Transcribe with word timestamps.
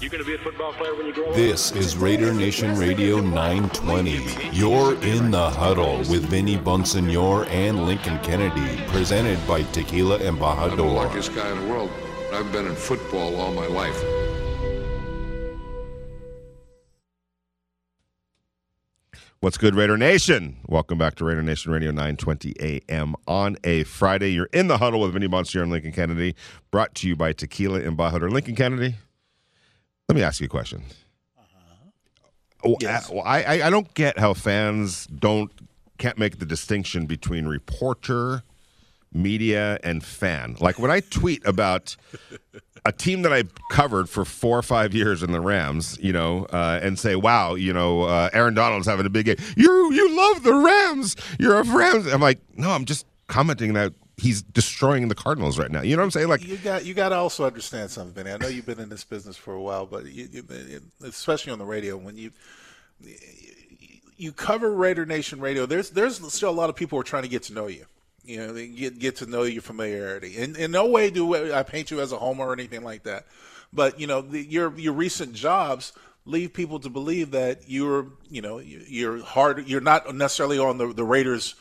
You 0.00 0.08
going 0.08 0.22
to 0.22 0.26
be 0.28 0.36
a 0.36 0.38
football 0.38 0.72
player 0.74 0.94
when 0.94 1.06
you 1.06 1.12
grow 1.12 1.26
up? 1.30 1.34
This 1.34 1.72
is 1.72 1.96
Raider 1.96 2.32
Nation 2.32 2.78
Radio 2.78 3.20
920. 3.20 4.50
You're 4.52 4.94
in 5.02 5.32
the 5.32 5.50
huddle 5.50 5.98
with 5.98 6.26
Vinny 6.26 6.56
Bonsignore 6.56 7.48
and 7.48 7.84
Lincoln 7.84 8.16
Kennedy, 8.20 8.80
presented 8.92 9.44
by 9.48 9.64
Tequila 9.64 10.18
I'm 10.18 10.38
the 10.38 10.44
Embajador. 10.44 10.94
luckiest 10.94 11.34
guy 11.34 11.50
in 11.50 11.60
the 11.60 11.68
world. 11.68 11.90
I've 12.32 12.52
been 12.52 12.66
in 12.66 12.76
football 12.76 13.34
all 13.40 13.52
my 13.52 13.66
life. 13.66 14.00
What's 19.40 19.58
good, 19.58 19.74
Raider 19.74 19.96
Nation? 19.96 20.58
Welcome 20.68 20.98
back 20.98 21.16
to 21.16 21.24
Raider 21.24 21.42
Nation 21.42 21.72
Radio 21.72 21.90
920 21.90 22.54
AM 22.88 23.16
on 23.26 23.56
a 23.64 23.82
Friday. 23.82 24.30
You're 24.30 24.48
in 24.52 24.68
the 24.68 24.78
huddle 24.78 25.00
with 25.00 25.12
Vinny 25.14 25.26
Bonsignore 25.26 25.62
and 25.62 25.72
Lincoln 25.72 25.92
Kennedy, 25.92 26.36
brought 26.70 26.94
to 26.96 27.08
you 27.08 27.16
by 27.16 27.32
Tequila 27.32 27.80
and 27.80 27.96
Embajador. 27.98 28.30
Lincoln 28.30 28.54
Kennedy, 28.54 28.94
let 30.08 30.16
me 30.16 30.22
ask 30.22 30.40
you 30.40 30.46
a 30.46 30.48
question. 30.48 30.82
Oh, 32.64 32.76
Yes. 32.80 33.10
I, 33.10 33.14
I, 33.16 33.42
I- 33.60 33.66
I 33.66 33.70
don't 33.70 33.92
get 33.94 34.18
how 34.18 34.34
fans 34.34 35.06
don't 35.06 35.50
can't 35.98 36.18
make 36.18 36.38
the 36.38 36.46
distinction 36.46 37.06
between 37.06 37.46
reporter, 37.46 38.42
media, 39.12 39.78
and 39.82 40.04
fan. 40.04 40.56
Like 40.60 40.78
when 40.78 40.90
I 40.92 41.00
tweet 41.00 41.44
about 41.46 41.96
a 42.84 42.92
team 42.92 43.22
that 43.22 43.32
I 43.32 43.44
covered 43.70 44.08
for 44.08 44.24
four 44.24 44.56
or 44.58 44.62
five 44.62 44.94
years 44.94 45.22
in 45.24 45.32
the 45.32 45.40
Rams, 45.40 45.98
you 46.00 46.12
know, 46.12 46.44
uh, 46.52 46.78
and 46.82 46.96
say, 46.98 47.16
"Wow, 47.16 47.54
you 47.56 47.72
know, 47.72 48.02
uh, 48.02 48.30
Aaron 48.32 48.54
Donald's 48.54 48.86
having 48.86 49.06
a 49.06 49.10
big 49.10 49.26
game. 49.26 49.36
You 49.56 49.92
you 49.92 50.16
love 50.16 50.42
the 50.44 50.54
Rams. 50.54 51.16
You're 51.38 51.58
a 51.58 51.64
Rams." 51.64 52.06
I'm 52.06 52.20
like, 52.20 52.38
no, 52.56 52.70
I'm 52.70 52.84
just 52.84 53.04
commenting 53.26 53.72
that 53.74 53.92
he's 54.18 54.42
destroying 54.42 55.08
the 55.08 55.14
Cardinals 55.14 55.58
right 55.58 55.70
now. 55.70 55.80
You 55.82 55.96
know 55.96 56.02
what 56.02 56.06
I'm 56.06 56.10
saying? 56.10 56.28
Like, 56.28 56.44
You 56.44 56.56
got 56.58 56.84
you 56.84 56.94
got 56.94 57.10
to 57.10 57.16
also 57.16 57.44
understand 57.44 57.90
something, 57.90 58.12
Benny. 58.12 58.34
I 58.34 58.38
know 58.38 58.48
you've 58.48 58.66
been 58.66 58.80
in 58.80 58.88
this 58.88 59.04
business 59.04 59.36
for 59.36 59.54
a 59.54 59.60
while, 59.60 59.86
but 59.86 60.06
you, 60.06 60.28
you, 60.30 60.44
especially 61.04 61.52
on 61.52 61.58
the 61.58 61.64
radio, 61.64 61.96
when 61.96 62.16
you 62.16 62.30
you 64.16 64.32
cover 64.32 64.70
Raider 64.72 65.06
Nation 65.06 65.40
radio, 65.40 65.66
there's 65.66 65.90
there's 65.90 66.16
still 66.32 66.50
a 66.50 66.52
lot 66.52 66.70
of 66.70 66.76
people 66.76 66.96
who 66.96 67.00
are 67.00 67.04
trying 67.04 67.22
to 67.22 67.28
get 67.28 67.44
to 67.44 67.52
know 67.54 67.66
you. 67.66 67.86
You 68.24 68.46
know, 68.46 68.54
get 68.54 68.98
get 68.98 69.16
to 69.16 69.26
know 69.26 69.44
your 69.44 69.62
familiarity. 69.62 70.36
And 70.38 70.56
in 70.56 70.70
no 70.70 70.86
way 70.86 71.10
do 71.10 71.52
I 71.54 71.62
paint 71.62 71.90
you 71.90 72.00
as 72.00 72.12
a 72.12 72.18
homer 72.18 72.46
or 72.48 72.52
anything 72.52 72.82
like 72.82 73.04
that. 73.04 73.26
But 73.72 73.98
you 74.00 74.06
know, 74.06 74.20
the, 74.20 74.40
your 74.42 74.76
your 74.78 74.92
recent 74.92 75.32
jobs 75.34 75.92
leave 76.26 76.52
people 76.52 76.78
to 76.80 76.90
believe 76.90 77.30
that 77.30 77.60
you're 77.68 78.06
you 78.28 78.42
know 78.42 78.58
you- 78.58 78.84
you're 78.86 79.22
hard. 79.24 79.66
You're 79.68 79.80
not 79.80 80.14
necessarily 80.14 80.58
on 80.58 80.76
the 80.78 80.92
the 80.92 81.04
Raiders 81.04 81.54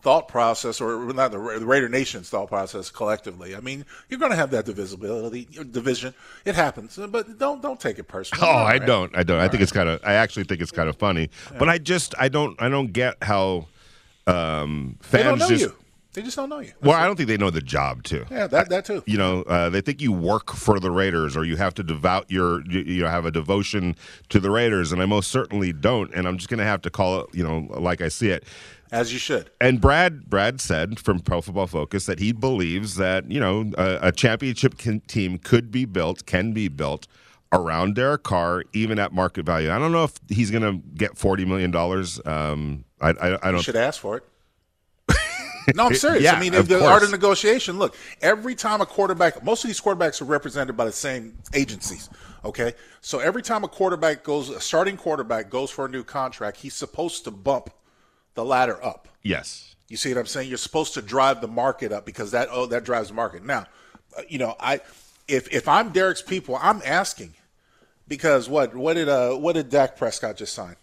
thought 0.00 0.28
process 0.28 0.80
or 0.80 1.12
not 1.12 1.30
the, 1.30 1.38
Ra- 1.38 1.58
the 1.58 1.66
Raider 1.66 1.88
Nation's 1.88 2.30
thought 2.30 2.48
process 2.48 2.90
collectively. 2.90 3.54
I 3.54 3.60
mean, 3.60 3.84
you're 4.08 4.18
going 4.18 4.30
to 4.32 4.36
have 4.36 4.50
that 4.52 4.64
divisibility 4.64 5.46
division. 5.70 6.14
It 6.44 6.54
happens, 6.54 6.98
but 7.10 7.38
don't 7.38 7.60
don't 7.60 7.78
take 7.78 7.98
it 7.98 8.04
personally. 8.04 8.46
Oh, 8.46 8.50
I 8.50 8.72
Right? 8.78 8.86
don't. 8.86 9.16
I 9.16 9.22
don't. 9.22 9.38
I 9.40 9.48
think 9.48 9.62
it's 9.62 9.72
kind 9.72 9.88
of. 9.88 10.00
I 10.04 10.14
actually 10.14 10.44
think 10.44 10.60
it's 10.62 10.70
kind 10.72 10.88
of 10.88 10.96
funny. 10.96 11.30
But 11.58 11.68
I 11.68 11.78
just. 11.78 12.14
I 12.18 12.28
don't. 12.28 12.60
I 12.60 12.68
don't 12.68 12.92
get 12.92 13.16
how 13.22 13.66
um, 14.26 14.98
They 15.10 15.22
don't 15.22 15.38
fans 15.38 15.40
know 15.40 15.56
just. 15.56 15.64
you. 15.70 15.74
They 16.14 16.22
just 16.22 16.36
don't 16.36 16.48
know 16.48 16.58
you. 16.58 16.72
Well, 16.82 16.96
I 16.96 17.04
don't 17.06 17.14
think 17.16 17.28
they 17.28 17.36
know 17.36 17.50
the 17.50 17.60
job 17.60 18.02
too. 18.02 18.24
Yeah, 18.30 18.46
that 18.48 18.70
that 18.70 18.84
too. 18.86 19.04
You 19.06 19.18
know, 19.18 19.42
uh, 19.42 19.68
they 19.68 19.80
think 19.82 20.00
you 20.00 20.10
work 20.10 20.52
for 20.54 20.80
the 20.80 20.90
Raiders 20.90 21.36
or 21.36 21.44
you 21.44 21.56
have 21.56 21.74
to 21.74 21.82
devout 21.84 22.28
your, 22.30 22.62
you, 22.68 22.80
you 22.80 23.02
know, 23.02 23.08
have 23.08 23.26
a 23.26 23.30
devotion 23.30 23.94
to 24.30 24.40
the 24.40 24.50
Raiders, 24.50 24.90
and 24.90 25.00
I 25.02 25.06
most 25.06 25.30
certainly 25.30 25.72
don't. 25.72 26.12
And 26.14 26.26
I'm 26.26 26.36
just 26.38 26.48
going 26.48 26.58
to 26.58 26.64
have 26.64 26.82
to 26.82 26.90
call 26.90 27.20
it, 27.20 27.26
you 27.34 27.44
know, 27.44 27.68
like 27.78 28.00
I 28.00 28.08
see 28.08 28.30
it. 28.30 28.44
As 28.90 29.12
you 29.12 29.18
should. 29.18 29.50
And 29.60 29.80
Brad, 29.80 30.30
Brad 30.30 30.60
said 30.60 30.98
from 30.98 31.20
Pro 31.20 31.40
Football 31.40 31.66
Focus 31.66 32.06
that 32.06 32.18
he 32.18 32.32
believes 32.32 32.96
that 32.96 33.30
you 33.30 33.38
know 33.40 33.70
a, 33.76 34.08
a 34.08 34.12
championship 34.12 34.78
can, 34.78 35.00
team 35.00 35.38
could 35.38 35.70
be 35.70 35.84
built, 35.84 36.24
can 36.26 36.52
be 36.52 36.68
built 36.68 37.06
around 37.52 37.94
Derek 37.94 38.22
Carr, 38.24 38.64
even 38.72 38.98
at 38.98 39.12
market 39.12 39.44
value. 39.46 39.70
I 39.70 39.78
don't 39.78 39.92
know 39.92 40.04
if 40.04 40.12
he's 40.28 40.50
going 40.50 40.62
to 40.62 40.86
get 40.96 41.16
forty 41.18 41.44
million 41.44 41.70
dollars. 41.70 42.20
Um, 42.24 42.84
I, 43.00 43.10
I, 43.10 43.28
I 43.28 43.46
You 43.46 43.52
don't. 43.52 43.60
should 43.62 43.76
ask 43.76 44.00
for 44.00 44.16
it. 44.18 44.24
No, 45.74 45.84
I'm 45.84 45.94
serious. 45.94 46.22
Yeah, 46.22 46.32
I 46.32 46.40
mean, 46.40 46.52
the 46.52 46.62
course. 46.64 46.82
art 46.82 47.02
of 47.02 47.10
negotiation. 47.10 47.78
Look, 47.78 47.94
every 48.22 48.54
time 48.54 48.80
a 48.80 48.86
quarterback, 48.86 49.44
most 49.44 49.64
of 49.64 49.68
these 49.68 49.78
quarterbacks 49.78 50.22
are 50.22 50.24
represented 50.24 50.78
by 50.78 50.86
the 50.86 50.92
same 50.92 51.36
agencies. 51.52 52.08
Okay, 52.42 52.72
so 53.02 53.18
every 53.18 53.42
time 53.42 53.64
a 53.64 53.68
quarterback 53.68 54.24
goes, 54.24 54.48
a 54.48 54.60
starting 54.62 54.96
quarterback 54.96 55.50
goes 55.50 55.70
for 55.70 55.84
a 55.84 55.88
new 55.90 56.02
contract, 56.04 56.56
he's 56.56 56.72
supposed 56.72 57.24
to 57.24 57.30
bump 57.30 57.68
the 58.38 58.44
ladder 58.44 58.82
up. 58.84 59.08
Yes. 59.22 59.74
You 59.88 59.96
see 59.96 60.10
what 60.10 60.20
I'm 60.20 60.26
saying? 60.26 60.48
You're 60.48 60.58
supposed 60.58 60.94
to 60.94 61.02
drive 61.02 61.40
the 61.40 61.48
market 61.48 61.90
up 61.90 62.06
because 62.06 62.30
that 62.30 62.48
oh 62.52 62.66
that 62.66 62.84
drives 62.84 63.08
the 63.08 63.14
market. 63.14 63.44
Now, 63.44 63.66
uh, 64.16 64.22
you 64.28 64.38
know, 64.38 64.54
I 64.60 64.80
if 65.26 65.52
if 65.52 65.66
I'm 65.66 65.90
Derek's 65.90 66.22
people, 66.22 66.56
I'm 66.60 66.80
asking 66.84 67.34
because 68.06 68.48
what 68.48 68.76
what 68.76 68.94
did 68.94 69.08
uh 69.08 69.32
what 69.32 69.54
did 69.54 69.70
Dak 69.70 69.96
Prescott 69.96 70.36
just 70.36 70.52
sign? 70.52 70.76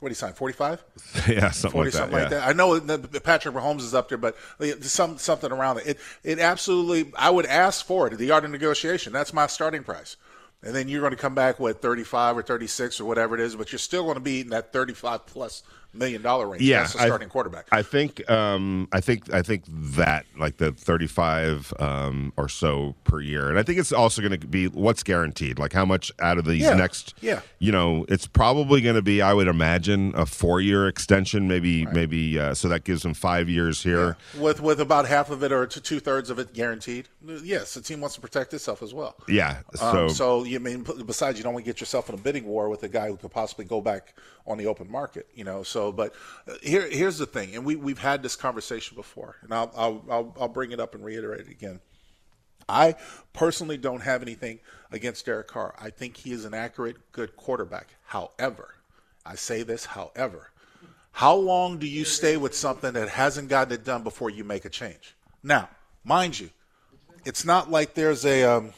What 0.00 0.08
did 0.08 0.16
he 0.16 0.18
sign? 0.18 0.32
Forty 0.32 0.52
five. 0.52 0.82
yeah, 1.28 1.52
something 1.52 1.70
Forty 1.70 1.90
like 1.90 1.92
that. 1.92 1.98
something 1.98 2.16
yeah. 2.16 2.22
like 2.22 2.30
that. 2.30 2.48
I 2.48 2.52
know 2.52 2.80
Patrick 3.20 3.54
Mahomes 3.54 3.82
is 3.82 3.94
up 3.94 4.08
there, 4.08 4.18
but 4.18 4.36
some 4.80 5.16
something 5.18 5.52
around 5.52 5.78
it. 5.78 5.86
It 5.86 5.98
it 6.24 6.38
absolutely. 6.40 7.12
I 7.16 7.30
would 7.30 7.46
ask 7.46 7.86
for 7.86 8.08
it. 8.08 8.18
The 8.18 8.32
art 8.32 8.44
of 8.44 8.50
negotiation. 8.50 9.12
That's 9.12 9.32
my 9.32 9.46
starting 9.46 9.84
price. 9.84 10.16
And 10.62 10.74
then 10.74 10.88
you're 10.88 11.02
going 11.02 11.12
to 11.12 11.18
come 11.18 11.34
back 11.34 11.60
with 11.60 11.80
35 11.80 12.38
or 12.38 12.42
36 12.42 13.00
or 13.00 13.04
whatever 13.04 13.34
it 13.34 13.40
is, 13.40 13.54
but 13.54 13.70
you're 13.70 13.78
still 13.78 14.02
going 14.02 14.14
to 14.14 14.20
be 14.20 14.40
in 14.40 14.48
that 14.48 14.72
35 14.72 15.26
plus 15.26 15.62
million 15.98 16.22
dollar 16.22 16.46
range. 16.48 16.62
Yeah, 16.62 16.80
That's 16.80 16.92
the 16.94 17.00
I- 17.02 17.06
starting 17.06 17.28
quarterback. 17.28 17.66
I 17.72 17.82
think 17.82 18.28
um, 18.30 18.88
I 18.92 19.00
think 19.00 19.32
I 19.32 19.42
think 19.42 19.64
that 19.68 20.26
like 20.38 20.58
the 20.58 20.72
35 20.72 21.72
um, 21.78 22.32
or 22.36 22.48
so 22.48 22.94
per 23.04 23.20
year, 23.20 23.48
and 23.48 23.58
I 23.58 23.62
think 23.62 23.78
it's 23.78 23.92
also 23.92 24.20
going 24.22 24.38
to 24.38 24.46
be 24.46 24.66
what's 24.68 25.02
guaranteed, 25.02 25.58
like 25.58 25.72
how 25.72 25.84
much 25.84 26.12
out 26.20 26.38
of 26.38 26.44
these 26.44 26.62
Yeah, 26.62 26.74
next. 26.74 27.14
yeah. 27.20 27.40
You 27.58 27.72
know, 27.72 28.04
it's 28.08 28.26
probably 28.26 28.80
going 28.80 28.96
to 28.96 29.02
be, 29.02 29.22
I 29.22 29.32
would 29.34 29.48
imagine, 29.48 30.12
a 30.14 30.26
four 30.26 30.60
year 30.60 30.88
extension, 30.88 31.48
maybe 31.48 31.86
maybe 31.86 32.38
uh, 32.38 32.54
so 32.54 32.68
that 32.68 32.84
gives 32.84 33.02
them 33.02 33.14
five 33.14 33.48
years 33.48 33.82
here. 33.82 34.16
with 34.38 34.60
with 34.60 34.80
about 34.80 35.06
half 35.06 35.30
of 35.30 35.42
it 35.42 35.52
or 35.52 35.66
two 35.66 36.00
thirds 36.00 36.30
of 36.30 36.38
it 36.38 36.52
guaranteed. 36.52 37.08
Yes, 37.24 37.74
the 37.74 37.80
team 37.80 38.00
wants 38.00 38.14
to 38.16 38.20
protect 38.20 38.54
itself 38.54 38.82
as 38.82 38.92
well. 38.94 39.16
Yeah. 39.28 39.58
So, 39.74 39.86
Um, 40.06 40.10
so 40.10 40.44
you 40.44 40.60
mean 40.60 40.84
besides 41.06 41.38
you 41.38 41.44
don't 41.44 41.54
want 41.54 41.64
to 41.64 41.70
get 41.70 41.80
yourself 41.80 42.08
in 42.08 42.14
a 42.14 42.18
bidding 42.18 42.44
war 42.46 42.68
with 42.68 42.82
a 42.82 42.88
guy 42.88 43.08
who 43.08 43.16
could 43.16 43.30
possibly 43.30 43.64
go 43.64 43.80
back 43.80 44.14
on 44.46 44.58
the 44.58 44.66
open 44.66 44.90
market, 44.90 45.26
you 45.34 45.44
know. 45.44 45.62
So, 45.62 45.92
but 45.92 46.14
uh, 46.48 46.54
here 46.62 46.88
here's 46.88 47.18
the 47.18 47.26
thing, 47.26 47.54
and 47.54 47.64
we 47.64 47.76
we've 47.76 47.98
had 47.98 48.22
this 48.22 48.36
conversation 48.36 48.96
before, 48.96 49.36
and 49.42 49.52
I'll 49.52 49.72
I'll 49.76 50.04
I'll, 50.10 50.36
I'll 50.40 50.48
bring 50.48 50.72
it 50.72 50.80
up 50.80 50.94
and 50.94 51.04
reiterate 51.04 51.40
it 51.42 51.50
again. 51.50 51.80
I 52.68 52.96
personally 53.32 53.76
don't 53.76 54.00
have 54.00 54.22
anything 54.22 54.58
against 54.90 55.24
Derek 55.24 55.46
Carr. 55.48 55.74
I 55.78 55.90
think 55.90 56.16
he 56.16 56.32
is 56.32 56.44
an 56.44 56.54
accurate, 56.54 57.12
good 57.12 57.36
quarterback. 57.36 57.88
However, 58.06 58.74
I 59.24 59.36
say 59.36 59.62
this, 59.62 59.84
however, 59.86 60.50
how 61.12 61.34
long 61.34 61.78
do 61.78 61.86
you 61.86 62.04
stay 62.04 62.36
with 62.36 62.54
something 62.54 62.92
that 62.92 63.08
hasn't 63.08 63.48
gotten 63.48 63.72
it 63.72 63.84
done 63.84 64.02
before 64.02 64.30
you 64.30 64.44
make 64.44 64.64
a 64.64 64.68
change? 64.68 65.14
Now, 65.42 65.68
mind 66.04 66.38
you, 66.38 66.50
it's 67.24 67.44
not 67.44 67.70
like 67.70 67.94
there's 67.94 68.24
a 68.26 68.44
um, 68.44 68.72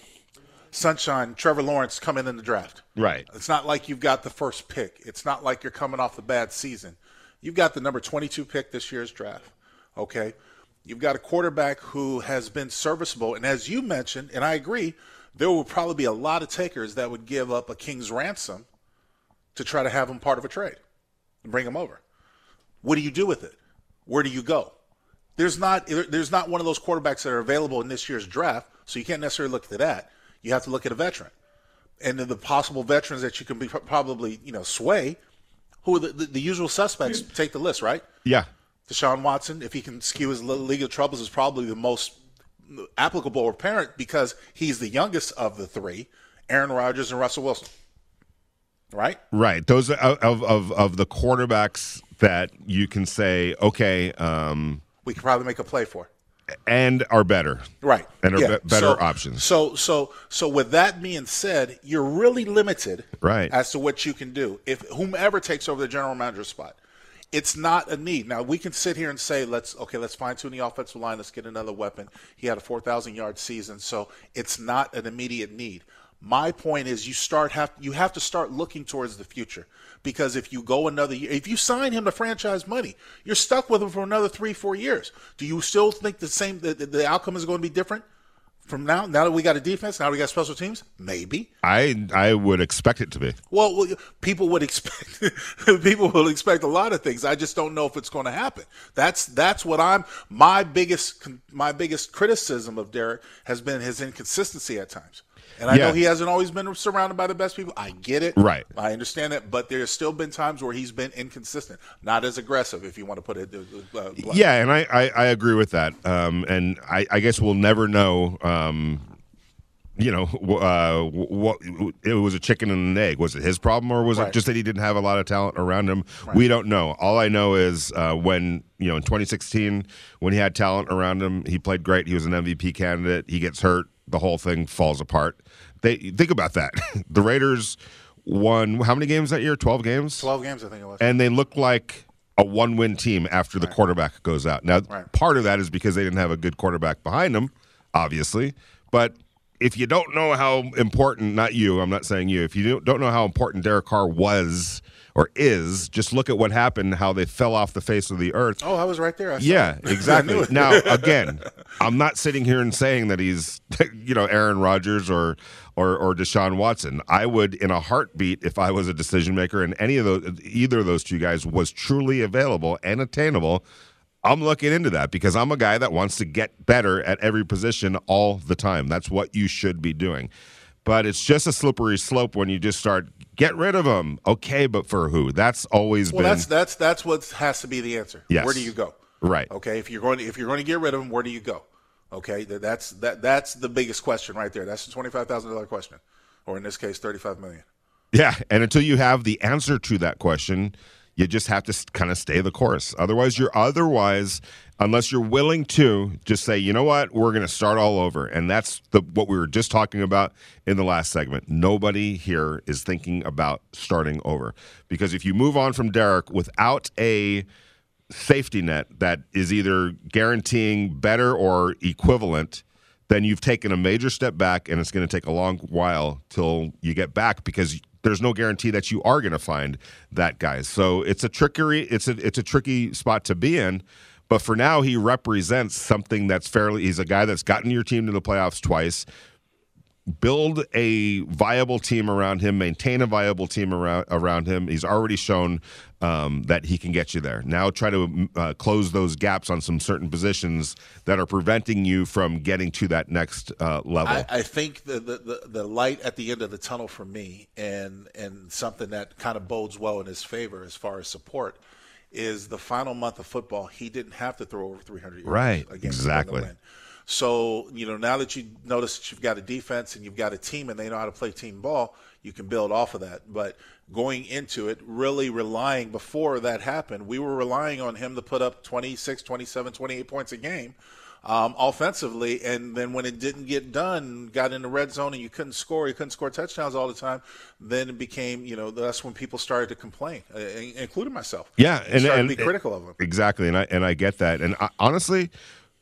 sunshine 0.78 1.34
Trevor 1.34 1.62
Lawrence 1.62 1.98
coming 1.98 2.26
in 2.26 2.36
the 2.36 2.42
draft. 2.42 2.82
right. 2.96 3.26
It's 3.34 3.48
not 3.48 3.66
like 3.66 3.88
you've 3.88 4.00
got 4.00 4.22
the 4.22 4.30
first 4.30 4.68
pick. 4.68 5.02
It's 5.04 5.24
not 5.24 5.44
like 5.44 5.62
you're 5.62 5.70
coming 5.70 6.00
off 6.00 6.16
the 6.16 6.22
bad 6.22 6.52
season. 6.52 6.96
You've 7.40 7.54
got 7.54 7.74
the 7.74 7.80
number 7.80 8.00
22 8.00 8.44
pick 8.44 8.72
this 8.72 8.90
year's 8.90 9.10
draft. 9.10 9.50
Okay. 9.96 10.34
You've 10.84 10.98
got 10.98 11.16
a 11.16 11.18
quarterback 11.18 11.80
who 11.80 12.20
has 12.20 12.48
been 12.48 12.70
serviceable. 12.70 13.34
And 13.34 13.44
as 13.44 13.68
you 13.68 13.82
mentioned, 13.82 14.30
and 14.32 14.44
I 14.44 14.54
agree, 14.54 14.94
there 15.34 15.50
will 15.50 15.64
probably 15.64 15.94
be 15.94 16.04
a 16.04 16.12
lot 16.12 16.42
of 16.42 16.48
takers 16.48 16.94
that 16.94 17.10
would 17.10 17.26
give 17.26 17.52
up 17.52 17.68
a 17.70 17.74
king's 17.74 18.10
ransom 18.10 18.64
to 19.54 19.64
try 19.64 19.82
to 19.82 19.90
have 19.90 20.08
him 20.08 20.18
part 20.18 20.38
of 20.38 20.44
a 20.44 20.48
trade 20.48 20.76
and 21.42 21.52
bring 21.52 21.66
him 21.66 21.76
over. 21.76 22.00
What 22.82 22.94
do 22.94 23.02
you 23.02 23.10
do 23.10 23.26
with 23.26 23.44
it? 23.44 23.54
Where 24.04 24.22
do 24.22 24.30
you 24.30 24.42
go? 24.42 24.72
There's 25.36 25.58
not 25.58 25.86
there's 25.86 26.32
not 26.32 26.48
one 26.48 26.60
of 26.60 26.64
those 26.64 26.80
quarterbacks 26.80 27.22
that 27.22 27.30
are 27.30 27.38
available 27.38 27.80
in 27.80 27.88
this 27.88 28.08
year's 28.08 28.26
draft, 28.26 28.68
so 28.86 28.98
you 28.98 29.04
can't 29.04 29.20
necessarily 29.20 29.52
look 29.52 29.68
to 29.68 29.78
that. 29.78 30.10
You 30.42 30.52
have 30.52 30.64
to 30.64 30.70
look 30.70 30.86
at 30.86 30.92
a 30.92 30.94
veteran, 30.94 31.30
and 32.02 32.18
then 32.18 32.28
the 32.28 32.36
possible 32.36 32.82
veterans 32.82 33.22
that 33.22 33.40
you 33.40 33.46
can 33.46 33.58
be 33.58 33.68
probably 33.68 34.40
you 34.44 34.52
know 34.52 34.62
sway. 34.62 35.16
Who 35.84 35.96
are 35.96 36.00
the, 36.00 36.08
the, 36.08 36.26
the 36.26 36.40
usual 36.40 36.68
suspects? 36.68 37.22
Take 37.22 37.52
the 37.52 37.58
list, 37.58 37.82
right? 37.82 38.02
Yeah. 38.24 38.44
Deshaun 38.88 39.22
Watson, 39.22 39.62
if 39.62 39.72
he 39.72 39.80
can 39.80 40.00
skew 40.00 40.30
his 40.30 40.42
le- 40.42 40.54
legal 40.54 40.88
troubles, 40.88 41.20
is 41.20 41.28
probably 41.28 41.64
the 41.66 41.76
most 41.76 42.12
applicable 42.96 43.42
or 43.42 43.52
parent 43.52 43.90
because 43.96 44.34
he's 44.54 44.78
the 44.78 44.88
youngest 44.88 45.32
of 45.32 45.56
the 45.56 45.66
three. 45.66 46.06
Aaron 46.48 46.72
Rodgers 46.72 47.10
and 47.10 47.20
Russell 47.20 47.44
Wilson, 47.44 47.68
right? 48.92 49.18
Right. 49.32 49.66
Those 49.66 49.90
are 49.90 49.96
of 49.96 50.42
of 50.42 50.72
of 50.72 50.96
the 50.96 51.06
quarterbacks 51.06 52.02
that 52.18 52.50
you 52.66 52.88
can 52.88 53.06
say, 53.06 53.54
okay, 53.60 54.12
um, 54.12 54.82
We 55.04 55.14
could 55.14 55.22
probably 55.22 55.46
make 55.46 55.58
a 55.58 55.64
play 55.64 55.84
for. 55.84 56.10
And 56.66 57.04
are 57.10 57.24
better. 57.24 57.60
Right. 57.80 58.06
And 58.22 58.34
are 58.34 58.40
Yeah. 58.40 58.48
be- 58.58 58.68
better 58.68 58.86
So- 58.86 58.98
options. 59.00 59.44
So 59.44 59.74
so 59.74 60.12
so 60.28 60.48
with 60.48 60.70
that 60.72 61.02
being 61.02 61.26
said, 61.26 61.78
you're 61.82 62.02
really 62.04 62.44
limited 62.44 63.04
Right. 63.20 63.50
as 63.52 63.70
to 63.72 63.78
what 63.78 64.04
you 64.06 64.14
can 64.14 64.32
do. 64.32 64.60
If 64.66 64.80
whomever 64.88 65.40
takes 65.40 65.68
over 65.68 65.80
the 65.80 65.88
general 65.88 66.14
manager 66.14 66.44
spot. 66.44 66.76
It's 67.30 67.54
not 67.54 67.90
a 67.90 67.96
need. 67.98 68.26
Now 68.26 68.40
we 68.40 68.56
can 68.56 68.72
sit 68.72 68.96
here 68.96 69.10
and 69.10 69.20
say, 69.20 69.44
let's 69.44 69.76
okay, 69.76 69.98
let's 69.98 70.14
fine 70.14 70.36
tune 70.36 70.50
the 70.52 70.60
offensive 70.60 70.98
line, 70.98 71.18
let's 71.18 71.30
get 71.30 71.44
another 71.44 71.72
weapon. 71.74 72.08
He 72.36 72.46
had 72.46 72.56
a 72.56 72.60
four 72.62 72.80
thousand 72.80 73.16
yard 73.16 73.38
season, 73.38 73.80
so 73.80 74.08
it's 74.34 74.58
not 74.58 74.94
an 74.94 75.04
immediate 75.06 75.52
need. 75.52 75.84
My 76.20 76.50
point 76.50 76.88
is, 76.88 77.06
you 77.06 77.14
start 77.14 77.52
have 77.52 77.70
you 77.80 77.92
have 77.92 78.12
to 78.14 78.20
start 78.20 78.50
looking 78.50 78.84
towards 78.84 79.16
the 79.16 79.24
future 79.24 79.66
because 80.02 80.34
if 80.34 80.52
you 80.52 80.62
go 80.62 80.88
another 80.88 81.14
year, 81.14 81.30
if 81.30 81.46
you 81.46 81.56
sign 81.56 81.92
him 81.92 82.04
to 82.06 82.12
franchise 82.12 82.66
money, 82.66 82.96
you're 83.24 83.36
stuck 83.36 83.70
with 83.70 83.82
him 83.82 83.88
for 83.88 84.02
another 84.02 84.28
three, 84.28 84.52
four 84.52 84.74
years. 84.74 85.12
Do 85.36 85.46
you 85.46 85.60
still 85.60 85.92
think 85.92 86.18
the 86.18 86.26
same? 86.26 86.58
The, 86.58 86.74
the 86.74 87.06
outcome 87.06 87.36
is 87.36 87.44
going 87.44 87.58
to 87.58 87.62
be 87.62 87.72
different 87.72 88.04
from 88.68 88.84
now? 88.84 89.06
Now 89.06 89.24
that 89.24 89.30
we 89.30 89.42
got 89.42 89.56
a 89.56 89.60
defense, 89.60 89.98
now 89.98 90.10
we 90.10 90.18
got 90.18 90.28
special 90.28 90.54
teams, 90.54 90.84
maybe. 90.98 91.50
I 91.62 92.06
I 92.12 92.34
would 92.34 92.60
expect 92.60 93.00
it 93.00 93.10
to 93.12 93.18
be. 93.18 93.34
Well, 93.50 93.76
well 93.76 93.96
people 94.20 94.48
would 94.50 94.62
expect 94.62 95.22
people 95.82 96.10
will 96.10 96.28
expect 96.28 96.62
a 96.62 96.68
lot 96.68 96.92
of 96.92 97.02
things. 97.02 97.24
I 97.24 97.34
just 97.34 97.56
don't 97.56 97.74
know 97.74 97.86
if 97.86 97.96
it's 97.96 98.10
going 98.10 98.26
to 98.26 98.32
happen. 98.32 98.64
That's 98.94 99.26
that's 99.26 99.64
what 99.64 99.80
I'm 99.80 100.04
my 100.28 100.62
biggest 100.64 101.26
my 101.50 101.72
biggest 101.72 102.12
criticism 102.12 102.78
of 102.78 102.90
Derek 102.90 103.22
has 103.44 103.60
been 103.60 103.80
his 103.80 104.00
inconsistency 104.00 104.78
at 104.78 104.90
times. 104.90 105.22
And 105.60 105.70
I 105.70 105.76
yeah. 105.76 105.88
know 105.88 105.92
he 105.92 106.02
hasn't 106.02 106.28
always 106.28 106.50
been 106.50 106.74
surrounded 106.74 107.16
by 107.16 107.26
the 107.26 107.34
best 107.34 107.56
people. 107.56 107.72
I 107.76 107.90
get 107.90 108.22
it. 108.22 108.34
Right. 108.36 108.64
I 108.76 108.92
understand 108.92 109.32
that. 109.32 109.50
But 109.50 109.68
there's 109.68 109.90
still 109.90 110.12
been 110.12 110.30
times 110.30 110.62
where 110.62 110.72
he's 110.72 110.92
been 110.92 111.10
inconsistent, 111.12 111.80
not 112.02 112.24
as 112.24 112.38
aggressive, 112.38 112.84
if 112.84 112.96
you 112.96 113.06
want 113.06 113.18
to 113.18 113.22
put 113.22 113.36
it. 113.36 113.54
Uh, 113.54 113.98
uh 113.98 114.12
yeah, 114.32 114.54
and 114.54 114.70
I, 114.70 114.86
I, 114.90 115.08
I, 115.08 115.24
agree 115.26 115.54
with 115.54 115.70
that. 115.70 115.94
Um, 116.06 116.44
and 116.48 116.78
I, 116.88 117.06
I, 117.10 117.20
guess 117.20 117.40
we'll 117.40 117.54
never 117.54 117.88
know. 117.88 118.38
Um, 118.42 119.00
you 119.98 120.12
know, 120.12 120.24
uh, 120.58 121.02
what 121.10 121.58
it 122.04 122.14
was 122.14 122.32
a 122.32 122.38
chicken 122.38 122.70
and 122.70 122.96
an 122.96 123.02
egg. 123.02 123.18
Was 123.18 123.34
it 123.34 123.42
his 123.42 123.58
problem, 123.58 123.90
or 123.90 124.04
was 124.04 124.18
right. 124.18 124.28
it 124.28 124.32
just 124.32 124.46
that 124.46 124.54
he 124.54 124.62
didn't 124.62 124.80
have 124.80 124.94
a 124.94 125.00
lot 125.00 125.18
of 125.18 125.26
talent 125.26 125.58
around 125.58 125.90
him? 125.90 126.04
Right. 126.24 126.36
We 126.36 126.46
don't 126.46 126.68
know. 126.68 126.94
All 127.00 127.18
I 127.18 127.28
know 127.28 127.56
is 127.56 127.92
uh, 127.96 128.14
when 128.14 128.62
you 128.78 128.86
know 128.86 128.96
in 128.96 129.02
2016, 129.02 129.86
when 130.20 130.32
he 130.32 130.38
had 130.38 130.54
talent 130.54 130.88
around 130.90 131.20
him, 131.20 131.44
he 131.46 131.58
played 131.58 131.82
great. 131.82 132.06
He 132.06 132.14
was 132.14 132.26
an 132.26 132.32
MVP 132.32 132.74
candidate. 132.74 133.24
He 133.28 133.40
gets 133.40 133.60
hurt 133.60 133.86
the 134.10 134.18
whole 134.18 134.38
thing 134.38 134.66
falls 134.66 135.00
apart. 135.00 135.40
They 135.82 135.96
think 135.96 136.30
about 136.30 136.54
that. 136.54 136.74
the 137.10 137.22
Raiders 137.22 137.76
won 138.24 138.80
how 138.80 138.94
many 138.94 139.06
games 139.06 139.30
that 139.30 139.42
year? 139.42 139.56
Twelve 139.56 139.82
games. 139.82 140.18
Twelve 140.18 140.42
games, 140.42 140.64
I 140.64 140.68
think 140.68 140.82
it 140.82 140.86
was. 140.86 141.00
And 141.00 141.20
they 141.20 141.28
look 141.28 141.56
like 141.56 142.04
a 142.36 142.44
one-win 142.44 142.96
team 142.96 143.26
after 143.30 143.58
the 143.58 143.66
right. 143.66 143.74
quarterback 143.74 144.22
goes 144.22 144.46
out. 144.46 144.64
Now, 144.64 144.80
right. 144.88 145.10
part 145.12 145.36
of 145.36 145.44
that 145.44 145.58
is 145.58 145.70
because 145.70 145.96
they 145.96 146.04
didn't 146.04 146.20
have 146.20 146.30
a 146.30 146.36
good 146.36 146.56
quarterback 146.56 147.02
behind 147.02 147.34
them, 147.34 147.50
obviously. 147.94 148.54
But 148.92 149.16
if 149.60 149.76
you 149.76 149.88
don't 149.88 150.14
know 150.14 150.34
how 150.34 150.70
important, 150.76 151.34
not 151.34 151.54
you, 151.54 151.80
I'm 151.80 151.90
not 151.90 152.04
saying 152.04 152.28
you, 152.28 152.44
if 152.44 152.54
you 152.54 152.80
don't 152.80 153.00
know 153.00 153.10
how 153.10 153.24
important 153.24 153.64
Derek 153.64 153.86
Carr 153.86 154.06
was 154.06 154.82
or 155.18 155.30
is, 155.34 155.88
just 155.88 156.12
look 156.12 156.30
at 156.30 156.38
what 156.38 156.52
happened, 156.52 156.94
how 156.94 157.12
they 157.12 157.24
fell 157.24 157.52
off 157.52 157.72
the 157.72 157.80
face 157.80 158.08
of 158.12 158.20
the 158.20 158.32
earth. 158.34 158.60
Oh, 158.62 158.76
I 158.76 158.84
was 158.84 159.00
right 159.00 159.16
there. 159.16 159.36
yeah, 159.40 159.76
exactly. 159.84 160.46
now, 160.48 160.78
again, 160.86 161.40
I'm 161.80 161.98
not 161.98 162.16
sitting 162.16 162.44
here 162.44 162.60
and 162.60 162.72
saying 162.72 163.08
that 163.08 163.18
he's, 163.18 163.60
you 163.92 164.14
know, 164.14 164.26
Aaron 164.26 164.60
Rodgers 164.60 165.10
or 165.10 165.36
or 165.74 165.96
or 165.96 166.14
Deshaun 166.14 166.56
Watson. 166.56 167.02
I 167.08 167.26
would, 167.26 167.54
in 167.54 167.72
a 167.72 167.80
heartbeat, 167.80 168.44
if 168.44 168.60
I 168.60 168.70
was 168.70 168.86
a 168.86 168.94
decision 168.94 169.34
maker 169.34 169.64
and 169.64 169.74
any 169.80 169.96
of 169.96 170.04
those, 170.04 170.40
either 170.44 170.78
of 170.78 170.86
those 170.86 171.02
two 171.02 171.18
guys 171.18 171.44
was 171.44 171.72
truly 171.72 172.20
available 172.20 172.78
and 172.84 173.00
attainable. 173.00 173.64
I'm 174.22 174.40
looking 174.40 174.72
into 174.72 174.90
that 174.90 175.10
because 175.10 175.34
I'm 175.34 175.50
a 175.50 175.56
guy 175.56 175.78
that 175.78 175.92
wants 175.92 176.16
to 176.18 176.24
get 176.26 176.64
better 176.64 177.02
at 177.02 177.18
every 177.18 177.44
position 177.44 177.96
all 178.06 178.36
the 178.36 178.54
time. 178.54 178.86
That's 178.86 179.10
what 179.10 179.34
you 179.34 179.48
should 179.48 179.82
be 179.82 179.92
doing. 179.92 180.30
But 180.84 181.04
it's 181.04 181.22
just 181.22 181.46
a 181.46 181.52
slippery 181.52 181.98
slope 181.98 182.34
when 182.34 182.48
you 182.48 182.58
just 182.58 182.78
start 182.78 183.08
Get 183.38 183.54
rid 183.54 183.76
of 183.76 183.84
them. 183.84 184.18
Okay, 184.26 184.66
but 184.66 184.88
for 184.88 185.08
who? 185.08 185.30
That's 185.30 185.64
always 185.66 186.12
well, 186.12 186.24
been. 186.24 186.30
that's 186.30 186.46
that's 186.46 186.74
that's 186.74 187.04
what 187.04 187.24
has 187.26 187.60
to 187.60 187.68
be 187.68 187.80
the 187.80 187.96
answer. 187.96 188.24
Yes. 188.28 188.44
Where 188.44 188.52
do 188.52 188.60
you 188.60 188.72
go? 188.72 188.96
Right. 189.20 189.48
Okay. 189.48 189.78
If 189.78 189.90
you're 189.90 190.02
going 190.02 190.18
to, 190.18 190.24
if 190.24 190.36
you're 190.36 190.48
going 190.48 190.58
to 190.58 190.64
get 190.64 190.80
rid 190.80 190.92
of 190.92 191.00
them, 191.00 191.08
where 191.08 191.22
do 191.22 191.30
you 191.30 191.40
go? 191.40 191.62
Okay. 192.12 192.42
That's 192.42 192.90
that 192.90 193.22
that's 193.22 193.54
the 193.54 193.68
biggest 193.68 194.02
question 194.02 194.34
right 194.34 194.52
there. 194.52 194.64
That's 194.64 194.86
the 194.86 194.92
twenty 194.92 195.10
five 195.10 195.28
thousand 195.28 195.52
dollar 195.52 195.66
question, 195.66 195.98
or 196.46 196.56
in 196.56 196.64
this 196.64 196.76
case, 196.76 196.98
thirty 196.98 197.20
five 197.20 197.38
million. 197.38 197.62
Yeah, 198.10 198.34
and 198.50 198.64
until 198.64 198.82
you 198.82 198.96
have 198.96 199.22
the 199.22 199.40
answer 199.40 199.78
to 199.78 199.98
that 199.98 200.18
question, 200.18 200.74
you 201.18 201.26
just 201.26 201.48
have 201.48 201.64
to 201.64 201.84
kind 201.92 202.12
of 202.12 202.16
stay 202.16 202.40
the 202.40 202.52
course. 202.52 202.94
Otherwise, 202.96 203.38
you're 203.38 203.50
otherwise 203.56 204.40
unless 204.78 205.10
you're 205.10 205.20
willing 205.20 205.64
to 205.64 206.12
just 206.24 206.44
say, 206.44 206.56
you 206.56 206.72
know 206.72 206.84
what, 206.84 207.12
we're 207.12 207.32
going 207.32 207.42
to 207.42 207.52
start 207.52 207.76
all 207.76 207.98
over, 207.98 208.26
and 208.26 208.48
that's 208.48 208.80
the 208.92 209.00
what 209.14 209.28
we 209.28 209.36
were 209.36 209.48
just 209.48 209.72
talking 209.72 210.00
about 210.00 210.32
in 210.64 210.76
the 210.76 210.84
last 210.84 211.10
segment. 211.10 211.48
Nobody 211.48 212.16
here 212.16 212.62
is 212.68 212.84
thinking 212.84 213.26
about 213.26 213.62
starting 213.72 214.20
over 214.24 214.54
because 214.86 215.12
if 215.12 215.24
you 215.24 215.34
move 215.34 215.56
on 215.56 215.72
from 215.72 215.90
Derek 215.90 216.30
without 216.30 216.88
a 216.96 217.44
safety 218.10 218.62
net 218.62 218.86
that 219.00 219.18
is 219.34 219.52
either 219.52 219.90
guaranteeing 220.12 220.98
better 220.98 221.34
or 221.34 221.74
equivalent 221.82 222.62
then 223.08 223.24
you've 223.24 223.40
taken 223.40 223.70
a 223.70 223.76
major 223.76 224.08
step 224.08 224.38
back 224.38 224.68
and 224.68 224.80
it's 224.80 224.90
going 224.90 225.06
to 225.06 225.14
take 225.14 225.26
a 225.26 225.32
long 225.32 225.58
while 225.58 226.22
till 226.30 226.72
you 226.80 226.94
get 226.94 227.12
back 227.12 227.44
because 227.44 227.80
there's 228.02 228.22
no 228.22 228.32
guarantee 228.32 228.70
that 228.70 228.90
you 228.90 229.02
are 229.02 229.20
going 229.20 229.32
to 229.32 229.38
find 229.38 229.78
that 230.12 230.38
guy. 230.38 230.62
So 230.62 231.02
it's 231.02 231.24
a 231.24 231.28
trickery. 231.28 231.82
It's 231.82 232.08
a 232.08 232.12
it's 232.24 232.38
a 232.38 232.42
tricky 232.42 232.92
spot 232.94 233.24
to 233.24 233.34
be 233.34 233.58
in. 233.58 233.82
But 234.28 234.42
for 234.42 234.54
now, 234.54 234.82
he 234.82 234.96
represents 234.96 235.74
something 235.74 236.26
that's 236.26 236.46
fairly. 236.46 236.82
He's 236.82 236.98
a 236.98 237.04
guy 237.04 237.24
that's 237.24 237.42
gotten 237.42 237.70
your 237.70 237.82
team 237.82 238.06
to 238.06 238.12
the 238.12 238.20
playoffs 238.20 238.60
twice 238.60 239.06
build 240.08 240.64
a 240.74 241.20
viable 241.20 241.78
team 241.78 242.08
around 242.10 242.40
him, 242.40 242.58
maintain 242.58 243.02
a 243.02 243.06
viable 243.06 243.46
team 243.46 243.72
around 243.74 244.06
around 244.10 244.46
him. 244.46 244.68
He's 244.68 244.84
already 244.84 245.16
shown 245.16 245.60
um, 246.00 246.44
that 246.44 246.66
he 246.66 246.78
can 246.78 246.92
get 246.92 247.14
you 247.14 247.20
there. 247.20 247.42
Now 247.44 247.70
try 247.70 247.90
to 247.90 248.28
uh, 248.36 248.54
close 248.54 248.92
those 248.92 249.16
gaps 249.16 249.50
on 249.50 249.60
some 249.60 249.80
certain 249.80 250.08
positions 250.10 250.76
that 251.04 251.18
are 251.18 251.26
preventing 251.26 251.84
you 251.84 252.06
from 252.06 252.38
getting 252.40 252.70
to 252.72 252.88
that 252.88 253.10
next 253.10 253.52
uh, 253.60 253.82
level. 253.84 254.16
I, 254.16 254.26
I 254.28 254.42
think 254.42 254.84
the, 254.84 255.00
the, 255.00 255.42
the 255.46 255.64
light 255.64 256.00
at 256.02 256.16
the 256.16 256.30
end 256.30 256.42
of 256.42 256.50
the 256.50 256.58
tunnel 256.58 256.88
for 256.88 257.04
me, 257.04 257.48
and 257.56 258.08
and 258.14 258.50
something 258.52 258.90
that 258.90 259.18
kind 259.18 259.36
of 259.36 259.48
bodes 259.48 259.78
well 259.78 260.00
in 260.00 260.06
his 260.06 260.22
favor 260.22 260.62
as 260.64 260.74
far 260.74 260.98
as 260.98 261.08
support. 261.08 261.58
Is 262.10 262.48
the 262.48 262.56
final 262.56 262.94
month 262.94 263.18
of 263.18 263.26
football? 263.26 263.66
He 263.66 263.90
didn't 263.90 264.12
have 264.12 264.38
to 264.38 264.46
throw 264.46 264.68
over 264.68 264.80
300 264.80 265.16
yards. 265.16 265.28
Right, 265.28 265.66
exactly. 265.70 266.42
So, 267.10 267.70
you 267.72 267.86
know, 267.86 267.96
now 267.96 268.18
that 268.18 268.36
you 268.36 268.48
notice 268.66 268.98
that 268.98 269.10
you've 269.10 269.22
got 269.22 269.38
a 269.38 269.40
defense 269.40 269.96
and 269.96 270.04
you've 270.04 270.14
got 270.14 270.34
a 270.34 270.36
team 270.36 270.68
and 270.68 270.78
they 270.78 270.90
know 270.90 270.98
how 270.98 271.06
to 271.06 271.10
play 271.10 271.30
team 271.30 271.62
ball, 271.62 271.96
you 272.22 272.34
can 272.34 272.48
build 272.48 272.70
off 272.70 272.92
of 272.92 273.00
that. 273.00 273.22
But 273.32 273.56
going 273.94 274.26
into 274.26 274.68
it, 274.68 274.78
really 274.86 275.30
relying 275.30 275.88
before 275.88 276.38
that 276.40 276.60
happened, 276.60 277.06
we 277.06 277.18
were 277.18 277.34
relying 277.34 277.80
on 277.80 277.94
him 277.94 278.14
to 278.14 278.20
put 278.20 278.42
up 278.42 278.62
26, 278.62 279.22
27, 279.22 279.72
28 279.72 280.06
points 280.06 280.32
a 280.32 280.36
game 280.36 280.74
um, 281.24 281.54
offensively. 281.58 282.44
And 282.44 282.76
then 282.76 282.92
when 282.92 283.06
it 283.06 283.18
didn't 283.18 283.46
get 283.46 283.72
done, 283.72 284.28
got 284.30 284.52
in 284.52 284.60
the 284.60 284.68
red 284.68 284.92
zone 284.92 285.14
and 285.14 285.22
you 285.22 285.30
couldn't 285.30 285.54
score, 285.54 285.88
you 285.88 285.94
couldn't 285.94 286.10
score 286.10 286.28
touchdowns 286.28 286.74
all 286.74 286.88
the 286.88 286.92
time, 286.92 287.22
then 287.58 287.88
it 287.88 287.96
became, 287.96 288.44
you 288.44 288.54
know, 288.54 288.70
that's 288.70 289.02
when 289.02 289.14
people 289.14 289.38
started 289.38 289.70
to 289.70 289.74
complain, 289.74 290.24
uh, 290.34 290.40
including 290.76 291.14
myself. 291.14 291.50
Yeah. 291.56 291.82
And, 291.86 292.04
and, 292.04 292.06
and 292.06 292.28
be 292.28 292.36
critical 292.36 292.74
of 292.74 292.82
him. 292.82 292.94
Exactly. 293.00 293.48
And 293.48 293.56
I, 293.56 293.66
and 293.70 293.82
I 293.82 293.94
get 293.94 294.18
that. 294.18 294.42
And 294.42 294.56
I, 294.60 294.68
honestly, 294.78 295.30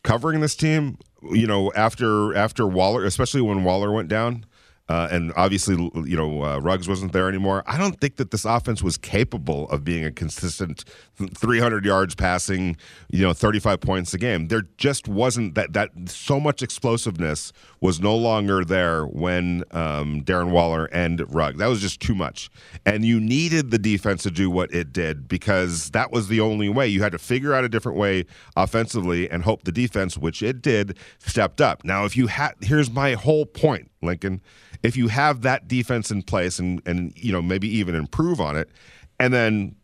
covering 0.07 0.41
this 0.41 0.55
team, 0.55 0.99
you 1.33 1.47
know, 1.47 1.73
after 1.75 2.35
after 2.35 2.67
Waller, 2.67 3.05
especially 3.05 3.41
when 3.43 3.65
Waller 3.65 3.93
went 3.93 4.09
down, 4.09 4.47
uh, 4.89 5.09
and 5.11 5.33
obviously, 5.37 5.75
you 6.05 6.17
know, 6.17 6.45
uh, 6.45 6.59
Ruggs 6.59 6.89
wasn't 6.89 7.13
there 7.13 7.29
anymore. 7.29 7.65
I 7.67 7.77
don't 7.77 8.01
think 8.01 8.17
that 8.17 8.31
this 8.31 8.45
offense 8.45 8.83
was 8.83 8.97
capable 8.97 9.69
of 9.71 9.83
being 9.83 10.05
a 10.05 10.13
consistent 10.13 10.85
300 11.17 11.85
yards 11.85 12.15
passing, 12.15 12.77
you 13.11 13.23
know, 13.23 13.33
35 13.33 13.81
points 13.81 14.15
a 14.15 14.19
game. 14.19 14.47
There 14.47 14.63
just 14.77 15.09
wasn't 15.09 15.57
that 15.57 15.73
that 15.73 15.91
so 16.07 16.39
much 16.39 16.63
explosiveness 16.63 17.53
was 17.81 18.01
no 18.01 18.15
longer 18.17 18.65
there 18.65 19.07
when 19.07 19.65
um, 19.73 20.23
Darren 20.23 20.51
Waller 20.51 20.87
and 20.93 21.23
Ruggs. 21.35 21.59
That 21.59 21.67
was 21.67 21.81
just 21.81 22.01
too 22.01 22.15
much, 22.15 22.49
and 22.85 23.05
you 23.05 23.19
needed 23.19 23.73
the 23.73 23.79
defense 23.79 24.23
to 24.23 24.31
do 24.31 24.51
what 24.51 24.73
it 24.73 24.93
did 24.93 25.27
because 25.27 25.91
that 25.91 26.13
was 26.13 26.29
the 26.29 26.41
only 26.41 26.69
way. 26.69 26.87
You 26.87 27.03
had 27.03 27.13
to 27.13 27.19
figure 27.19 27.55
out 27.55 27.65
a 27.65 27.69
different 27.69 27.99
way 27.99 28.25
offensively 28.57 29.29
and 29.29 29.43
hope 29.43 29.65
the 29.65 29.73
defense, 29.73 30.17
which 30.17 30.43
it 30.43 30.63
did, 30.63 30.97
stepped 31.19 31.61
up. 31.61 31.85
Now, 31.85 32.05
if 32.05 32.17
you 32.17 32.29
had, 32.29 32.53
here's 32.61 32.91
my 32.91 33.15
whole 33.15 33.47
point, 33.47 33.91
Lincoln 34.03 34.41
if 34.83 34.97
you 34.97 35.09
have 35.09 35.43
that 35.43 35.69
defense 35.69 36.11
in 36.11 36.23
place 36.23 36.59
and 36.59 36.81
and 36.87 37.13
you 37.17 37.33
know 37.33 37.43
maybe 37.43 37.69
even 37.69 37.95
improve 37.95 38.41
on 38.41 38.57
it, 38.57 38.71
and 39.19 39.33
then 39.33 39.77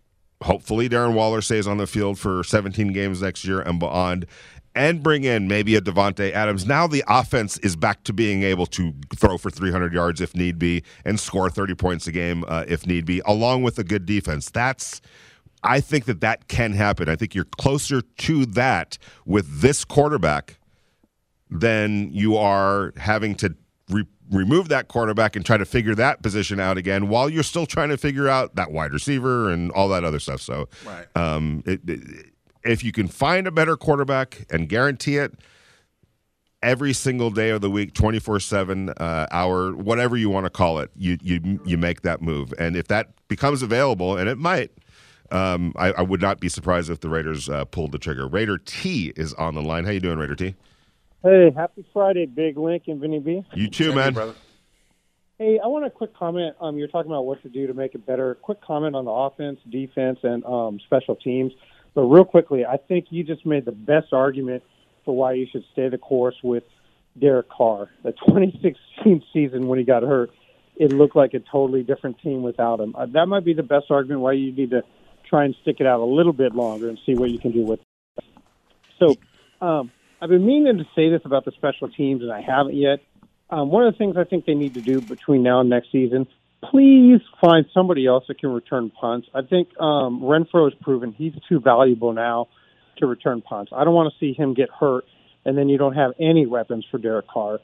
hopefully 0.43 0.89
Darren 0.89 1.15
Waller 1.15 1.41
stays 1.41 1.67
on 1.67 1.79
the 1.79 1.87
field 1.87 2.19
for 2.19 2.43
17 2.43 2.93
games 2.93 3.23
next 3.23 3.45
year 3.45 3.61
and 3.61 3.79
beyond, 3.79 4.27
and 4.75 5.03
bring 5.03 5.25
in 5.25 5.49
maybe 5.49 5.77
a 5.77 5.81
Davante 5.81 6.33
Adams. 6.33 6.67
Now 6.67 6.87
the 6.87 7.05
offense 7.09 7.59
is 7.59 7.77
back 7.77 8.05
to 8.05 8.13
being 8.13 8.43
able 8.43 8.67
to 8.67 8.93
throw 9.15 9.39
for 9.39 9.51
300 9.51 9.93
yards 9.93 10.21
if 10.21 10.35
need 10.35 10.59
be 10.59 10.83
and 11.05 11.19
score 11.19 11.51
30 11.51 11.75
points 11.75 12.07
a 12.07 12.13
game 12.13 12.45
uh, 12.49 12.65
if 12.67 12.87
need 12.87 13.07
be, 13.07 13.21
along 13.27 13.63
with 13.63 13.79
a 13.79 13.85
good 13.85 14.07
defense. 14.07 14.51
That's 14.51 15.01
I 15.65 15.81
think 15.81 16.07
that 16.07 16.21
that 16.23 16.49
can 16.49 16.73
happen. 16.73 17.09
I 17.09 17.15
think 17.15 17.35
you're 17.37 17.45
closer 17.45 18.03
to 18.03 18.47
that 18.47 18.99
with 19.25 19.61
this 19.61 19.85
quarterback 19.85 20.59
than 21.49 22.11
you 22.13 22.37
are 22.37 22.93
having 22.97 23.35
to 23.37 23.55
re- 23.93 24.07
remove 24.31 24.69
that 24.69 24.89
quarterback 24.89 25.37
and 25.37 25.45
try 25.45 25.57
to 25.57 25.65
figure 25.65 25.95
that 25.95 26.23
position 26.23 26.59
out 26.59 26.79
again 26.79 27.09
while 27.09 27.29
you're 27.29 27.43
still 27.43 27.67
trying 27.67 27.91
to 27.91 27.97
figure 27.97 28.29
out 28.29 28.55
that 28.57 28.73
wide 28.73 28.93
receiver 28.93 29.51
and 29.51 29.71
all 29.73 29.89
that 29.89 30.05
other 30.05 30.19
stuff. 30.19 30.41
So, 30.41 30.69
right. 30.85 31.07
um, 31.15 31.63
it, 31.67 31.81
it, 31.89 32.27
if 32.65 32.83
you 32.85 32.93
can 32.93 33.09
find 33.09 33.47
a 33.47 33.51
better 33.51 33.77
quarterback 33.77 34.47
and 34.51 34.69
guarantee 34.69 35.17
it, 35.17 35.35
every 36.63 36.93
single 36.93 37.31
day 37.31 37.51
of 37.51 37.61
the 37.61 37.71
week, 37.71 37.93
twenty 37.93 38.19
four 38.19 38.39
seven 38.41 38.91
uh, 38.91 39.27
hour, 39.31 39.75
whatever 39.75 40.17
you 40.17 40.31
want 40.31 40.47
to 40.47 40.51
call 40.51 40.79
it. 40.79 40.91
You 40.97 41.19
you 41.23 41.61
you 41.65 41.77
make 41.77 42.03
that 42.03 42.23
move, 42.23 42.55
and 42.59 42.77
if 42.77 42.89
that 42.89 43.11
becomes 43.29 43.63
available, 43.63 44.17
and 44.17 44.29
it 44.29 44.39
might. 44.39 44.71
Um, 45.31 45.73
I, 45.77 45.93
I 45.93 46.03
would 46.03 46.21
not 46.21 46.41
be 46.41 46.51
surprised 46.51 46.91
if 46.91 47.01
the 47.01 47.09
Raiders 47.09 47.49
uh, 47.49 47.65
pulled 47.65 47.93
the 47.93 47.99
trigger. 47.99 48.29
Raider 48.29 48.59
T 48.59 49.15
is 49.17 49.33
on 49.35 49.55
the 49.55 49.63
line. 49.63 49.87
How 49.87 49.91
you 49.91 49.99
doing, 49.99 50.19
Raider 50.19 50.35
T? 50.37 50.55
Hey, 51.23 51.53
happy 51.55 51.85
Friday, 51.93 52.27
Big 52.27 52.59
Link 52.59 52.85
and 52.89 53.01
Vinny 53.01 53.21
B. 53.21 53.45
You 53.55 53.69
too, 53.69 53.93
Thank 53.93 53.97
man. 53.97 54.07
you, 54.09 54.13
brother. 54.13 54.35
Hey, 55.39 55.61
I 55.63 55.69
want 55.69 55.85
a 55.85 55.91
quick 55.91 56.17
comment. 56.17 56.57
Um, 56.61 56.77
you're 56.77 56.89
talking 56.89 57.13
about 57.13 57.27
what 57.27 57.41
to 57.43 57.49
do 57.49 57.69
to 57.69 57.75
make 57.75 57.95
it 57.95 58.05
better. 58.05 58.35
Quick 58.43 58.61
comment 58.61 58.97
on 58.97 59.05
the 59.05 59.13
offense, 59.13 59.61
defense, 59.71 60.19
and 60.25 60.45
um, 60.45 60.81
special 60.85 61.15
teams. 61.15 61.53
But 61.95 62.03
real 62.03 62.25
quickly, 62.25 62.67
I 62.67 62.77
think 62.77 63.07
you 63.11 63.23
just 63.23 63.47
made 63.47 63.65
the 63.65 63.73
best 63.73 64.13
argument 64.13 64.65
for 65.05 65.15
why 65.15 65.35
you 65.35 65.47
should 65.51 65.65
stay 65.73 65.89
the 65.89 65.99
course 65.99 66.35
with 66.43 66.65
Derek 67.21 67.49
Carr. 67.49 67.89
The 68.03 68.13
2016 68.27 69.23
season 69.33 69.69
when 69.69 69.79
he 69.79 69.85
got 69.85 70.03
hurt, 70.03 70.33
it 70.75 70.93
looked 70.93 71.15
like 71.15 71.35
a 71.35 71.41
totally 71.41 71.85
different 71.85 72.19
team 72.21 72.43
without 72.43 72.81
him. 72.81 72.97
Uh, 72.97 73.07
that 73.07 73.27
might 73.27 73.45
be 73.45 73.55
the 73.55 73.63
best 73.63 73.87
argument 73.91 74.23
why 74.23 74.33
you 74.33 74.51
need 74.51 74.71
to 74.71 74.83
try 75.29 75.45
and 75.45 75.55
stick 75.63 75.77
it 75.79 75.87
out 75.87 76.01
a 76.01 76.05
little 76.05 76.33
bit 76.33 76.53
longer 76.53 76.89
and 76.89 76.99
see 77.07 77.15
what 77.15 77.31
you 77.31 77.39
can 77.39 77.53
do 77.53 77.63
with. 77.63 77.79
It. 78.19 78.25
So, 78.99 79.15
um, 79.65 79.93
I've 80.23 80.29
been 80.29 80.47
meaning 80.47 80.79
to 80.79 80.85
say 80.95 81.11
this 81.11 81.23
about 81.25 81.45
the 81.45 81.51
special 81.51 81.89
teams, 81.89 82.23
and 82.23 82.31
I 82.31 82.41
haven't 82.41 82.77
yet. 82.77 83.01
Um, 83.51 83.73
one 83.73 83.85
of 83.85 83.93
the 83.93 83.99
things 83.99 84.17
I 84.17 84.23
think 84.23 84.47
they 84.47 84.55
need 84.55 84.75
to 84.75 84.81
do 84.81 85.01
between 85.01 85.43
now 85.43 85.59
and 85.59 85.69
next 85.69 85.91
season, 85.91 86.29
please 86.63 87.21
find 87.41 87.67
somebody 87.75 88.07
else 88.07 88.23
that 88.29 88.39
can 88.39 88.51
return 88.51 88.91
punts. 88.91 89.27
I 89.35 89.43
think 89.43 89.77
um, 89.81 90.21
Renfrow 90.21 90.71
has 90.71 90.79
proven 90.81 91.11
he's 91.11 91.33
too 91.49 91.59
valuable 91.59 92.13
now 92.13 92.47
to 92.99 93.07
return 93.09 93.43
punts. 93.43 93.73
I 93.75 93.83
don't 93.83 93.95
want 93.95 94.13
to 94.13 94.19
see 94.21 94.33
him 94.33 94.55
get 94.55 94.69
hurt, 94.71 95.05
and 95.45 95.59
then 95.59 95.69
you 95.69 95.77
don't 95.77 95.95
have 95.95 96.13
any 96.21 96.47
weapons 96.47 96.87
for 96.89 96.99
Derek 96.99 97.27
Carr. 97.27 97.59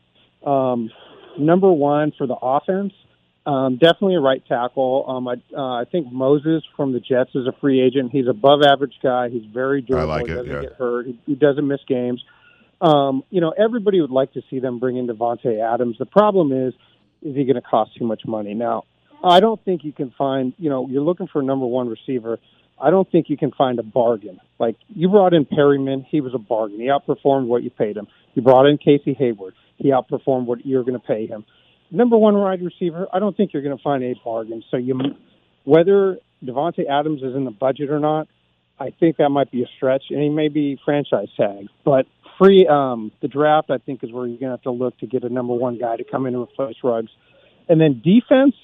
Um, 0.44 0.90
number 1.38 1.70
one 1.70 2.12
for 2.18 2.26
the 2.26 2.34
offense, 2.42 2.92
um, 3.46 3.76
definitely 3.76 4.16
a 4.16 4.20
right 4.20 4.42
tackle. 4.48 5.04
Um, 5.06 5.28
I, 5.28 5.34
uh, 5.56 5.82
I 5.82 5.84
think 5.84 6.12
Moses 6.12 6.64
from 6.76 6.92
the 6.92 6.98
Jets 6.98 7.30
is 7.36 7.46
a 7.46 7.52
free 7.60 7.80
agent. 7.80 8.10
He's 8.10 8.26
above 8.26 8.62
average 8.62 8.94
guy. 9.00 9.28
He's 9.28 9.44
very 9.44 9.80
durable. 9.80 10.08
like 10.08 10.26
he 10.26 10.34
doesn't 10.34 10.52
yeah. 10.52 10.60
get 10.62 10.72
hurt. 10.72 11.06
He, 11.06 11.20
he 11.24 11.34
doesn't 11.36 11.66
miss 11.66 11.80
games. 11.86 12.20
Um, 12.80 13.22
you 13.30 13.40
know, 13.40 13.50
everybody 13.50 14.00
would 14.00 14.10
like 14.10 14.32
to 14.34 14.42
see 14.50 14.60
them 14.60 14.78
bring 14.78 14.96
in 14.96 15.06
Davante 15.06 15.60
Adams. 15.60 15.96
The 15.98 16.06
problem 16.06 16.52
is, 16.52 16.74
is 17.22 17.34
he 17.34 17.44
going 17.44 17.56
to 17.56 17.62
cost 17.62 17.96
too 17.98 18.04
much 18.06 18.22
money? 18.26 18.54
Now, 18.54 18.84
I 19.22 19.40
don't 19.40 19.62
think 19.64 19.84
you 19.84 19.92
can 19.92 20.12
find. 20.16 20.52
You 20.58 20.70
know, 20.70 20.86
you're 20.88 21.02
looking 21.02 21.26
for 21.26 21.40
a 21.40 21.44
number 21.44 21.66
one 21.66 21.88
receiver. 21.88 22.38
I 22.80 22.90
don't 22.90 23.10
think 23.10 23.28
you 23.28 23.36
can 23.36 23.50
find 23.50 23.78
a 23.78 23.82
bargain. 23.82 24.40
Like 24.58 24.76
you 24.88 25.08
brought 25.08 25.34
in 25.34 25.44
Perryman, 25.44 26.06
he 26.08 26.20
was 26.20 26.34
a 26.34 26.38
bargain. 26.38 26.78
He 26.78 26.86
outperformed 26.86 27.46
what 27.46 27.62
you 27.62 27.70
paid 27.70 27.96
him. 27.96 28.06
You 28.34 28.42
brought 28.42 28.66
in 28.66 28.78
Casey 28.78 29.14
Hayward, 29.14 29.54
he 29.76 29.90
outperformed 29.90 30.46
what 30.46 30.64
you're 30.64 30.84
going 30.84 30.98
to 30.98 31.04
pay 31.04 31.26
him. 31.26 31.44
Number 31.90 32.16
one 32.16 32.36
wide 32.36 32.62
receiver, 32.62 33.08
I 33.12 33.18
don't 33.18 33.36
think 33.36 33.52
you're 33.52 33.62
going 33.62 33.76
to 33.76 33.82
find 33.82 34.04
a 34.04 34.14
bargain. 34.24 34.62
So 34.70 34.76
you, 34.76 34.96
whether 35.64 36.18
Davante 36.44 36.88
Adams 36.88 37.22
is 37.22 37.34
in 37.34 37.44
the 37.44 37.50
budget 37.50 37.90
or 37.90 37.98
not, 37.98 38.28
I 38.80 38.90
think 38.90 39.16
that 39.16 39.30
might 39.30 39.50
be 39.50 39.62
a 39.62 39.66
stretch, 39.76 40.04
and 40.10 40.22
he 40.22 40.28
may 40.28 40.48
be 40.48 40.78
franchise 40.84 41.28
tag. 41.36 41.68
But 41.84 42.06
free 42.38 42.66
um, 42.66 43.12
the 43.20 43.28
draft, 43.28 43.70
I 43.70 43.78
think, 43.78 44.04
is 44.04 44.12
where 44.12 44.26
you're 44.26 44.38
going 44.38 44.50
to 44.50 44.56
have 44.56 44.62
to 44.62 44.70
look 44.70 44.96
to 44.98 45.06
get 45.06 45.24
a 45.24 45.28
number 45.28 45.54
one 45.54 45.78
guy 45.78 45.96
to 45.96 46.04
come 46.04 46.26
in 46.26 46.34
and 46.34 46.42
replace 46.42 46.76
Ruggs. 46.82 47.10
And 47.68 47.80
then 47.80 48.00
defense, 48.04 48.54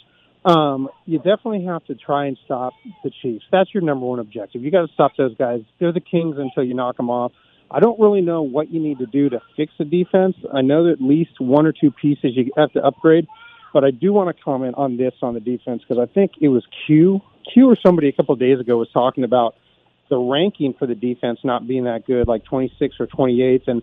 um, 0.44 0.88
you 1.06 1.18
definitely 1.18 1.64
have 1.64 1.84
to 1.86 1.94
try 1.94 2.26
and 2.26 2.38
stop 2.44 2.74
the 3.02 3.10
Chiefs. 3.22 3.44
That's 3.50 3.72
your 3.74 3.82
number 3.82 4.06
one 4.06 4.18
objective. 4.18 4.62
You 4.62 4.70
got 4.70 4.86
to 4.86 4.92
stop 4.92 5.12
those 5.16 5.36
guys. 5.36 5.62
They're 5.80 5.92
the 5.92 6.00
kings 6.00 6.36
until 6.38 6.64
you 6.64 6.74
knock 6.74 6.96
them 6.96 7.10
off. 7.10 7.32
I 7.70 7.80
don't 7.80 7.98
really 7.98 8.20
know 8.20 8.42
what 8.42 8.70
you 8.70 8.80
need 8.80 8.98
to 8.98 9.06
do 9.06 9.30
to 9.30 9.40
fix 9.56 9.72
the 9.78 9.84
defense. 9.84 10.36
I 10.52 10.60
know 10.60 10.84
that 10.84 10.92
at 10.92 11.00
least 11.00 11.40
one 11.40 11.66
or 11.66 11.72
two 11.72 11.90
pieces 11.90 12.36
you 12.36 12.50
have 12.56 12.72
to 12.72 12.84
upgrade, 12.84 13.26
but 13.72 13.84
I 13.84 13.90
do 13.90 14.12
want 14.12 14.34
to 14.34 14.42
comment 14.42 14.76
on 14.76 14.96
this 14.96 15.14
on 15.22 15.34
the 15.34 15.40
defense 15.40 15.82
because 15.86 16.00
I 16.00 16.12
think 16.12 16.32
it 16.40 16.48
was 16.48 16.64
Q, 16.86 17.20
Q 17.52 17.68
or 17.68 17.76
somebody 17.84 18.08
a 18.08 18.12
couple 18.12 18.34
of 18.34 18.38
days 18.38 18.60
ago 18.60 18.76
was 18.76 18.88
talking 18.92 19.24
about 19.24 19.56
the 20.08 20.18
ranking 20.18 20.74
for 20.74 20.86
the 20.86 20.94
defense 20.94 21.40
not 21.44 21.66
being 21.66 21.84
that 21.84 22.06
good, 22.06 22.28
like 22.28 22.44
26 22.44 22.96
or 23.00 23.06
28th, 23.06 23.68
and 23.68 23.82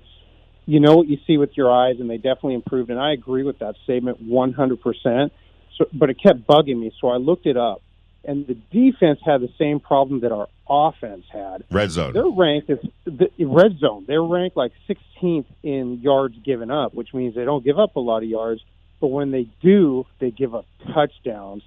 you 0.65 0.79
know 0.79 0.95
what 0.95 1.07
you 1.07 1.17
see 1.25 1.37
with 1.37 1.57
your 1.57 1.71
eyes, 1.71 1.95
and 1.99 2.09
they 2.09 2.17
definitely 2.17 2.53
improved. 2.55 2.89
And 2.89 2.99
I 2.99 3.13
agree 3.13 3.43
with 3.43 3.59
that 3.59 3.75
statement 3.83 4.23
100%. 4.23 5.31
So, 5.77 5.85
but 5.93 6.09
it 6.09 6.21
kept 6.21 6.47
bugging 6.47 6.79
me, 6.79 6.91
so 6.99 7.09
I 7.09 7.17
looked 7.17 7.45
it 7.45 7.57
up, 7.57 7.81
and 8.23 8.45
the 8.45 8.53
defense 8.71 9.19
had 9.25 9.41
the 9.41 9.49
same 9.57 9.79
problem 9.79 10.21
that 10.21 10.31
our 10.31 10.47
offense 10.69 11.25
had. 11.31 11.63
Red 11.71 11.91
zone. 11.91 12.13
They're 12.13 12.29
ranked 12.29 12.69
as 12.69 12.79
the 13.05 13.29
red 13.39 13.79
zone. 13.79 14.05
They're 14.07 14.23
ranked 14.23 14.55
like 14.55 14.73
16th 14.87 15.45
in 15.63 15.99
yards 16.01 16.35
given 16.43 16.69
up, 16.69 16.93
which 16.93 17.13
means 17.13 17.35
they 17.35 17.45
don't 17.45 17.63
give 17.63 17.79
up 17.79 17.95
a 17.95 17.99
lot 17.99 18.23
of 18.23 18.29
yards. 18.29 18.61
But 18.99 19.07
when 19.07 19.31
they 19.31 19.47
do, 19.61 20.05
they 20.19 20.29
give 20.29 20.53
up 20.53 20.65
touchdowns. 20.93 21.63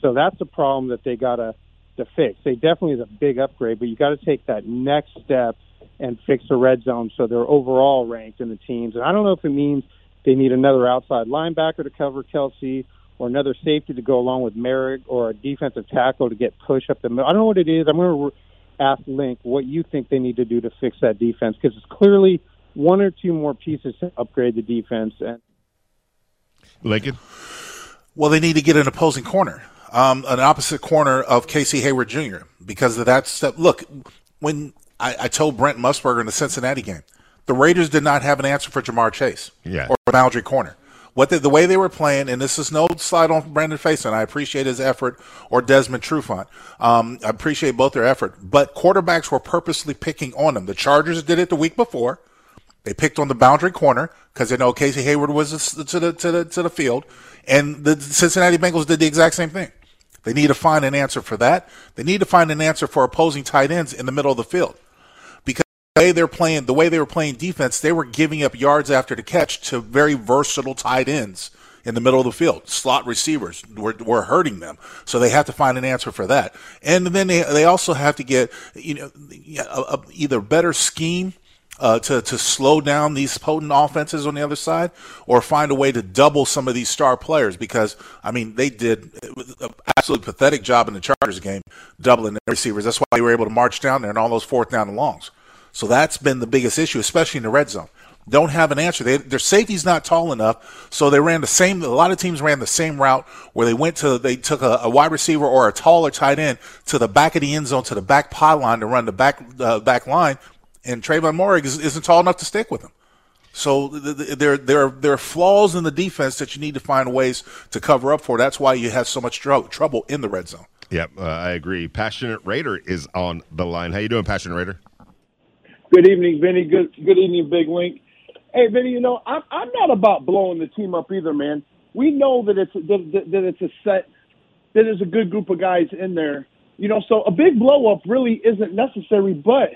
So 0.00 0.14
that's 0.14 0.40
a 0.40 0.46
problem 0.46 0.88
that 0.88 1.02
they 1.02 1.16
gotta 1.16 1.46
to 1.46 1.58
fix. 2.04 2.38
They 2.44 2.54
definitely 2.54 2.92
is 2.92 3.00
a 3.00 3.06
big 3.06 3.38
upgrade, 3.38 3.78
but 3.78 3.88
you 3.88 3.96
got 3.96 4.10
to 4.10 4.24
take 4.24 4.46
that 4.46 4.66
next 4.66 5.10
step 5.24 5.56
and 5.98 6.18
fix 6.26 6.44
the 6.48 6.56
red 6.56 6.82
zone 6.82 7.10
so 7.16 7.26
they're 7.26 7.38
overall 7.38 8.06
ranked 8.06 8.40
in 8.40 8.50
the 8.50 8.56
teams. 8.56 8.94
And 8.94 9.04
I 9.04 9.12
don't 9.12 9.24
know 9.24 9.32
if 9.32 9.44
it 9.44 9.50
means 9.50 9.84
they 10.24 10.34
need 10.34 10.52
another 10.52 10.86
outside 10.86 11.26
linebacker 11.26 11.84
to 11.84 11.90
cover 11.90 12.22
Kelce 12.22 12.84
or 13.18 13.26
another 13.26 13.54
safety 13.64 13.94
to 13.94 14.02
go 14.02 14.18
along 14.18 14.42
with 14.42 14.54
Moehrig 14.54 15.02
or 15.06 15.30
a 15.30 15.34
defensive 15.34 15.88
tackle 15.88 16.28
to 16.28 16.34
get 16.34 16.58
push 16.58 16.90
up 16.90 17.00
the 17.00 17.08
middle. 17.08 17.24
I 17.24 17.32
don't 17.32 17.40
know 17.40 17.46
what 17.46 17.58
it 17.58 17.68
is. 17.68 17.86
I'm 17.88 17.96
going 17.96 18.30
to 18.30 18.36
ask 18.78 19.02
Link 19.06 19.38
what 19.42 19.64
you 19.64 19.82
think 19.82 20.08
they 20.10 20.18
need 20.18 20.36
to 20.36 20.44
do 20.44 20.60
to 20.60 20.70
fix 20.80 20.98
that 21.00 21.18
defense 21.18 21.56
because 21.60 21.76
it's 21.76 21.86
clearly 21.86 22.42
one 22.74 23.00
or 23.00 23.10
two 23.10 23.32
more 23.32 23.54
pieces 23.54 23.94
to 24.00 24.12
upgrade 24.18 24.54
the 24.54 24.62
defense. 24.62 25.14
And 25.20 25.40
Lincoln. 26.82 27.16
Well, 28.14 28.30
they 28.30 28.40
need 28.40 28.56
to 28.56 28.62
get 28.62 28.76
an 28.76 28.88
opposing 28.88 29.24
corner, 29.24 29.62
um, 29.92 30.24
an 30.28 30.40
opposite 30.40 30.80
corner 30.80 31.22
of 31.22 31.46
Casey 31.46 31.80
Hayward 31.80 32.08
Jr. 32.08 32.38
because 32.64 32.98
of 32.98 33.06
that 33.06 33.26
step. 33.26 33.54
Look, 33.58 33.84
when 34.40 34.72
I, 35.00 35.16
I 35.22 35.28
told 35.28 35.56
Brent 35.56 35.78
Musburger 35.78 36.20
in 36.20 36.26
the 36.26 36.32
Cincinnati 36.32 36.82
game, 36.82 37.02
the 37.46 37.54
Raiders 37.54 37.88
did 37.88 38.02
not 38.02 38.22
have 38.22 38.40
an 38.40 38.46
answer 38.46 38.70
for 38.70 38.82
Ja'Marr 38.82 39.12
Chase 39.12 39.50
Yeah. 39.64 39.86
or 39.88 39.96
boundary 40.12 40.42
corner. 40.42 40.76
What 41.14 41.30
the, 41.30 41.38
the 41.38 41.48
way 41.48 41.64
they 41.64 41.78
were 41.78 41.88
playing, 41.88 42.28
and 42.28 42.42
this 42.42 42.58
is 42.58 42.70
no 42.70 42.88
slide 42.98 43.30
on 43.30 43.54
Brandon 43.54 43.78
Facyson. 43.78 44.12
I 44.12 44.20
appreciate 44.20 44.66
his 44.66 44.80
effort, 44.80 45.18
or 45.48 45.62
Desmond 45.62 46.02
Trufant. 46.02 46.46
Um, 46.78 47.18
I 47.24 47.30
appreciate 47.30 47.74
both 47.76 47.94
their 47.94 48.04
effort, 48.04 48.34
but 48.42 48.74
quarterbacks 48.74 49.30
were 49.30 49.40
purposely 49.40 49.94
picking 49.94 50.34
on 50.34 50.52
them. 50.54 50.66
The 50.66 50.74
Chargers 50.74 51.22
did 51.22 51.38
it 51.38 51.48
the 51.48 51.56
week 51.56 51.74
before. 51.74 52.20
They 52.86 52.94
picked 52.94 53.18
on 53.18 53.26
the 53.26 53.34
boundary 53.34 53.72
corner 53.72 54.10
because 54.32 54.50
they 54.50 54.56
know 54.56 54.72
Casey 54.72 55.02
Hayward 55.02 55.30
was 55.30 55.74
to 55.74 55.98
the 55.98 56.12
to 56.12 56.30
the 56.30 56.44
to 56.44 56.62
the 56.62 56.70
field, 56.70 57.04
and 57.48 57.84
the 57.84 58.00
Cincinnati 58.00 58.58
Bengals 58.58 58.86
did 58.86 59.00
the 59.00 59.06
exact 59.06 59.34
same 59.34 59.50
thing. 59.50 59.72
They 60.22 60.32
need 60.32 60.46
to 60.46 60.54
find 60.54 60.84
an 60.84 60.94
answer 60.94 61.20
for 61.20 61.36
that. 61.38 61.68
They 61.96 62.04
need 62.04 62.20
to 62.20 62.26
find 62.26 62.48
an 62.52 62.60
answer 62.60 62.86
for 62.86 63.02
opposing 63.02 63.42
tight 63.42 63.72
ends 63.72 63.92
in 63.92 64.06
the 64.06 64.12
middle 64.12 64.30
of 64.30 64.36
the 64.36 64.44
field 64.44 64.76
because 65.44 65.64
the 65.96 66.02
way 66.02 66.12
they're 66.12 66.28
playing, 66.28 66.66
the 66.66 66.74
way 66.74 66.88
they 66.88 67.00
were 67.00 67.06
playing 67.06 67.34
defense, 67.34 67.80
they 67.80 67.90
were 67.90 68.04
giving 68.04 68.44
up 68.44 68.54
yards 68.54 68.88
after 68.88 69.16
the 69.16 69.22
catch 69.24 69.62
to 69.62 69.80
very 69.80 70.14
versatile 70.14 70.76
tight 70.76 71.08
ends 71.08 71.50
in 71.84 71.96
the 71.96 72.00
middle 72.00 72.20
of 72.20 72.26
the 72.26 72.30
field. 72.30 72.68
Slot 72.68 73.04
receivers 73.04 73.64
were, 73.76 73.96
were 73.98 74.22
hurting 74.22 74.60
them, 74.60 74.78
so 75.04 75.18
they 75.18 75.30
have 75.30 75.46
to 75.46 75.52
find 75.52 75.76
an 75.76 75.84
answer 75.84 76.12
for 76.12 76.28
that. 76.28 76.54
And 76.82 77.08
then 77.08 77.26
they 77.26 77.42
they 77.42 77.64
also 77.64 77.94
have 77.94 78.14
to 78.14 78.22
get 78.22 78.52
you 78.76 78.94
know 78.94 79.10
a, 79.58 79.96
a, 79.96 80.04
either 80.12 80.40
better 80.40 80.72
scheme 80.72 81.34
uh, 81.78 81.98
to 82.00 82.22
to 82.22 82.38
slow 82.38 82.80
down 82.80 83.14
these 83.14 83.36
potent 83.38 83.72
offenses 83.74 84.26
on 84.26 84.34
the 84.34 84.42
other 84.42 84.56
side, 84.56 84.90
or 85.26 85.40
find 85.40 85.70
a 85.70 85.74
way 85.74 85.92
to 85.92 86.02
double 86.02 86.46
some 86.46 86.68
of 86.68 86.74
these 86.74 86.88
star 86.88 87.16
players. 87.16 87.56
Because 87.56 87.96
I 88.22 88.30
mean, 88.30 88.54
they 88.54 88.70
did 88.70 89.10
an 89.60 89.74
absolutely 89.96 90.24
pathetic 90.24 90.62
job 90.62 90.88
in 90.88 90.94
the 90.94 91.00
Chargers 91.00 91.40
game, 91.40 91.62
doubling 92.00 92.34
the 92.34 92.40
receivers. 92.46 92.84
That's 92.84 92.98
why 92.98 93.06
they 93.12 93.20
were 93.20 93.32
able 93.32 93.44
to 93.44 93.50
march 93.50 93.80
down 93.80 94.02
there 94.02 94.10
and 94.10 94.18
all 94.18 94.28
those 94.28 94.44
fourth 94.44 94.70
down 94.70 94.88
and 94.88 94.96
longs. 94.96 95.30
So 95.72 95.86
that's 95.86 96.16
been 96.16 96.38
the 96.38 96.46
biggest 96.46 96.78
issue, 96.78 96.98
especially 96.98 97.38
in 97.38 97.42
the 97.42 97.50
red 97.50 97.68
zone. 97.68 97.88
Don't 98.28 98.48
have 98.48 98.72
an 98.72 98.80
answer. 98.80 99.04
They, 99.04 99.18
their 99.18 99.38
safety's 99.38 99.84
not 99.84 100.04
tall 100.04 100.32
enough, 100.32 100.88
so 100.90 101.10
they 101.10 101.20
ran 101.20 101.42
the 101.42 101.46
same. 101.46 101.80
A 101.82 101.86
lot 101.86 102.10
of 102.10 102.18
teams 102.18 102.42
ran 102.42 102.58
the 102.58 102.66
same 102.66 103.00
route 103.00 103.24
where 103.52 103.66
they 103.66 103.74
went 103.74 103.96
to 103.98 104.18
they 104.18 104.34
took 104.34 104.62
a, 104.62 104.80
a 104.82 104.90
wide 104.90 105.12
receiver 105.12 105.46
or 105.46 105.68
a 105.68 105.72
taller 105.72 106.10
tight 106.10 106.40
end 106.40 106.58
to 106.86 106.98
the 106.98 107.06
back 107.06 107.36
of 107.36 107.42
the 107.42 107.54
end 107.54 107.68
zone 107.68 107.84
to 107.84 107.94
the 107.94 108.02
back 108.02 108.32
pylon 108.32 108.80
to 108.80 108.86
run 108.86 109.04
the 109.04 109.12
back 109.12 109.40
uh, 109.60 109.78
back 109.78 110.08
line 110.08 110.38
and 110.86 111.02
Tre'von 111.02 111.36
Moehrig 111.36 111.64
is, 111.64 111.78
isn't 111.78 112.02
tall 112.02 112.20
enough 112.20 112.36
to 112.38 112.44
stick 112.44 112.70
with 112.70 112.82
him. 112.82 112.92
So 113.52 113.88
th- 113.88 114.16
th- 114.16 114.38
there, 114.38 114.56
there, 114.56 114.88
there 114.90 115.12
are 115.14 115.18
flaws 115.18 115.74
in 115.74 115.84
the 115.84 115.90
defense 115.90 116.38
that 116.38 116.54
you 116.54 116.60
need 116.60 116.74
to 116.74 116.80
find 116.80 117.12
ways 117.12 117.42
to 117.70 117.80
cover 117.80 118.12
up 118.12 118.20
for. 118.20 118.36
That's 118.36 118.60
why 118.60 118.74
you 118.74 118.90
have 118.90 119.08
so 119.08 119.20
much 119.20 119.40
tr- 119.40 119.60
trouble 119.70 120.04
in 120.08 120.20
the 120.20 120.28
red 120.28 120.48
zone. 120.48 120.66
Yep, 120.90 121.12
uh, 121.18 121.22
I 121.22 121.50
agree. 121.52 121.88
Passionate 121.88 122.40
Raider 122.44 122.76
is 122.76 123.08
on 123.14 123.42
the 123.50 123.66
line. 123.66 123.92
How 123.92 123.98
you 123.98 124.08
doing, 124.08 124.24
Passionate 124.24 124.56
Raider? 124.56 124.78
Good 125.90 126.06
evening, 126.06 126.40
Vinny. 126.40 126.64
Good 126.64 126.94
good 126.96 127.18
evening, 127.18 127.48
Big 127.48 127.68
Link. 127.68 128.02
Hey, 128.52 128.66
Vinny, 128.68 128.90
you 128.90 129.00
know 129.00 129.20
I'm 129.26 129.42
I'm 129.50 129.68
not 129.72 129.90
about 129.90 130.26
blowing 130.26 130.58
the 130.58 130.66
team 130.66 130.94
up 130.94 131.10
either, 131.10 131.32
man. 131.32 131.64
We 131.94 132.10
know 132.10 132.44
that 132.44 132.58
it's 132.58 132.72
that, 132.72 133.10
that, 133.12 133.30
that 133.30 133.44
it's 133.44 133.62
a 133.62 133.72
set 133.82 134.08
that 134.74 134.82
there's 134.82 135.00
a 135.00 135.06
good 135.06 135.30
group 135.30 135.48
of 135.48 135.58
guys 135.58 135.86
in 135.98 136.14
there. 136.14 136.46
You 136.76 136.88
know, 136.88 137.02
so 137.08 137.22
a 137.22 137.30
big 137.30 137.58
blow 137.58 137.92
up 137.92 138.02
really 138.06 138.40
isn't 138.44 138.74
necessary, 138.74 139.32
but 139.32 139.70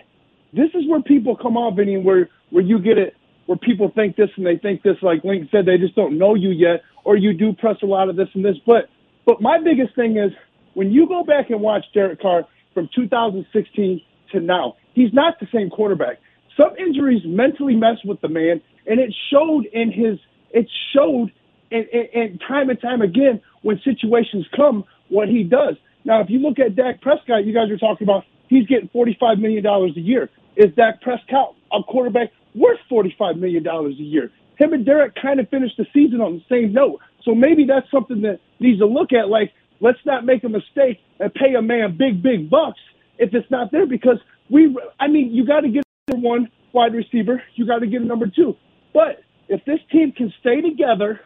this 0.52 0.70
is 0.74 0.88
where 0.88 1.02
people 1.02 1.36
come 1.36 1.56
off, 1.56 1.76
Vinny, 1.76 1.98
where 1.98 2.28
where 2.50 2.64
you 2.64 2.78
get 2.78 2.98
it 2.98 3.16
where 3.50 3.58
people 3.58 3.90
think 3.96 4.14
this 4.14 4.30
and 4.36 4.46
they 4.46 4.56
think 4.56 4.80
this, 4.84 4.94
like 5.02 5.24
Link 5.24 5.48
said, 5.50 5.66
they 5.66 5.76
just 5.76 5.96
don't 5.96 6.16
know 6.16 6.36
you 6.36 6.50
yet, 6.50 6.82
or 7.02 7.16
you 7.16 7.32
do 7.32 7.52
press 7.52 7.74
a 7.82 7.86
lot 7.86 8.08
of 8.08 8.14
this 8.14 8.28
and 8.34 8.44
this. 8.44 8.54
But 8.64 8.88
but 9.26 9.40
my 9.40 9.58
biggest 9.58 9.96
thing 9.96 10.16
is 10.16 10.30
when 10.74 10.92
you 10.92 11.08
go 11.08 11.24
back 11.24 11.50
and 11.50 11.60
watch 11.60 11.84
Derek 11.92 12.22
Carr 12.22 12.46
from 12.74 12.88
2016 12.94 14.02
to 14.30 14.40
now, 14.40 14.76
he's 14.94 15.12
not 15.12 15.40
the 15.40 15.48
same 15.52 15.68
quarterback. 15.68 16.18
Some 16.56 16.76
injuries 16.76 17.22
mentally 17.24 17.74
mess 17.74 17.96
with 18.04 18.20
the 18.20 18.28
man, 18.28 18.60
and 18.86 19.00
it 19.00 19.12
showed 19.32 19.64
in 19.72 19.90
his. 19.90 20.20
It 20.52 20.68
showed, 20.94 21.32
and, 21.72 21.86
and, 21.92 22.08
and 22.14 22.40
time 22.46 22.70
and 22.70 22.80
time 22.80 23.02
again 23.02 23.40
when 23.62 23.80
situations 23.84 24.46
come, 24.54 24.84
what 25.08 25.28
he 25.28 25.42
does. 25.42 25.74
Now, 26.04 26.20
if 26.20 26.30
you 26.30 26.38
look 26.38 26.60
at 26.60 26.76
Dak 26.76 27.00
Prescott, 27.00 27.44
you 27.44 27.52
guys 27.52 27.68
are 27.68 27.78
talking 27.78 28.06
about 28.06 28.22
he's 28.50 28.66
getting 28.66 28.90
$45 28.90 29.40
million 29.40 29.64
a 29.64 29.88
year. 29.98 30.28
Is 30.56 30.74
Dak 30.74 31.00
Prescott 31.00 31.54
a 31.72 31.82
quarterback 31.82 32.28
worth 32.54 32.80
$45 32.90 33.38
million 33.38 33.66
a 33.66 33.88
year? 33.92 34.30
Him 34.58 34.74
and 34.74 34.84
Derek 34.84 35.14
kind 35.14 35.40
of 35.40 35.48
finished 35.48 35.78
the 35.78 35.86
season 35.94 36.20
on 36.20 36.34
the 36.34 36.44
same 36.54 36.74
note. 36.74 37.00
So 37.24 37.34
maybe 37.34 37.64
that's 37.64 37.90
something 37.90 38.20
that 38.22 38.40
needs 38.58 38.80
to 38.80 38.86
look 38.86 39.12
at. 39.14 39.28
Like, 39.28 39.52
let's 39.80 39.98
not 40.04 40.26
make 40.26 40.44
a 40.44 40.48
mistake 40.50 40.98
and 41.18 41.32
pay 41.32 41.54
a 41.54 41.62
man 41.62 41.96
big, 41.96 42.22
big 42.22 42.50
bucks 42.50 42.80
if 43.18 43.32
it's 43.32 43.50
not 43.50 43.72
there 43.72 43.86
because 43.86 44.18
we, 44.50 44.76
I 44.98 45.08
mean, 45.08 45.32
you 45.32 45.46
got 45.46 45.60
to 45.60 45.68
get 45.68 45.84
one 46.08 46.50
wide 46.72 46.94
receiver, 46.94 47.42
you 47.54 47.66
got 47.66 47.78
to 47.78 47.86
get 47.86 48.02
a 48.02 48.04
number 48.04 48.26
two. 48.26 48.56
But 48.92 49.22
if 49.48 49.64
this 49.64 49.78
team 49.90 50.12
can 50.12 50.32
stay 50.40 50.60
together, 50.60 51.20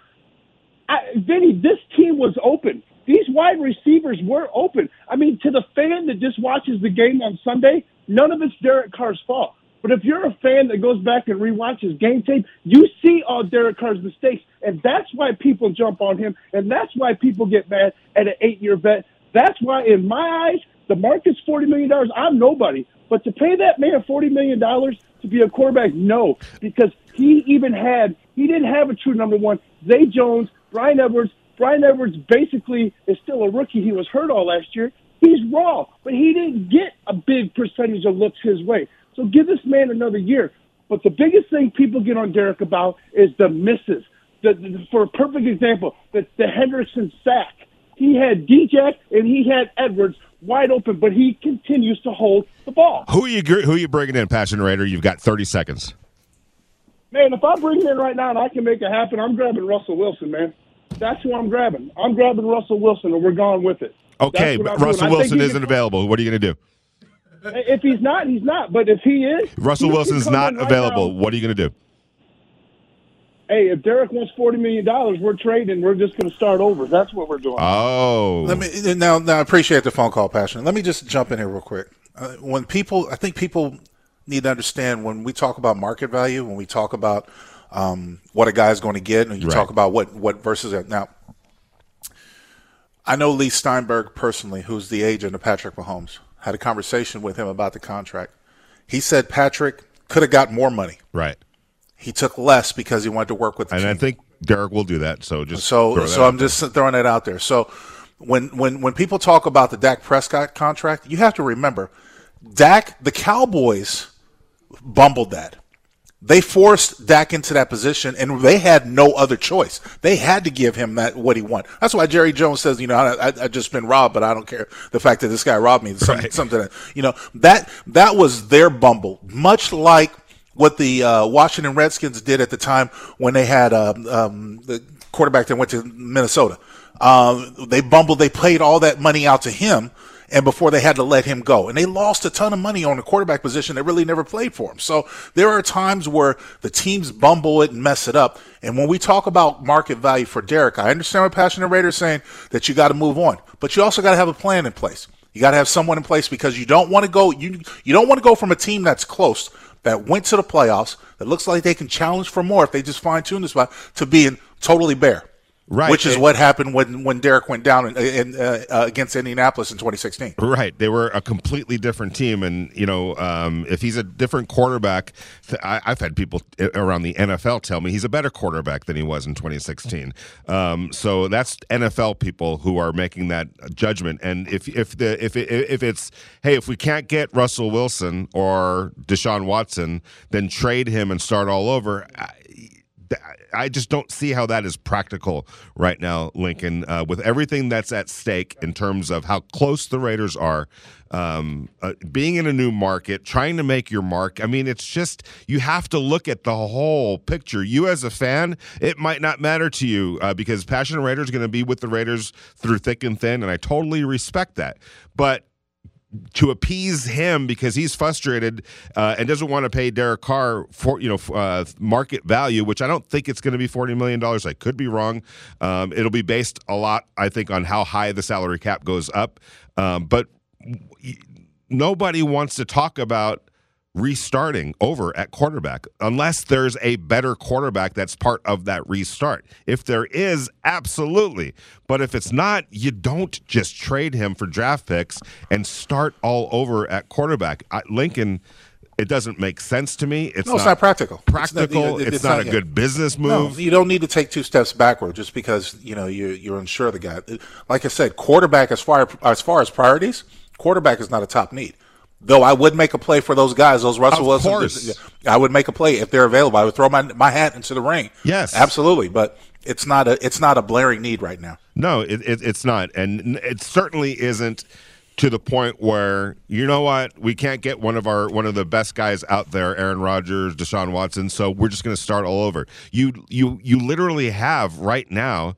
I, 0.88 0.98
Vinny, 1.16 1.54
this 1.54 1.78
team 1.96 2.18
was 2.18 2.36
open. 2.42 2.82
These 3.06 3.28
wide 3.28 3.60
receivers 3.60 4.18
were 4.22 4.48
open. 4.54 4.88
I 5.08 5.16
mean, 5.16 5.38
to 5.42 5.50
the 5.50 5.64
fan 5.74 6.06
that 6.06 6.20
just 6.20 6.40
watches 6.40 6.80
the 6.80 6.90
game 6.90 7.22
on 7.22 7.38
Sunday, 7.44 7.84
none 8.08 8.32
of 8.32 8.40
it's 8.42 8.54
Derek 8.62 8.92
Carr's 8.92 9.22
fault. 9.26 9.54
But 9.82 9.90
if 9.92 10.02
you're 10.02 10.24
a 10.24 10.32
fan 10.40 10.68
that 10.68 10.80
goes 10.80 11.02
back 11.04 11.28
and 11.28 11.38
rewatches 11.38 12.00
game 12.00 12.22
tape, 12.22 12.46
you 12.62 12.88
see 13.02 13.22
all 13.28 13.42
Derek 13.42 13.76
Carr's 13.76 14.02
mistakes, 14.02 14.42
and 14.62 14.80
that's 14.82 15.12
why 15.12 15.32
people 15.38 15.70
jump 15.70 16.00
on 16.00 16.16
him, 16.16 16.34
and 16.54 16.70
that's 16.70 16.96
why 16.96 17.12
people 17.12 17.44
get 17.44 17.68
mad 17.68 17.92
at 18.16 18.26
an 18.26 18.34
eight-year 18.40 18.76
vet. 18.76 19.04
That's 19.34 19.60
why, 19.60 19.84
in 19.84 20.08
my 20.08 20.48
eyes, 20.48 20.60
the 20.88 20.96
market's 20.96 21.38
forty 21.44 21.66
million 21.66 21.90
dollars. 21.90 22.10
I'm 22.16 22.38
nobody, 22.38 22.86
but 23.10 23.24
to 23.24 23.32
pay 23.32 23.56
that 23.56 23.78
man 23.78 24.02
forty 24.06 24.30
million 24.30 24.58
dollars 24.58 24.96
to 25.20 25.28
be 25.28 25.42
a 25.42 25.50
quarterback, 25.50 25.92
no, 25.92 26.38
because 26.60 26.90
he 27.12 27.44
even 27.46 27.74
had 27.74 28.16
he 28.36 28.46
didn't 28.46 28.72
have 28.72 28.88
a 28.88 28.94
true 28.94 29.14
number 29.14 29.36
one. 29.36 29.58
Zay 29.86 30.06
Jones, 30.06 30.48
Bryan 30.70 31.00
Edwards. 31.00 31.32
Bryan 31.56 31.84
Edwards 31.84 32.16
basically 32.28 32.94
is 33.06 33.16
still 33.22 33.42
a 33.42 33.50
rookie. 33.50 33.82
He 33.82 33.92
was 33.92 34.08
hurt 34.08 34.30
all 34.30 34.46
last 34.46 34.74
year. 34.74 34.92
He's 35.20 35.38
raw, 35.52 35.86
but 36.02 36.12
he 36.12 36.32
didn't 36.32 36.70
get 36.70 36.92
a 37.06 37.14
big 37.14 37.54
percentage 37.54 38.04
of 38.04 38.16
looks 38.16 38.38
his 38.42 38.62
way. 38.62 38.88
So 39.16 39.24
give 39.24 39.46
this 39.46 39.60
man 39.64 39.90
another 39.90 40.18
year. 40.18 40.52
But 40.88 41.02
the 41.02 41.10
biggest 41.10 41.50
thing 41.50 41.70
people 41.70 42.00
get 42.00 42.16
on 42.16 42.32
Derek 42.32 42.60
about 42.60 42.96
is 43.12 43.30
the 43.38 43.48
misses. 43.48 44.04
The, 44.42 44.52
the, 44.52 44.86
for 44.90 45.04
a 45.04 45.08
perfect 45.08 45.46
example, 45.46 45.94
the, 46.12 46.26
the 46.36 46.44
Hendrickson 46.44 47.12
sack. 47.22 47.54
He 47.96 48.16
had 48.16 48.46
DJ 48.46 48.94
and 49.10 49.26
he 49.26 49.48
had 49.48 49.70
Edwards 49.78 50.16
wide 50.42 50.70
open, 50.70 50.98
but 50.98 51.12
he 51.12 51.38
continues 51.40 52.00
to 52.02 52.10
hold 52.10 52.46
the 52.64 52.72
ball. 52.72 53.04
Who 53.10 53.24
are 53.24 53.28
you 53.28 53.42
who 53.42 53.72
are 53.72 53.78
you 53.78 53.88
bringing 53.88 54.16
in, 54.16 54.26
Passion 54.28 54.60
Raider? 54.60 54.84
You've 54.84 55.00
got 55.00 55.20
30 55.20 55.44
seconds. 55.44 55.94
Man, 57.12 57.32
if 57.32 57.44
I 57.44 57.54
bring 57.56 57.80
him 57.80 57.86
in 57.86 57.96
right 57.96 58.16
now 58.16 58.30
and 58.30 58.38
I 58.38 58.48
can 58.48 58.64
make 58.64 58.82
it 58.82 58.90
happen, 58.90 59.20
I'm 59.20 59.36
grabbing 59.36 59.64
Russell 59.64 59.96
Wilson, 59.96 60.32
man. 60.32 60.52
That's 61.04 61.22
who 61.22 61.34
I'm 61.34 61.50
grabbing. 61.50 61.90
I'm 62.02 62.14
grabbing 62.14 62.46
Russell 62.46 62.80
Wilson, 62.80 63.12
and 63.12 63.22
we're 63.22 63.32
gone 63.32 63.62
with 63.62 63.82
it. 63.82 63.94
Okay, 64.22 64.56
but 64.56 64.80
Russell 64.80 65.10
Wilson 65.10 65.38
isn't 65.38 65.62
available. 65.62 66.08
What 66.08 66.18
are 66.18 66.22
you 66.22 66.30
going 66.30 66.40
to 66.40 66.52
do? 66.54 66.58
If 67.44 67.82
he's 67.82 68.00
not, 68.00 68.26
he's 68.26 68.42
not. 68.42 68.72
But 68.72 68.88
if 68.88 69.00
he 69.02 69.26
is, 69.26 69.50
Russell 69.58 69.90
he 69.90 69.96
Wilson's 69.96 70.30
not 70.30 70.54
right 70.54 70.62
available. 70.62 71.12
now. 71.12 71.20
What 71.20 71.34
are 71.34 71.36
you 71.36 71.42
going 71.42 71.54
to 71.54 71.68
do? 71.68 71.74
Hey, 73.50 73.68
if 73.68 73.82
Derek 73.82 74.12
wants 74.12 74.32
forty 74.34 74.56
million 74.56 74.86
dollars, 74.86 75.18
we're 75.20 75.36
trading. 75.36 75.82
We're 75.82 75.94
just 75.94 76.16
going 76.16 76.30
to 76.30 76.36
start 76.36 76.62
over. 76.62 76.86
That's 76.86 77.12
what 77.12 77.28
we're 77.28 77.36
doing. 77.36 77.58
Oh, 77.58 78.46
Let 78.48 78.56
me 78.56 78.94
now. 78.94 79.18
Now, 79.18 79.36
I 79.36 79.40
appreciate 79.40 79.84
the 79.84 79.90
phone 79.90 80.10
call, 80.10 80.30
passion. 80.30 80.64
Let 80.64 80.74
me 80.74 80.80
just 80.80 81.06
jump 81.06 81.30
in 81.32 81.38
here 81.38 81.48
real 81.48 81.60
quick. 81.60 81.88
Uh, 82.16 82.36
when 82.36 82.64
people, 82.64 83.08
I 83.12 83.16
think 83.16 83.36
people 83.36 83.76
need 84.26 84.44
to 84.44 84.50
understand 84.50 85.04
when 85.04 85.22
we 85.22 85.34
talk 85.34 85.58
about 85.58 85.76
market 85.76 86.08
value, 86.08 86.46
when 86.46 86.56
we 86.56 86.64
talk 86.64 86.94
about 86.94 87.28
um, 87.74 88.20
what 88.32 88.48
a 88.48 88.52
guy 88.52 88.70
is 88.70 88.80
going 88.80 88.94
to 88.94 89.00
get, 89.00 89.28
and 89.28 89.42
you 89.42 89.48
Right. 89.48 89.54
talk 89.54 89.68
about 89.70 89.92
what 89.92 90.14
what 90.14 90.42
versus 90.42 90.72
it. 90.72 90.88
Now, 90.88 91.08
I 93.06 93.16
know 93.16 93.30
Leigh 93.30 93.50
Steinberg 93.50 94.14
personally, 94.14 94.62
who's 94.62 94.88
the 94.88 95.02
agent 95.02 95.34
of 95.34 95.42
Patrick 95.42 95.76
Mahomes. 95.76 96.18
Had 96.40 96.54
a 96.54 96.58
conversation 96.58 97.20
with 97.22 97.36
him 97.36 97.46
about 97.48 97.72
the 97.72 97.80
contract. 97.80 98.32
He 98.86 99.00
said 99.00 99.28
Patrick 99.28 99.82
could 100.08 100.22
have 100.22 100.30
got 100.30 100.52
more 100.52 100.70
money. 100.70 100.98
right. 101.12 101.36
He 101.96 102.12
took 102.12 102.36
less 102.36 102.70
because 102.72 103.02
he 103.04 103.08
wanted 103.08 103.28
to 103.28 103.34
work 103.34 103.58
with 103.58 103.68
the 103.70 103.76
And 103.76 103.82
team. 103.84 103.90
I 103.90 103.94
think 103.94 104.18
Derek 104.42 104.72
will 104.72 104.84
do 104.84 104.98
that. 104.98 105.24
So 105.24 105.44
just 105.46 105.64
So, 105.64 106.04
so 106.06 106.24
I'm 106.28 106.38
just 106.38 106.60
throwing 106.74 106.92
that 106.92 107.06
out 107.06 107.24
there. 107.24 107.38
So, 107.38 107.70
when 108.18 108.48
when 108.56 108.82
when 108.82 108.92
people 108.92 109.18
talk 109.18 109.46
about 109.46 109.70
the 109.70 109.78
Dak 109.78 110.02
Prescott 110.02 110.54
contract, 110.54 111.06
you 111.08 111.16
have 111.18 111.32
to 111.34 111.42
remember, 111.42 111.90
Dak, 112.52 113.02
the 113.02 113.10
Cowboys, 113.10 114.08
bumbled 114.82 115.30
that. 115.30 115.56
They 116.26 116.40
forced 116.40 117.06
Dak 117.06 117.34
into 117.34 117.52
that 117.52 117.68
position, 117.68 118.14
and 118.16 118.40
they 118.40 118.56
had 118.56 118.86
no 118.86 119.12
other 119.12 119.36
choice. 119.36 119.80
They 120.00 120.16
had 120.16 120.44
to 120.44 120.50
give 120.50 120.74
him 120.74 120.94
that 120.94 121.16
what 121.16 121.36
he 121.36 121.42
wanted. 121.42 121.70
That's 121.82 121.92
why 121.92 122.06
Jerry 122.06 122.32
Jones 122.32 122.62
says, 122.62 122.80
you 122.80 122.86
know, 122.86 122.94
I, 122.94 123.28
I, 123.28 123.32
I 123.42 123.48
just 123.48 123.70
been 123.72 123.86
robbed, 123.86 124.14
but 124.14 124.22
I 124.22 124.32
don't 124.32 124.46
care 124.46 124.66
the 124.90 125.00
fact 125.00 125.20
that 125.20 125.28
this 125.28 125.44
guy 125.44 125.58
robbed 125.58 125.84
me. 125.84 125.94
Some, 125.94 126.16
Right. 126.16 126.32
Something 126.32 126.60
that 126.60 126.72
you 126.94 127.02
know 127.02 127.12
that 127.34 127.68
that 127.88 128.16
was 128.16 128.48
their 128.48 128.70
bumble, 128.70 129.20
much 129.24 129.72
like 129.72 130.12
what 130.54 130.78
the 130.78 131.02
uh, 131.02 131.26
Washington 131.26 131.74
Redskins 131.74 132.22
did 132.22 132.40
at 132.40 132.50
the 132.50 132.56
time 132.56 132.88
when 133.18 133.34
they 133.34 133.44
had 133.44 133.72
um, 133.72 134.06
um, 134.06 134.56
the 134.64 134.82
quarterback 135.12 135.48
that 135.48 135.56
went 135.56 135.70
to 135.72 135.82
Minnesota. 135.84 136.58
Um, 137.00 137.54
they 137.68 137.80
bumbled. 137.80 138.18
They 138.18 138.28
played 138.28 138.60
all 138.60 138.80
that 138.80 139.00
money 139.00 139.26
out 139.26 139.42
to 139.42 139.50
him, 139.50 139.90
and 140.30 140.44
before 140.44 140.70
they 140.70 140.80
had 140.80 140.96
to 140.96 141.02
let 141.02 141.24
him 141.24 141.40
go, 141.40 141.68
and 141.68 141.76
they 141.76 141.86
lost 141.86 142.24
a 142.24 142.30
ton 142.30 142.52
of 142.52 142.58
money 142.58 142.84
on 142.84 142.96
the 142.96 143.02
quarterback 143.02 143.42
position 143.42 143.76
that 143.76 143.82
really 143.84 144.04
never 144.04 144.24
played 144.24 144.54
for 144.54 144.72
him. 144.72 144.78
So 144.78 145.08
there 145.34 145.48
are 145.48 145.62
times 145.62 146.08
where 146.08 146.36
the 146.60 146.70
teams 146.70 147.12
bumble 147.12 147.62
it 147.62 147.70
and 147.70 147.82
mess 147.82 148.08
it 148.08 148.16
up. 148.16 148.38
And 148.62 148.76
when 148.76 148.88
we 148.88 148.98
talk 148.98 149.26
about 149.26 149.64
market 149.64 149.98
value 149.98 150.24
for 150.24 150.42
Derek, 150.42 150.78
I 150.78 150.90
understand 150.90 151.24
what 151.24 151.32
Passionate 151.32 151.68
Raider 151.68 151.88
is 151.88 151.96
saying 151.96 152.22
that 152.50 152.68
you 152.68 152.74
got 152.74 152.88
to 152.88 152.94
move 152.94 153.18
on, 153.18 153.38
but 153.60 153.76
you 153.76 153.82
also 153.82 154.02
got 154.02 154.12
to 154.12 154.16
have 154.16 154.28
a 154.28 154.34
plan 154.34 154.66
in 154.66 154.72
place. 154.72 155.08
You 155.32 155.40
got 155.40 155.50
to 155.50 155.56
have 155.56 155.68
someone 155.68 155.98
in 155.98 156.04
place 156.04 156.28
because 156.28 156.58
you 156.58 156.64
don't 156.64 156.90
want 156.90 157.04
to 157.04 157.10
go 157.10 157.32
you 157.32 157.60
you 157.82 157.92
don't 157.92 158.08
want 158.08 158.18
to 158.18 158.22
go 158.22 158.36
from 158.36 158.52
a 158.52 158.56
team 158.56 158.82
that's 158.82 159.04
close 159.04 159.50
that 159.82 160.06
went 160.06 160.24
to 160.26 160.36
the 160.36 160.44
playoffs 160.44 160.96
that 161.18 161.26
looks 161.26 161.46
like 161.46 161.64
they 161.64 161.74
can 161.74 161.88
challenge 161.88 162.28
for 162.28 162.42
more 162.42 162.64
if 162.64 162.70
they 162.70 162.82
just 162.82 163.00
fine 163.00 163.22
tune 163.22 163.42
this 163.42 163.50
spot 163.50 163.72
to 163.96 164.06
being 164.06 164.38
totally 164.60 164.94
bare. 164.94 165.24
Right. 165.66 165.90
Which 165.90 166.04
is 166.04 166.18
what 166.18 166.36
happened 166.36 166.74
when 166.74 167.04
when 167.04 167.20
Derek 167.20 167.48
went 167.48 167.64
down 167.64 167.86
in, 167.86 167.96
in, 167.96 168.36
uh, 168.36 168.64
uh, 168.68 168.84
against 168.86 169.16
Indianapolis 169.16 169.70
in 169.70 169.78
2016. 169.78 170.34
Right, 170.38 170.78
they 170.78 170.90
were 170.90 171.08
a 171.08 171.22
completely 171.22 171.78
different 171.78 172.14
team, 172.14 172.42
and 172.42 172.70
you 172.74 172.84
know, 172.84 173.16
um, 173.16 173.64
if 173.70 173.80
he's 173.80 173.96
a 173.96 174.02
different 174.02 174.48
quarterback, 174.48 175.14
I, 175.62 175.80
I've 175.86 176.00
had 176.00 176.16
people 176.16 176.42
around 176.74 177.00
the 177.00 177.14
NFL 177.14 177.62
tell 177.62 177.80
me 177.80 177.90
he's 177.92 178.04
a 178.04 178.10
better 178.10 178.28
quarterback 178.28 178.84
than 178.84 178.96
he 178.96 179.02
was 179.02 179.26
in 179.26 179.34
2016. 179.34 180.12
Um, 180.48 180.92
so 180.92 181.28
that's 181.28 181.56
NFL 181.70 182.18
people 182.18 182.58
who 182.58 182.76
are 182.76 182.92
making 182.92 183.28
that 183.28 183.48
judgment. 183.74 184.20
And 184.22 184.46
if 184.48 184.68
if 184.68 184.98
the 184.98 185.24
if 185.24 185.34
it, 185.34 185.48
if 185.50 185.82
it's 185.82 186.10
hey, 186.42 186.56
if 186.56 186.68
we 186.68 186.76
can't 186.76 187.08
get 187.08 187.34
Russell 187.34 187.70
Wilson 187.70 188.28
or 188.34 188.92
Deshaun 189.00 189.46
Watson, 189.46 190.02
then 190.28 190.48
trade 190.48 190.88
him 190.88 191.10
and 191.10 191.22
start 191.22 191.48
all 191.48 191.70
over. 191.70 192.06
I, 192.16 192.32
I 193.52 193.68
just 193.68 193.88
don't 193.88 194.10
see 194.10 194.32
how 194.32 194.46
that 194.46 194.64
is 194.64 194.76
practical 194.76 195.46
right 195.76 196.00
now, 196.00 196.30
Lincoln, 196.34 196.84
uh, 196.88 197.04
with 197.06 197.20
everything 197.20 197.68
that's 197.68 197.92
at 197.92 198.08
stake 198.08 198.56
in 198.62 198.74
terms 198.74 199.10
of 199.10 199.24
how 199.24 199.40
close 199.40 199.86
the 199.86 199.98
Raiders 199.98 200.36
are. 200.36 200.68
Um, 201.10 201.68
uh, 201.80 201.92
being 202.10 202.34
in 202.36 202.46
a 202.46 202.52
new 202.52 202.72
market, 202.72 203.24
trying 203.24 203.56
to 203.58 203.62
make 203.62 203.88
your 203.88 204.02
mark. 204.02 204.42
I 204.42 204.46
mean, 204.46 204.66
it's 204.66 204.84
just 204.84 205.22
you 205.46 205.60
have 205.60 205.88
to 205.90 205.98
look 205.98 206.26
at 206.26 206.42
the 206.42 206.56
whole 206.56 207.18
picture. 207.18 207.62
You, 207.62 207.86
as 207.86 208.02
a 208.02 208.10
fan, 208.10 208.56
it 208.80 208.98
might 208.98 209.20
not 209.20 209.40
matter 209.40 209.70
to 209.70 209.86
you 209.86 210.18
uh, 210.22 210.34
because 210.34 210.64
Passion 210.64 211.00
Raider 211.00 211.22
is 211.22 211.30
going 211.30 211.42
to 211.42 211.48
be 211.48 211.62
with 211.62 211.80
the 211.80 211.88
Raiders 211.88 212.32
through 212.56 212.78
thick 212.78 213.04
and 213.04 213.20
thin, 213.20 213.42
and 213.42 213.50
I 213.50 213.58
totally 213.58 214.02
respect 214.02 214.56
that. 214.56 214.78
But 215.14 215.46
to 216.34 216.50
appease 216.50 217.04
him 217.06 217.46
because 217.46 217.74
he's 217.74 217.94
frustrated 217.94 218.64
uh, 218.96 219.16
and 219.18 219.28
doesn't 219.28 219.48
want 219.48 219.64
to 219.64 219.70
pay 219.70 219.90
Derek 219.90 220.20
Carr 220.20 220.66
for 220.70 221.00
you 221.00 221.08
know 221.08 221.34
uh, 221.34 221.64
market 221.78 222.24
value, 222.24 222.64
which 222.64 222.82
I 222.82 222.86
don't 222.86 223.06
think 223.06 223.28
it's 223.28 223.40
going 223.40 223.52
to 223.52 223.58
be 223.58 223.66
forty 223.66 223.94
million 223.94 224.20
dollars. 224.20 224.46
I 224.46 224.52
could 224.52 224.76
be 224.76 224.86
wrong. 224.86 225.22
Um, 225.60 225.92
it'll 225.92 226.10
be 226.10 226.22
based 226.22 226.58
a 226.68 226.74
lot, 226.74 227.04
I 227.16 227.28
think, 227.28 227.50
on 227.50 227.64
how 227.64 227.84
high 227.84 228.12
the 228.12 228.22
salary 228.22 228.58
cap 228.58 228.84
goes 228.84 229.10
up. 229.14 229.40
Um, 229.76 230.06
but 230.06 230.28
nobody 231.68 232.22
wants 232.22 232.54
to 232.56 232.64
talk 232.64 232.98
about 232.98 233.50
restarting 233.94 234.74
over 234.80 235.16
at 235.16 235.30
quarterback 235.30 235.86
unless 236.00 236.44
there's 236.44 236.76
a 236.82 236.96
better 236.96 237.34
quarterback 237.36 237.94
that's 237.94 238.16
part 238.16 238.40
of 238.44 238.64
that 238.64 238.88
restart. 238.88 239.44
If 239.66 239.84
there 239.84 240.06
is, 240.06 240.50
absolutely. 240.64 241.54
But 241.86 242.00
if 242.00 242.14
it's 242.14 242.32
not, 242.32 242.64
you 242.70 242.90
don't 242.90 243.44
just 243.46 243.76
trade 243.76 244.14
him 244.14 244.34
for 244.34 244.46
draft 244.46 244.86
picks 244.86 245.18
and 245.50 245.66
start 245.66 246.14
all 246.22 246.48
over 246.52 246.90
at 246.90 247.08
quarterback. 247.08 247.64
I, 247.70 247.82
Lincoln, 247.88 248.40
It 248.98 249.08
doesn't 249.08 249.40
make 249.40 249.60
sense 249.60 249.96
to 249.96 250.06
me. 250.06 250.26
It's 250.36 250.46
no, 250.46 250.52
not 250.52 250.56
it's 250.58 250.66
not 250.66 250.78
practical. 250.78 251.18
Practical. 251.26 251.98
It's, 251.98 252.16
It's, 252.16 252.24
not, 252.24 252.40
a 252.40 252.44
yeah. 252.44 252.50
good 252.52 252.74
business 252.74 253.18
No, 253.18 253.48
move. 253.48 253.60
you 253.60 253.70
don't 253.70 253.88
need 253.88 254.00
to 254.02 254.06
take 254.08 254.30
two 254.30 254.42
steps 254.44 254.72
backward 254.72 255.16
just 255.16 255.34
because 255.34 255.76
you 255.82 255.94
know 255.96 256.06
you 256.06 256.28
you're 256.28 256.58
unsure 256.58 256.88
of 256.88 256.92
the 256.94 257.00
guy. 257.00 257.20
Like 257.68 257.84
I 257.84 257.88
said, 257.88 258.16
quarterback 258.16 258.70
as 258.70 258.80
far 258.80 259.08
as 259.22 259.40
far 259.40 259.60
as 259.60 259.70
priorities, 259.70 260.24
quarterback 260.58 261.00
is 261.00 261.10
not 261.10 261.22
a 261.24 261.26
top 261.26 261.52
need. 261.52 261.74
Though 262.26 262.42
I 262.42 262.52
would 262.54 262.74
make 262.74 262.94
a 262.94 262.98
play 262.98 263.20
for 263.20 263.34
those 263.34 263.52
guys, 263.54 263.82
those 263.82 263.98
Russell 263.98 264.20
Of 264.32 264.44
Wilson. 264.44 264.50
course. 264.50 264.98
I 265.26 265.36
would 265.36 265.52
make 265.52 265.68
a 265.68 265.72
play 265.72 265.96
if 265.96 266.10
they're 266.10 266.24
available. 266.24 266.56
I 266.56 266.64
would 266.64 266.74
throw 266.74 266.88
my 266.88 267.02
my 267.02 267.30
hat 267.30 267.54
into 267.54 267.74
the 267.74 267.82
ring. 267.82 268.10
Yes. 268.24 268.54
absolutely. 268.54 269.08
But 269.08 269.36
it's 269.62 269.86
not 269.86 270.08
a 270.08 270.24
it's 270.24 270.40
not 270.40 270.56
a 270.58 270.62
blaring 270.62 271.02
need 271.02 271.20
right 271.22 271.40
now. 271.40 271.58
No, 271.74 272.00
it, 272.00 272.20
it, 272.22 272.40
it's 272.42 272.64
not, 272.64 272.90
and 272.94 273.36
it 273.38 273.60
certainly 273.62 274.20
isn't 274.20 274.64
to 275.16 275.30
the 275.30 275.38
point 275.38 275.80
where 275.80 276.36
you 276.48 276.66
know 276.66 276.80
what 276.82 277.18
we 277.18 277.34
can't 277.34 277.60
get 277.60 277.78
one 277.80 277.96
of 277.96 278.06
our 278.06 278.28
one 278.28 278.46
of 278.46 278.54
the 278.54 278.64
best 278.64 278.94
guys 278.94 279.22
out 279.28 279.50
there, 279.52 279.76
Aaron 279.76 280.00
Rodgers, 280.00 280.56
Deshaun 280.56 280.92
Watson. 280.92 281.28
So 281.30 281.50
we're 281.50 281.68
just 281.68 281.84
going 281.84 281.94
to 281.96 282.00
start 282.02 282.24
all 282.24 282.42
over. 282.42 282.66
You 282.90 283.12
you 283.28 283.60
you 283.62 283.78
literally 283.78 284.30
have 284.30 284.78
right 284.78 285.10
now 285.10 285.56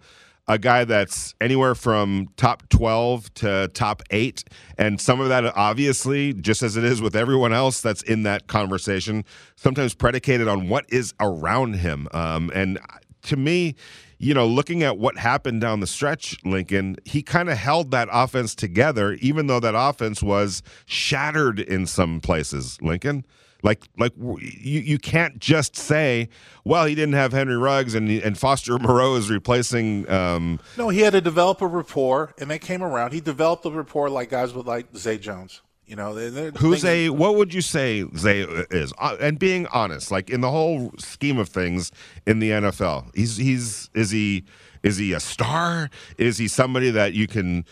a 0.49 0.59
guy 0.59 0.85
that's 0.85 1.35
anywhere 1.41 1.75
from 1.75 2.29
top 2.37 2.69
12 2.69 3.35
to 3.35 3.69
top 3.75 4.03
8 4.11 4.45
and 4.79 5.01
some 5.01 5.21
of 5.21 5.29
that 5.29 5.45
obviously 5.57 6.33
just 6.35 6.63
as 6.63 6.77
it 6.77 6.85
is 6.85 7.01
with 7.01 7.17
everyone 7.17 7.53
else 7.53 7.81
that's 7.81 8.03
in 8.03 8.23
that 8.23 8.47
conversation 8.47 9.25
sometimes 9.57 9.95
predicated 9.95 10.47
on 10.47 10.69
what 10.69 10.85
is 10.89 11.15
around 11.19 11.75
him. 11.75 12.09
Um, 12.13 12.51
and 12.55 12.79
to 13.23 13.37
me 13.37 13.75
you 14.19 14.33
know 14.33 14.47
looking 14.47 14.83
at 14.83 14.99
what 14.99 15.17
happened 15.17 15.61
down 15.61 15.81
the 15.81 15.87
stretch 15.87 16.37
lincoln 16.45 16.97
he 17.05 17.23
kind 17.23 17.51
of 17.51 17.59
held 17.59 17.91
that 17.91 18.09
offense 18.13 18.55
together 18.55 19.15
even 19.15 19.49
though 19.49 19.61
that 19.61 19.75
offense 19.77 20.23
was 20.23 20.63
shattered 20.87 21.59
in 21.59 21.87
some 21.87 22.21
places 22.21 22.79
lincoln 22.81 23.27
like, 23.63 23.85
like 23.99 24.13
you, 24.19 24.81
you 24.81 24.99
can't 24.99 25.39
just 25.39 25.77
say, 25.77 26.29
well, 26.65 26.87
he 26.87 26.95
didn't 26.95 27.15
have 27.15 27.33
Henry 27.33 27.57
Ruggs 27.57 27.95
and 27.95 28.11
and 28.11 28.39
Foster 28.39 28.79
Moreau 28.81 29.15
is 29.15 29.31
replacing. 29.31 30.09
Um, 30.11 30.61
No, 30.77 30.89
he 30.89 31.01
had 31.01 31.13
to 31.15 31.21
develop 31.21 31.61
a 31.61 31.67
rapport, 31.67 32.35
and 32.39 32.51
they 32.51 32.59
came 32.59 32.83
around. 32.83 33.13
He 33.13 33.21
developed 33.21 33.65
a 33.67 33.71
rapport 33.71 34.09
like 34.11 34.31
guys 34.31 34.53
with 34.55 34.67
like 34.67 34.87
Zay 34.97 35.19
Jones. 35.19 35.63
You 35.87 35.95
know, 35.95 36.15
who's 36.59 36.85
a 36.85 37.11
what 37.11 37.37
would 37.37 37.55
you 37.55 37.61
say 37.61 38.05
Zay 38.17 38.41
is? 38.41 38.93
Uh, 38.99 39.17
and 39.21 39.39
being 39.39 39.69
honest, 39.69 40.11
like 40.11 40.31
in 40.31 40.41
the 40.41 40.51
whole 40.51 40.93
scheme 40.99 41.39
of 41.39 41.49
things 41.49 41.93
in 42.27 42.41
the 42.41 42.51
NFL, 42.51 43.15
he's 43.15 43.37
he's 43.37 43.89
is 43.95 44.11
he 44.11 44.45
is 44.83 44.97
he 44.97 45.13
a 45.13 45.21
star? 45.21 45.89
Is 46.19 46.39
he 46.39 46.49
somebody 46.49 46.91
that 46.91 47.13
you 47.15 47.29
can? 47.29 47.65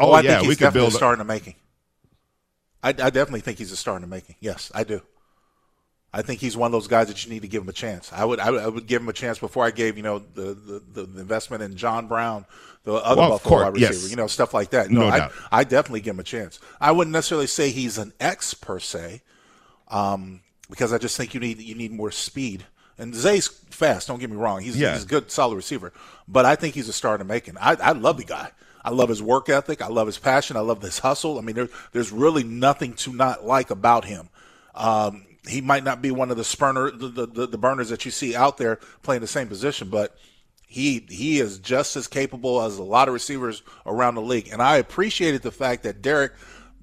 Oh, 0.00 0.10
I 0.10 0.22
yeah, 0.22 0.30
think 0.30 0.40
he's 0.40 0.48
we 0.48 0.56
could 0.56 0.72
build. 0.72 0.88
a 0.88 0.96
star 0.96 1.12
in 1.12 1.20
the 1.20 1.24
making. 1.24 1.54
I, 2.82 2.88
I 2.88 2.92
definitely 2.92 3.40
think 3.40 3.58
he's 3.58 3.70
a 3.70 3.76
star 3.76 3.94
in 3.94 4.02
the 4.02 4.08
making. 4.08 4.34
Yes, 4.40 4.72
I 4.74 4.82
do. 4.82 5.00
I 6.16 6.22
think 6.22 6.40
he's 6.40 6.56
one 6.56 6.68
of 6.68 6.72
those 6.72 6.86
guys 6.86 7.08
that 7.08 7.24
you 7.24 7.32
need 7.32 7.42
to 7.42 7.48
give 7.48 7.64
him 7.64 7.68
a 7.68 7.72
chance. 7.72 8.12
I 8.12 8.24
would, 8.24 8.38
I 8.38 8.50
would, 8.50 8.60
I 8.62 8.68
would 8.68 8.86
give 8.86 9.02
him 9.02 9.08
a 9.08 9.12
chance 9.12 9.40
before 9.40 9.64
I 9.64 9.72
gave, 9.72 9.96
you 9.96 10.04
know, 10.04 10.20
the 10.20 10.54
the, 10.92 11.02
the 11.02 11.20
investment 11.20 11.62
in 11.64 11.74
John 11.76 12.06
Brown, 12.06 12.46
the 12.84 12.92
other 12.94 13.20
Well, 13.20 13.30
Buffalo 13.30 13.48
course, 13.50 13.64
wide 13.64 13.74
receiver, 13.74 13.92
yes. 13.94 14.10
you 14.10 14.16
know, 14.16 14.28
stuff 14.28 14.54
like 14.54 14.70
that. 14.70 14.90
No 14.90 15.08
I, 15.08 15.18
doubt. 15.18 15.32
I 15.50 15.64
definitely 15.64 16.02
give 16.02 16.14
him 16.14 16.20
a 16.20 16.24
chance. 16.24 16.60
I 16.80 16.92
wouldn't 16.92 17.12
necessarily 17.12 17.48
say 17.48 17.70
he's 17.70 17.98
an 17.98 18.12
X 18.20 18.54
per 18.54 18.78
se, 18.78 19.22
um, 19.88 20.40
because 20.70 20.92
I 20.92 20.98
just 20.98 21.16
think 21.16 21.34
you 21.34 21.40
need 21.40 21.58
you 21.58 21.74
need 21.74 21.90
more 21.92 22.12
speed. 22.12 22.64
And 22.96 23.12
Zay's 23.12 23.48
fast. 23.48 24.06
Don't 24.06 24.20
get 24.20 24.30
me 24.30 24.36
wrong. 24.36 24.60
He's, 24.60 24.78
Yeah. 24.78 24.94
he's 24.94 25.02
a 25.02 25.08
good, 25.08 25.28
solid 25.32 25.56
receiver. 25.56 25.92
But 26.28 26.44
I 26.46 26.54
think 26.54 26.76
he's 26.76 26.88
a 26.88 26.92
star 26.92 27.18
the 27.18 27.24
making. 27.24 27.56
I, 27.60 27.72
I 27.82 27.90
love 27.90 28.18
the 28.18 28.24
guy. 28.24 28.52
I 28.84 28.90
love 28.90 29.08
his 29.08 29.20
work 29.20 29.48
ethic. 29.48 29.82
I 29.82 29.88
love 29.88 30.06
his 30.06 30.18
passion. 30.18 30.56
I 30.56 30.60
love 30.60 30.80
his 30.80 31.00
hustle. 31.00 31.36
I 31.38 31.40
mean, 31.40 31.56
there, 31.56 31.68
there's 31.90 32.12
really 32.12 32.44
nothing 32.44 32.92
to 32.94 33.12
not 33.12 33.44
like 33.44 33.70
about 33.70 34.04
him. 34.04 34.28
Um, 34.76 35.26
he 35.48 35.60
might 35.60 35.84
not 35.84 36.00
be 36.00 36.10
one 36.10 36.30
of 36.30 36.36
the 36.36 36.44
spurner, 36.44 36.90
the, 36.90 37.26
the, 37.26 37.46
the, 37.46 37.58
burners 37.58 37.90
that 37.90 38.04
you 38.04 38.10
see 38.10 38.34
out 38.34 38.56
there 38.56 38.76
playing 39.02 39.20
the 39.20 39.26
same 39.26 39.48
position, 39.48 39.88
but 39.88 40.16
he 40.66 41.06
he 41.08 41.38
is 41.38 41.58
just 41.58 41.96
as 41.96 42.08
capable 42.08 42.60
as 42.62 42.78
a 42.78 42.82
lot 42.82 43.08
of 43.08 43.14
receivers 43.14 43.62
around 43.86 44.14
the 44.14 44.22
league. 44.22 44.48
And 44.50 44.62
I 44.62 44.76
appreciated 44.76 45.42
the 45.42 45.52
fact 45.52 45.82
that 45.82 46.02
Derek 46.02 46.32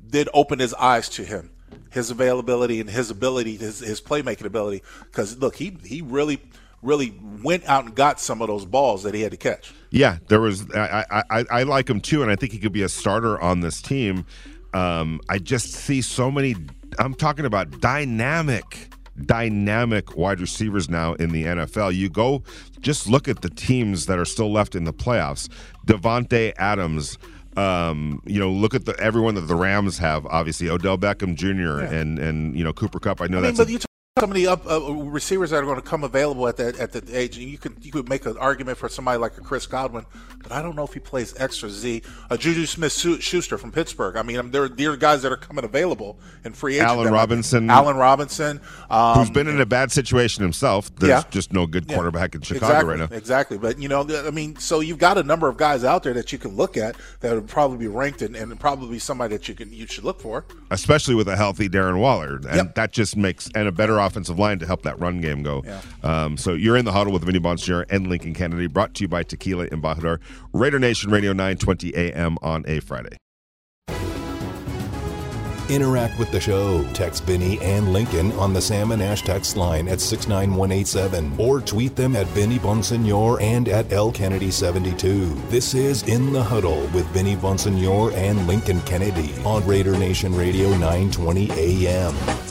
did 0.08 0.30
open 0.34 0.60
his 0.60 0.74
eyes 0.76 1.10
to 1.10 1.24
him, 1.26 1.52
his 1.90 2.12
availability 2.12 2.80
and 2.80 2.90
his 2.90 3.10
ability, 3.10 3.58
his, 3.58 3.80
his 3.80 4.00
playmaking 4.00 4.46
ability. 4.46 4.84
Because 5.02 5.38
look, 5.40 5.56
he 5.56 5.78
he 5.84 6.02
really 6.02 6.42
really 6.82 7.14
went 7.44 7.66
out 7.66 7.86
and 7.86 7.96
got 7.96 8.20
some 8.20 8.42
of 8.42 8.48
those 8.48 8.66
balls 8.66 9.04
that 9.04 9.14
he 9.14 9.22
had 9.22 9.32
to 9.32 9.38
catch. 9.38 9.74
Yeah, 9.90 10.18
there 10.28 10.40
was. 10.40 10.70
I, 10.74 11.06
I 11.10 11.24
I 11.30 11.46
I 11.52 11.64
like 11.64 11.90
him 11.90 12.00
too, 12.00 12.22
and 12.22 12.32
I 12.32 12.36
think 12.36 12.54
he 12.54 12.60
could 12.60 12.72
be 12.72 12.84
a 12.84 12.90
starter 12.90 13.40
on 13.40 13.62
this 13.62 13.82
team. 13.82 14.26
Um, 14.74 15.20
I 15.28 15.38
just 15.38 15.74
see 15.74 16.02
so 16.02 16.32
many. 16.32 16.56
I'm 17.00 17.14
talking 17.14 17.46
about 17.46 17.80
dynamic, 17.80 18.90
dynamic 19.26 20.16
wide 20.18 20.40
receivers 20.40 20.90
now 20.90 21.14
in 21.16 21.32
the 21.32 21.46
NFL. 21.46 21.96
You 21.96 22.10
go, 22.10 22.44
just 22.80 23.08
look 23.08 23.28
at 23.28 23.42
the 23.42 23.50
teams 23.50 24.06
that 24.08 24.20
are 24.20 24.26
still 24.26 24.52
left 24.52 24.76
in 24.76 24.84
the 24.84 24.94
playoffs. 24.94 25.50
Davante 25.86 26.54
Adams. 26.58 27.18
Um, 27.58 28.22
you 28.26 28.40
know, 28.40 28.50
look 28.50 28.74
at 28.74 28.86
the 28.86 28.98
everyone 28.98 29.36
that 29.36 29.42
the 29.42 29.56
Rams 29.56 29.98
have. 29.98 30.26
Obviously, 30.28 30.70
Odell 30.70 30.98
Beckham 30.98 31.36
Jr. 31.36 31.84
and 31.84 32.18
and 32.18 32.56
you 32.56 32.64
know 32.64 32.72
Cooper 32.72 33.00
Kupp. 33.00 33.20
I 33.20 33.28
know 33.28 33.40
I 33.40 33.42
mean, 33.42 33.56
that's 33.56 33.86
but 34.16 34.30
a- 34.30 34.40
you 34.40 34.46
talk 34.48 34.64
about 34.64 34.68
some 34.68 34.72
of 34.72 34.72
the 34.72 34.82
up, 34.82 34.90
uh, 34.90 34.94
receivers 35.04 35.50
that 35.52 35.58
are 35.58 35.66
going 35.66 35.76
to 35.78 35.82
come 35.82 36.04
available 36.04 36.48
at 36.48 36.58
that 36.58 36.78
at 36.80 36.92
the 36.92 37.18
age. 37.18 37.38
and 37.38 37.48
You 37.48 37.58
could 37.58 37.76
you 37.82 37.92
could 37.92 38.10
make 38.10 38.26
an 38.26 38.38
argument 38.38 38.78
for 38.78 38.90
somebody 38.90 39.18
like 39.18 39.38
a 39.38 39.42
Chris 39.42 39.66
Godwin, 39.66 40.06
but 40.44 40.52
I 40.52 40.62
don't 40.62 40.76
know 40.76 40.84
if 40.84 40.94
he 40.94 41.00
plays 41.00 41.34
X 41.40 41.64
or 41.64 41.70
Z. 41.70 42.02
A 42.30 42.38
Juju 42.38 42.66
Smith 42.66 42.92
Schuster 42.94 43.58
from 43.58 43.72
Pittsburgh. 43.72 44.18
I 44.18 44.22
mean, 44.24 44.52
there 44.52 44.68
there 44.68 44.92
are 44.92 44.98
guys 44.98 45.22
that 45.22 45.32
are 45.32 45.38
coming 45.38 45.64
available 45.64 46.20
in 46.44 46.54
free 46.54 46.76
agent. 46.76 46.90
Allen 46.90 47.14
Robinson. 47.14 47.70
Allen 47.70 47.96
Robinson, 47.96 48.60
um, 48.90 49.18
who's 49.20 49.30
been 49.30 49.48
in 49.48 49.62
a 49.62 49.66
bad 49.66 49.92
situation 49.92 50.44
himself. 50.44 50.94
There's 50.96 51.10
Yeah. 51.10 51.24
just 51.30 51.54
no 51.54 51.66
good 51.66 51.86
Yeah. 51.88 51.96
quarterback 51.96 52.36
in 52.36 52.42
Chicago 52.42 52.66
exactly, 52.68 52.90
right 52.98 53.10
now. 53.12 53.16
Exactly. 53.18 53.58
But, 53.58 53.80
you 53.80 53.88
know, 53.88 54.06
I 54.28 54.32
mean, 54.32 54.58
so 54.58 54.80
you've 54.82 54.98
got 54.98 55.18
a 55.18 55.24
number 55.24 55.48
of 55.48 55.56
guys 55.58 55.84
out 55.84 56.04
there 56.04 56.14
that 56.14 56.32
you 56.34 56.38
can 56.38 56.56
look 56.56 56.76
at 56.78 56.96
that 57.22 57.34
would 57.34 57.48
probably 57.48 57.78
be 57.78 57.88
ranked 57.88 58.22
and, 58.22 58.36
and 58.36 58.60
probably 58.60 59.00
somebody 59.00 59.36
that 59.38 59.48
you 59.48 59.56
can 59.56 59.72
you 59.72 59.88
should 59.88 60.04
look 60.04 60.20
for. 60.20 60.44
especially 60.70 61.16
with 61.16 61.28
a 61.28 61.36
healthy 61.38 61.70
Darren 61.70 61.98
Waller, 62.00 62.36
and 62.36 62.56
Yep. 62.56 62.76
that 62.76 62.92
just 62.94 63.16
makes 63.18 63.50
and 63.56 63.68
a 63.68 63.72
better 63.72 64.00
offensive 64.06 64.38
line 64.40 64.60
to 64.60 64.66
help 64.66 64.84
that 64.84 65.00
run 65.00 65.22
game 65.22 65.44
go. 65.44 65.64
Yeah. 65.66 65.82
Um, 66.04 66.38
so 66.38 66.54
you're 66.54 66.78
in 66.78 66.86
the 66.86 66.92
huddle 66.92 67.14
with 67.14 67.24
Vinny 67.24 67.40
Bonsignore 67.40 67.86
and 67.90 68.08
Lincoln 68.08 68.34
Kennedy, 68.34 68.68
brought 68.68 68.94
to 68.96 69.04
you 69.04 69.08
by 69.08 69.24
Tequila 69.24 69.68
Embajador, 69.68 70.20
Raider 70.54 70.80
Nation 70.80 71.12
Radio 71.12 71.32
920 71.34 71.96
AM 71.96 72.38
on 72.42 72.64
a 72.68 72.80
Friday. 72.80 73.18
Interact 75.72 76.20
with 76.20 76.30
the 76.32 76.40
show. 76.40 76.86
Text 76.92 77.26
Benny 77.26 77.58
and 77.62 77.94
Lincoln 77.94 78.34
on 78.34 78.52
the 78.52 78.62
Sam 78.62 78.92
and 78.92 79.02
Ash 79.02 79.22
text 79.22 79.56
line 79.56 79.88
at 79.88 80.02
69187 80.02 81.34
or 81.38 81.62
tweet 81.62 81.96
them 81.96 82.18
at 82.18 82.34
Benny 82.36 82.60
Bonsignore 82.60 83.42
and 83.42 83.70
at 83.70 83.94
L 83.94 84.12
Kennedy 84.12 84.52
72. 84.52 85.34
This 85.48 85.74
is 85.74 86.04
In 86.04 86.34
the 86.34 86.44
Huddle 86.44 86.88
with 86.88 87.12
Benny 87.14 87.38
Bonsignore 87.38 88.14
and 88.16 88.48
Lincoln 88.48 88.82
Kennedy 88.82 89.34
on 89.46 89.66
Raider 89.66 89.98
Nation 89.98 90.36
Radio 90.36 90.72
920 90.72 91.52
AM. 91.52 92.51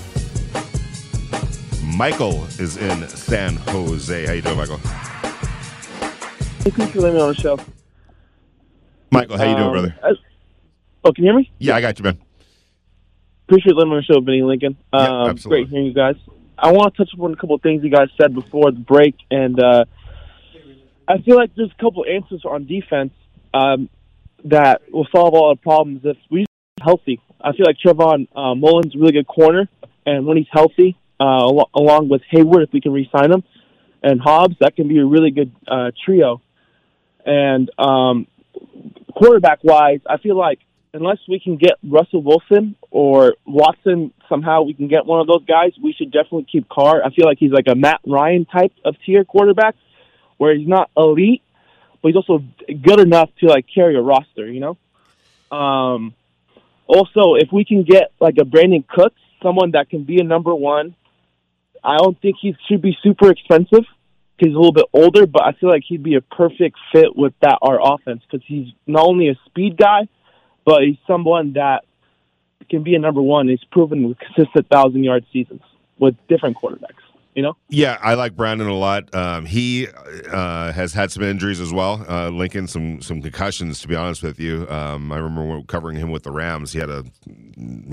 Michael 1.97 2.45
is 2.59 2.77
in 2.77 3.07
San 3.09 3.57
Jose. 3.57 4.27
How 4.27 4.33
you 4.33 4.43
doing, 4.43 4.57
Michael? 4.57 4.79
Thank 6.63 6.79
you 6.79 6.87
for 6.87 7.01
letting 7.01 7.17
me 7.17 7.23
on 7.23 7.29
the 7.29 7.35
show. 7.35 7.59
Michael, 9.11 9.39
how 9.39 9.45
you 9.45 9.57
doing, 9.57 9.67
Um, 9.67 9.73
brother? 9.73 9.95
I- 10.05 10.13
oh, 11.05 11.13
can 11.13 11.25
you 11.25 11.31
hear 11.31 11.39
me? 11.39 11.51
Yeah, 11.59 11.77
I 11.77 11.81
got 11.81 11.99
you, 11.99 12.05
man. 12.05 12.19
Appreciate 13.49 13.75
letting 13.75 13.91
me 13.91 13.97
on 13.97 14.03
the 14.07 14.15
show, 14.15 14.21
Benny 14.21 14.43
Lincoln. 14.43 14.77
Yeah, 14.95 15.01
Um, 15.01 15.31
absolutely. 15.31 15.65
great 15.65 15.71
hearing 15.71 15.87
you 15.87 15.93
guys. 15.95 16.17
I 16.59 16.73
want 16.73 16.95
to 16.95 17.05
touch 17.05 17.13
upon 17.15 17.33
a 17.33 17.37
couple 17.37 17.57
of 17.57 17.63
things 17.63 17.83
you 17.83 17.91
guys 17.91 18.09
said 18.21 18.35
before 18.35 18.71
the 18.71 18.79
break, 18.79 19.15
and 19.31 19.59
uh, 19.61 19.85
I 21.09 21.19
feel 21.19 21.37
like 21.37 21.55
there's 21.57 21.71
a 21.77 21.83
couple 21.83 22.05
answers 22.09 22.45
on 22.45 22.67
defense 22.67 23.13
um, 23.55 23.89
that 24.45 24.83
will 24.93 25.09
solve 25.11 25.35
all 25.35 25.49
our 25.49 25.57
problems 25.57 26.03
if 26.05 26.17
we 26.31 26.45
healthy. 26.81 27.21
I 27.41 27.53
feel 27.53 27.67
like 27.67 27.79
Trayvon 27.85 28.29
uh, 28.37 28.55
Mullins 28.55 28.87
is 28.89 28.95
a 28.95 28.99
really 28.99 29.13
good 29.13 29.27
corner, 29.27 29.69
and 30.07 30.27
when 30.27 30.37
he's 30.37 30.47
healthy, 30.53 30.97
uh, 31.21 31.25
al- 31.25 31.71
along 31.75 32.09
with 32.09 32.23
Hayward, 32.31 32.63
if 32.63 32.73
we 32.73 32.81
can 32.81 32.93
re-sign 32.93 33.31
him, 33.31 33.45
and 34.03 34.21
Hobbs, 34.21 34.57
that 34.61 34.75
can 34.75 34.89
be 34.89 34.99
a 34.99 35.05
really 35.05 35.31
good 35.31 35.53
uh, 35.69 35.91
trio. 36.05 36.41
And 37.27 37.71
um, 37.79 38.27
quarterback-wise, 39.15 40.01
I 40.09 40.17
feel 40.17 40.37
like 40.37 40.59
unless 40.93 41.19
we 41.29 41.39
can 41.39 41.57
get 41.57 41.73
Russell 41.83 42.23
Wilson 42.23 42.77
or 42.91 43.35
Watson 43.47 44.13
somehow, 44.29 44.63
we 44.63 44.75
can 44.75 44.89
get 44.89 45.07
one 45.07 45.21
of 45.21 45.27
those 45.27 45.45
guys. 45.45 45.73
We 45.83 45.93
should 45.93 46.11
definitely 46.11 46.47
keep 46.51 46.69
Carr. 46.69 47.05
I 47.05 47.11
feel 47.11 47.27
like 47.27 47.39
he's 47.39 47.53
like 47.53 47.67
a 47.69 47.75
Matt 47.75 48.01
Ryan 48.07 48.47
type 48.47 48.73
of 48.85 48.97
tier 49.05 49.25
quarterback, 49.25 49.77
where 50.39 50.57
he's 50.57 50.67
not 50.67 50.91
elite, 50.97 51.43
but 52.01 52.09
he's 52.09 52.17
also 52.17 52.43
good 52.67 53.01
enough 53.01 53.29
to 53.41 53.47
like 53.47 53.67
carry 53.73 53.97
a 53.97 54.01
roster. 54.01 54.51
You 54.51 54.61
know. 54.61 55.57
Um, 55.57 56.15
also, 56.87 57.35
if 57.35 57.53
we 57.53 57.65
can 57.65 57.83
get 57.83 58.13
like 58.21 58.37
a 58.39 58.45
Brandin 58.45 58.87
Cooks, 58.87 59.21
someone 59.43 59.73
that 59.73 59.91
can 59.91 60.05
be 60.05 60.21
a 60.21 60.25
number 60.25 60.55
one, 60.55 60.95
I 61.83 61.97
don't 61.97 62.21
think 62.21 62.37
he 62.41 62.57
should 62.69 62.83
be 62.83 62.97
super 63.03 63.31
expensive. 63.31 63.85
He's 64.39 64.55
a 64.55 64.57
little 64.57 64.73
bit 64.73 64.87
older, 64.93 65.27
but 65.27 65.43
I 65.45 65.53
feel 65.53 65.69
like 65.69 65.83
he'd 65.87 66.03
be 66.03 66.15
a 66.15 66.21
perfect 66.23 66.79
fit 66.93 67.15
with 67.15 67.35
that 67.43 67.59
our 67.61 67.79
offense 67.83 68.23
because 68.29 68.45
he's 68.47 68.69
not 68.87 69.05
only 69.05 69.29
a 69.29 69.35
speed 69.47 69.77
guy, 69.77 70.09
but 70.65 70.83
he's 70.83 70.97
someone 71.07 71.55
that 71.55 71.85
can 72.71 72.83
be 72.83 72.95
a 72.95 72.99
number 72.99 73.21
one. 73.21 73.49
He's 73.49 73.65
proven 73.65 74.09
with 74.09 74.19
consistent 74.19 74.69
thousand 74.69 75.05
yard 75.05 75.27
seasons 75.33 75.63
with 75.99 76.17
different 76.29 76.57
quarterbacks. 76.57 77.05
You 77.41 77.47
know? 77.47 77.57
Yeah, 77.71 77.97
I 78.03 78.13
like 78.15 78.37
Brandon 78.37 78.69
a 78.69 78.75
lot. 78.75 79.15
Um, 79.15 79.47
he 79.47 79.89
uh, 80.31 80.73
has 80.73 80.93
had 80.93 81.11
some 81.11 81.23
injuries 81.23 81.59
as 81.59 81.73
well. 81.73 82.05
Uh, 82.07 82.29
Lincoln, 82.29 82.67
some 82.67 83.01
some 83.01 83.23
concussions. 83.23 83.81
To 83.81 83.89
be 83.89 83.97
honest 83.97 84.23
with 84.23 84.39
you, 84.39 84.69
um, 84.69 85.11
I 85.11 85.17
remember 85.17 85.63
covering 85.63 85.97
him 85.97 86.11
with 86.11 86.25
the 86.25 86.33
Rams. 86.33 86.73
He 86.75 86.79
had 86.81 86.91
a 86.91 87.03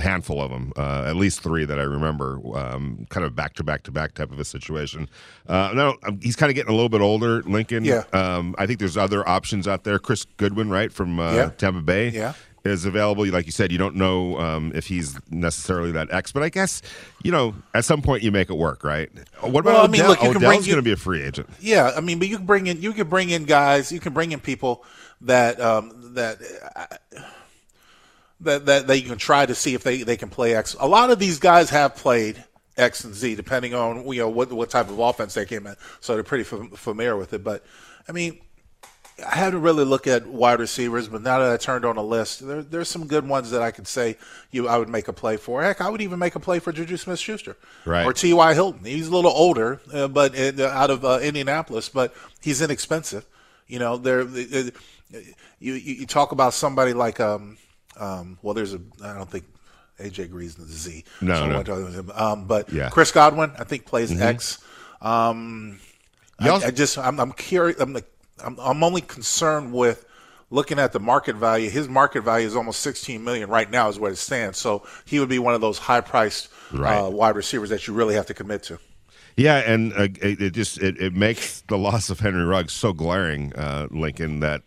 handful 0.02 0.42
of 0.42 0.52
them, 0.52 0.74
uh, 0.76 1.06
at 1.08 1.16
least 1.16 1.40
three 1.42 1.64
that 1.64 1.80
I 1.80 1.84
remember. 1.84 2.42
Um, 2.58 3.06
kind 3.10 3.26
of 3.26 3.36
back 3.36 3.54
to 3.54 3.64
back 3.64 3.84
to 3.84 3.92
back 3.92 4.16
type 4.16 4.34
of 4.34 4.40
a 4.42 4.44
situation. 4.44 5.08
Uh, 5.48 5.72
now 5.74 5.96
um, 6.04 6.20
he's 6.22 6.36
kind 6.36 6.50
of 6.50 6.56
getting 6.56 6.72
a 6.74 6.76
little 6.76 6.90
bit 6.90 7.00
older. 7.00 7.42
Lincoln. 7.44 7.86
Yeah. 7.86 8.04
Um, 8.12 8.54
I 8.58 8.66
think 8.66 8.80
there's 8.80 8.98
other 8.98 9.26
options 9.30 9.66
out 9.66 9.86
there. 9.86 9.98
Chris 9.98 10.26
Godwin, 10.36 10.70
right 10.70 10.92
from 10.92 11.22
uh, 11.22 11.34
Yeah. 11.34 11.50
Tampa 11.52 11.80
Bay. 11.80 12.10
Yeah. 12.10 12.34
Is 12.68 12.86
available, 12.86 13.26
like 13.28 13.46
you 13.46 13.52
said. 13.52 13.72
You 13.72 13.78
don't 13.78 13.96
know 13.96 14.38
um, 14.38 14.72
if 14.76 14.88
he's 14.88 15.18
necessarily 15.32 15.92
that 15.94 16.12
X, 16.12 16.32
but 16.32 16.44
I 16.44 16.50
guess 16.50 16.82
you 17.24 17.32
know 17.32 17.56
at 17.74 17.86
some 17.86 18.02
point 18.02 18.24
you 18.24 18.32
make 18.32 18.50
it 18.50 18.56
work, 18.58 18.84
right? 18.84 19.10
What 19.42 19.62
about 19.62 19.64
Well, 19.66 19.84
I 19.84 19.88
mean, 19.88 20.02
Odell? 20.02 20.12
look, 20.12 20.24
you 20.24 20.30
Odell's 20.30 20.66
going 20.66 20.78
to 20.78 20.82
be 20.82 20.92
a 20.92 20.98
free 20.98 21.24
agent. 21.24 21.50
Yeah, 21.60 21.92
I 21.96 22.02
mean, 22.02 22.20
but 22.20 22.28
you 22.28 22.38
can 22.38 22.46
bring 22.46 22.68
in 22.68 22.82
you 22.82 22.94
can 22.94 23.08
bring 23.08 23.30
in 23.30 23.46
guys, 23.46 23.92
you 23.92 24.00
can 24.00 24.14
bring 24.14 24.32
in 24.32 24.40
people 24.40 24.84
that 25.22 25.60
um, 25.60 26.14
that 26.16 26.38
uh, 26.76 27.22
that 28.42 28.66
that 28.66 28.98
you 28.98 29.10
can 29.10 29.18
try 29.18 29.46
to 29.46 29.56
see 29.56 29.74
if 29.74 29.84
they, 29.84 30.04
they 30.04 30.18
can 30.18 30.30
play 30.30 30.56
X. 30.56 30.76
A 30.80 30.88
lot 30.88 31.10
of 31.10 31.20
these 31.20 31.40
guys 31.40 31.70
have 31.70 31.96
played 31.96 32.44
X 32.78 33.04
and 33.04 33.14
Z, 33.14 33.36
depending 33.36 33.74
on 33.74 34.06
you 34.12 34.22
know 34.22 34.30
what 34.30 34.52
what 34.52 34.70
type 34.70 34.90
of 34.90 35.00
offense 35.00 35.34
they 35.34 35.46
came 35.46 35.66
in, 35.66 35.76
so 36.00 36.14
they're 36.14 36.24
pretty 36.24 36.44
fam- 36.44 36.72
familiar 36.72 37.18
with 37.18 37.34
it. 37.34 37.44
But 37.44 37.66
I 38.08 38.12
mean, 38.12 38.40
I 39.26 39.36
haven't 39.36 39.62
really 39.62 39.84
looked 39.84 40.06
at 40.06 40.28
wide 40.28 40.60
receivers, 40.60 41.08
but 41.08 41.24
now 41.24 41.40
that 41.40 41.52
I 41.52 41.58
turned 41.58 41.86
on 41.86 41.98
a 41.98 42.04
list, 42.04 42.46
there, 42.48 42.62
there's 42.62 42.88
some 42.88 43.08
good 43.08 43.28
ones 43.28 43.50
that 43.50 43.64
I 43.64 43.72
could 43.72 43.88
say 43.88 44.16
you 44.52 44.68
I 44.68 44.78
would 44.78 44.90
make 44.90 45.08
a 45.08 45.14
play 45.14 45.38
for. 45.38 45.64
Heck, 45.64 45.82
I 45.82 45.90
would 45.90 46.02
even 46.02 46.20
make 46.20 46.36
a 46.36 46.40
play 46.40 46.60
for 46.60 46.72
Juju 46.72 46.98
Smith-Schuster 46.98 47.58
Right. 47.86 48.06
or 48.06 48.14
T.Y. 48.14 48.54
Hilton. 48.54 48.86
He's 48.86 49.08
a 49.08 49.12
little 49.16 49.32
older, 49.32 49.82
uh, 49.92 50.08
but 50.08 50.36
in, 50.36 50.62
out 50.62 50.92
of 50.92 51.04
uh, 51.04 51.20
Indianapolis, 51.22 51.90
but 51.90 52.14
he's 52.42 52.62
inexpensive. 52.62 53.26
You 53.68 53.80
know, 53.80 53.98
there 53.98 54.22
you, 54.22 54.72
you 55.60 55.74
you 55.74 56.06
talk 56.06 56.32
about 56.32 56.54
somebody 56.54 56.94
like 56.94 57.20
um 57.20 57.58
um 58.00 58.38
well, 58.42 58.54
there's 58.54 58.74
a 58.74 58.80
I 59.04 59.14
don't 59.14 59.30
think 59.30 59.46
AJ 60.00 60.30
Green's 60.30 60.56
the 60.56 60.66
Z. 60.66 61.04
No, 61.22 61.36
so 61.36 61.48
no. 61.48 61.56
won't 61.56 61.68
about 61.68 61.94
him. 61.94 62.12
Um, 62.14 62.46
but 62.46 62.72
Yeah. 62.72 62.84
Mm-hmm. 62.84 62.94
Chris 62.94 63.12
Godwin, 63.12 63.52
I 63.58 63.64
think 63.64 63.86
plays 63.86 64.18
X. 64.20 64.60
Um, 65.02 65.80
I, 66.40 66.50
I 66.52 66.72
just 66.72 66.98
I'm, 66.98 67.20
I'm 67.20 67.32
curious. 67.32 67.80
I'm, 67.80 67.94
like, 67.94 68.06
I'm 68.44 68.60
I'm 68.60 68.84
only 68.84 69.02
concerned 69.02 69.74
with 69.74 70.06
looking 70.50 70.80
at 70.80 70.94
the 70.94 71.00
market 71.00 71.36
value. 71.36 71.70
His 71.70 71.88
market 71.90 72.22
value 72.22 72.48
is 72.48 72.56
almost 72.56 72.80
16 72.82 73.24
million 73.24 73.50
right 73.50 73.70
now, 73.70 73.90
is 73.90 74.00
where 74.00 74.12
it 74.12 74.18
stands. 74.18 74.58
So 74.58 74.84
he 75.06 75.20
would 75.20 75.28
be 75.30 75.40
one 75.40 75.54
of 75.54 75.62
those 75.62 75.78
high 75.78 76.02
priced 76.02 76.50
Right. 76.72 76.98
uh, 76.98 77.10
wide 77.10 77.36
receivers 77.38 77.70
that 77.70 77.88
you 77.88 77.94
really 77.94 78.16
have 78.16 78.26
to 78.26 78.34
commit 78.34 78.64
to. 78.64 78.78
Yeah, 79.38 79.58
and 79.60 79.94
uh, 79.94 80.10
it, 80.22 80.42
it 80.42 80.50
just 80.54 80.80
it, 80.82 81.00
it 81.00 81.14
makes 81.14 81.62
the 81.62 81.78
loss 81.78 82.10
of 82.10 82.20
Henry 82.20 82.44
Ruggs 82.44 82.74
so 82.74 82.92
glaring, 82.92 83.54
uh, 83.56 83.88
Lincoln, 83.92 84.42
that 84.42 84.64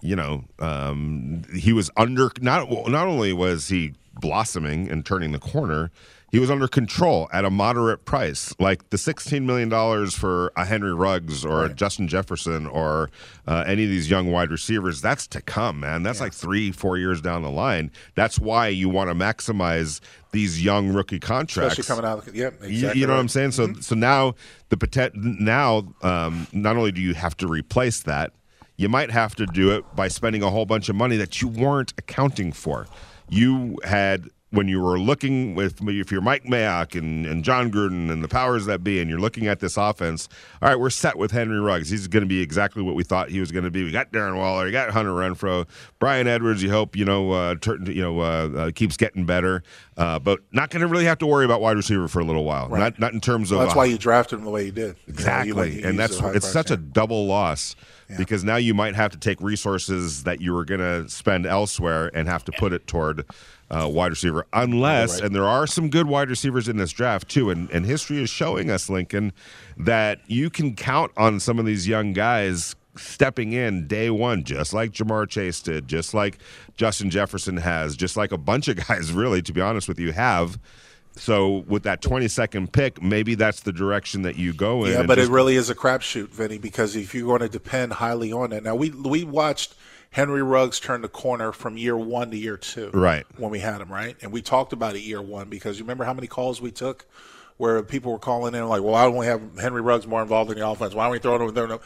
you 0.00 0.14
know 0.14 0.44
um, 0.60 1.42
he 1.56 1.72
was 1.72 1.90
under 1.96 2.30
not 2.40 2.70
not 2.88 3.06
only 3.08 3.32
was 3.32 3.68
he 3.68 3.94
blossoming 4.20 4.88
and 4.90 5.04
turning 5.04 5.32
the 5.32 5.38
corner, 5.40 5.90
he 6.34 6.40
was 6.40 6.50
under 6.50 6.66
control 6.66 7.28
at 7.32 7.44
a 7.44 7.50
moderate 7.50 8.04
price, 8.06 8.52
like 8.58 8.90
the 8.90 8.98
sixteen 8.98 9.46
million 9.46 9.68
dollars 9.68 10.14
for 10.14 10.50
a 10.56 10.64
Henry 10.64 10.92
Ruggs 10.92 11.44
or 11.44 11.64
a 11.64 11.72
Justin 11.72 12.08
Jefferson 12.08 12.66
or 12.66 13.08
uh, 13.46 13.62
any 13.68 13.84
of 13.84 13.88
these 13.88 14.10
young 14.10 14.32
wide 14.32 14.50
receivers. 14.50 15.00
That's 15.00 15.28
to 15.28 15.40
come, 15.40 15.78
man. 15.78 16.02
That's 16.02 16.20
like 16.20 16.32
three, 16.32 16.72
four 16.72 16.98
years 16.98 17.20
down 17.20 17.42
the 17.42 17.52
line. 17.52 17.92
That's 18.16 18.36
why 18.36 18.66
you 18.66 18.88
want 18.88 19.10
to 19.10 19.14
maximize 19.14 20.00
these 20.32 20.60
young 20.60 20.88
rookie 20.88 21.20
contracts, 21.20 21.78
Especially 21.78 22.02
coming 22.02 22.10
out. 22.10 22.34
Yeah, 22.34 22.48
exactly. 22.48 22.74
you, 22.74 22.90
you 22.94 23.06
know 23.06 23.12
what 23.12 23.20
I'm 23.20 23.28
saying? 23.28 23.52
So 23.52 23.72
so 23.74 23.94
now 23.94 24.34
the 24.70 24.76
poten- 24.76 25.38
now 25.38 25.94
um, 26.02 26.48
not 26.52 26.76
only 26.76 26.90
do 26.90 27.00
you 27.00 27.14
have 27.14 27.36
to 27.36 27.46
replace 27.46 28.00
that, 28.00 28.32
you 28.76 28.88
might 28.88 29.12
have 29.12 29.36
to 29.36 29.46
do 29.46 29.70
it 29.70 29.84
by 29.94 30.08
spending 30.08 30.42
a 30.42 30.50
whole 30.50 30.66
bunch 30.66 30.88
of 30.88 30.96
money 30.96 31.16
that 31.16 31.40
you 31.40 31.46
weren't 31.46 31.92
accounting 31.96 32.50
for. 32.50 32.88
You 33.28 33.78
had 33.84 34.30
when 34.54 34.68
you 34.68 34.80
were 34.80 34.98
looking 34.98 35.54
with 35.54 35.80
if 35.88 36.12
you're 36.12 36.20
Mike 36.20 36.44
Mayock 36.44 36.96
and, 36.96 37.26
and 37.26 37.44
Jon 37.44 37.70
Gruden 37.70 38.10
and 38.10 38.22
the 38.22 38.28
powers 38.28 38.66
that 38.66 38.84
be, 38.84 39.00
and 39.00 39.10
you're 39.10 39.18
looking 39.18 39.46
at 39.46 39.60
this 39.60 39.76
offense. 39.76 40.28
All 40.62 40.68
right, 40.68 40.78
we're 40.78 40.90
set 40.90 41.18
with 41.18 41.32
Henry 41.32 41.60
Ruggs. 41.60 41.90
He's 41.90 42.06
going 42.06 42.22
to 42.22 42.28
be 42.28 42.40
exactly 42.40 42.82
what 42.82 42.94
we 42.94 43.02
thought 43.02 43.30
he 43.30 43.40
was 43.40 43.50
going 43.50 43.64
to 43.64 43.70
be. 43.70 43.84
We 43.84 43.90
got 43.90 44.12
Darren 44.12 44.36
Waller, 44.36 44.66
you 44.66 44.72
got 44.72 44.90
Hunter 44.90 45.10
Renfrow, 45.10 45.66
Bryan 45.98 46.28
Edwards. 46.28 46.62
You 46.62 46.70
hope 46.70 46.96
you 46.96 47.04
know 47.04 47.32
uh, 47.32 47.54
tur- 47.56 47.82
you 47.82 48.02
know 48.02 48.20
uh, 48.20 48.50
uh, 48.56 48.70
keeps 48.70 48.96
getting 48.96 49.26
better, 49.26 49.62
uh, 49.96 50.18
but 50.18 50.40
not 50.52 50.70
going 50.70 50.82
to 50.82 50.88
really 50.88 51.06
have 51.06 51.18
to 51.18 51.26
worry 51.26 51.44
about 51.44 51.60
wide 51.60 51.76
receiver 51.76 52.08
for 52.08 52.20
a 52.20 52.24
little 52.24 52.44
while. 52.44 52.68
Right. 52.68 52.78
Not 52.78 52.98
not 53.00 53.12
in 53.12 53.20
terms 53.20 53.50
of 53.50 53.58
Well, 53.58 53.66
that's 53.66 53.76
why 53.76 53.86
you 53.86 53.98
drafted 53.98 54.38
him 54.38 54.44
the 54.44 54.50
way 54.50 54.66
you 54.66 54.72
did. 54.72 54.96
You 55.06 55.12
know, 55.12 55.18
Exactly, 55.18 55.74
you 55.74 55.80
you 55.80 55.88
and 55.88 55.98
that's 55.98 56.20
it's 56.20 56.50
such 56.50 56.70
a 56.70 56.76
double 56.76 57.26
loss 57.26 57.74
because 58.16 58.44
now 58.44 58.56
you 58.56 58.74
might 58.74 58.94
have 58.94 59.10
to 59.12 59.18
take 59.18 59.40
resources 59.40 60.24
that 60.24 60.40
you 60.40 60.52
were 60.52 60.64
going 60.64 60.80
to 60.80 61.08
spend 61.08 61.46
elsewhere 61.46 62.10
and 62.14 62.28
have 62.28 62.44
to 62.44 62.52
put 62.52 62.72
it 62.72 62.86
toward 62.86 63.24
uh, 63.70 63.88
wide 63.90 64.10
receiver, 64.10 64.46
unless 64.52 65.14
Right. 65.14 65.24
and 65.26 65.34
there 65.34 65.46
are 65.48 65.66
some 65.66 65.88
good 65.90 66.06
wide 66.06 66.28
receivers 66.30 66.68
in 66.68 66.76
this 66.76 66.92
draft 66.92 67.28
too, 67.28 67.50
and 67.50 67.70
and 67.70 67.86
history 67.86 68.22
is 68.22 68.30
showing 68.30 68.70
us 68.70 68.88
Lincoln 68.90 69.32
that 69.76 70.20
you 70.26 70.50
can 70.50 70.74
count 70.76 71.12
on 71.16 71.40
some 71.40 71.58
of 71.58 71.66
these 71.66 71.88
young 71.88 72.12
guys 72.12 72.76
stepping 72.96 73.52
in 73.52 73.86
day 73.88 74.08
one, 74.10 74.44
just 74.44 74.72
like 74.72 74.92
Ja'Marr 74.92 75.28
Chase 75.28 75.60
did, 75.60 75.88
just 75.88 76.14
like 76.14 76.38
Justin 76.76 77.10
Jefferson 77.10 77.56
has, 77.56 77.96
just 77.96 78.16
like 78.16 78.30
a 78.30 78.38
bunch 78.38 78.68
of 78.68 78.76
guys, 78.88 79.12
really, 79.12 79.42
to 79.42 79.52
be 79.52 79.60
honest 79.60 79.88
with 79.88 79.98
you, 79.98 80.12
have. 80.12 80.58
So 81.16 81.64
with 81.68 81.84
that 81.84 82.02
22nd 82.02 82.72
pick, 82.72 83.00
maybe 83.00 83.34
that's 83.36 83.60
the 83.60 83.72
direction 83.72 84.22
that 84.22 84.36
you 84.36 84.52
go 84.52 84.84
in. 84.84 84.92
Yeah, 84.92 85.02
but 85.04 85.16
just- 85.16 85.30
it 85.30 85.32
really 85.32 85.54
is 85.56 85.70
a 85.70 85.74
crapshoot, 85.74 86.28
Vinny, 86.30 86.58
because 86.58 86.96
if 86.96 87.14
you're 87.14 87.26
going 87.26 87.40
to 87.40 87.48
depend 87.48 87.92
highly 87.94 88.32
on 88.32 88.52
it, 88.52 88.62
now 88.64 88.74
we 88.74 88.90
we 88.90 89.22
watched 89.24 89.74
Henry 90.14 90.44
Ruggs 90.44 90.78
turned 90.78 91.02
the 91.02 91.08
corner 91.08 91.50
from 91.50 91.76
year 91.76 91.96
one 91.96 92.30
to 92.30 92.36
year 92.36 92.56
two, 92.56 92.90
Right. 92.94 93.26
When 93.36 93.50
we 93.50 93.58
had 93.58 93.80
him, 93.80 93.92
right, 93.92 94.16
and 94.22 94.30
we 94.30 94.42
talked 94.42 94.72
about 94.72 94.94
it 94.94 95.00
year 95.00 95.20
one 95.20 95.48
because 95.48 95.76
you 95.76 95.84
remember 95.84 96.04
how 96.04 96.14
many 96.14 96.28
calls 96.28 96.60
we 96.60 96.70
took 96.70 97.04
where 97.56 97.80
people 97.84 98.10
were 98.10 98.18
calling 98.18 98.54
in 98.54 98.68
like, 98.68 98.82
"Well, 98.82 98.92
why 98.92 99.04
don't 99.04 99.16
we 99.16 99.26
have 99.26 99.40
Henry 99.60 99.80
Ruggs 99.80 100.06
more 100.06 100.20
involved 100.22 100.50
in 100.50 100.58
the 100.58 100.68
offense? 100.68 100.92
Why 100.94 101.04
don't 101.04 101.12
we 101.12 101.18
throw 101.20 101.36
it 101.36 101.40
over 101.40 101.52
there?" 101.52 101.78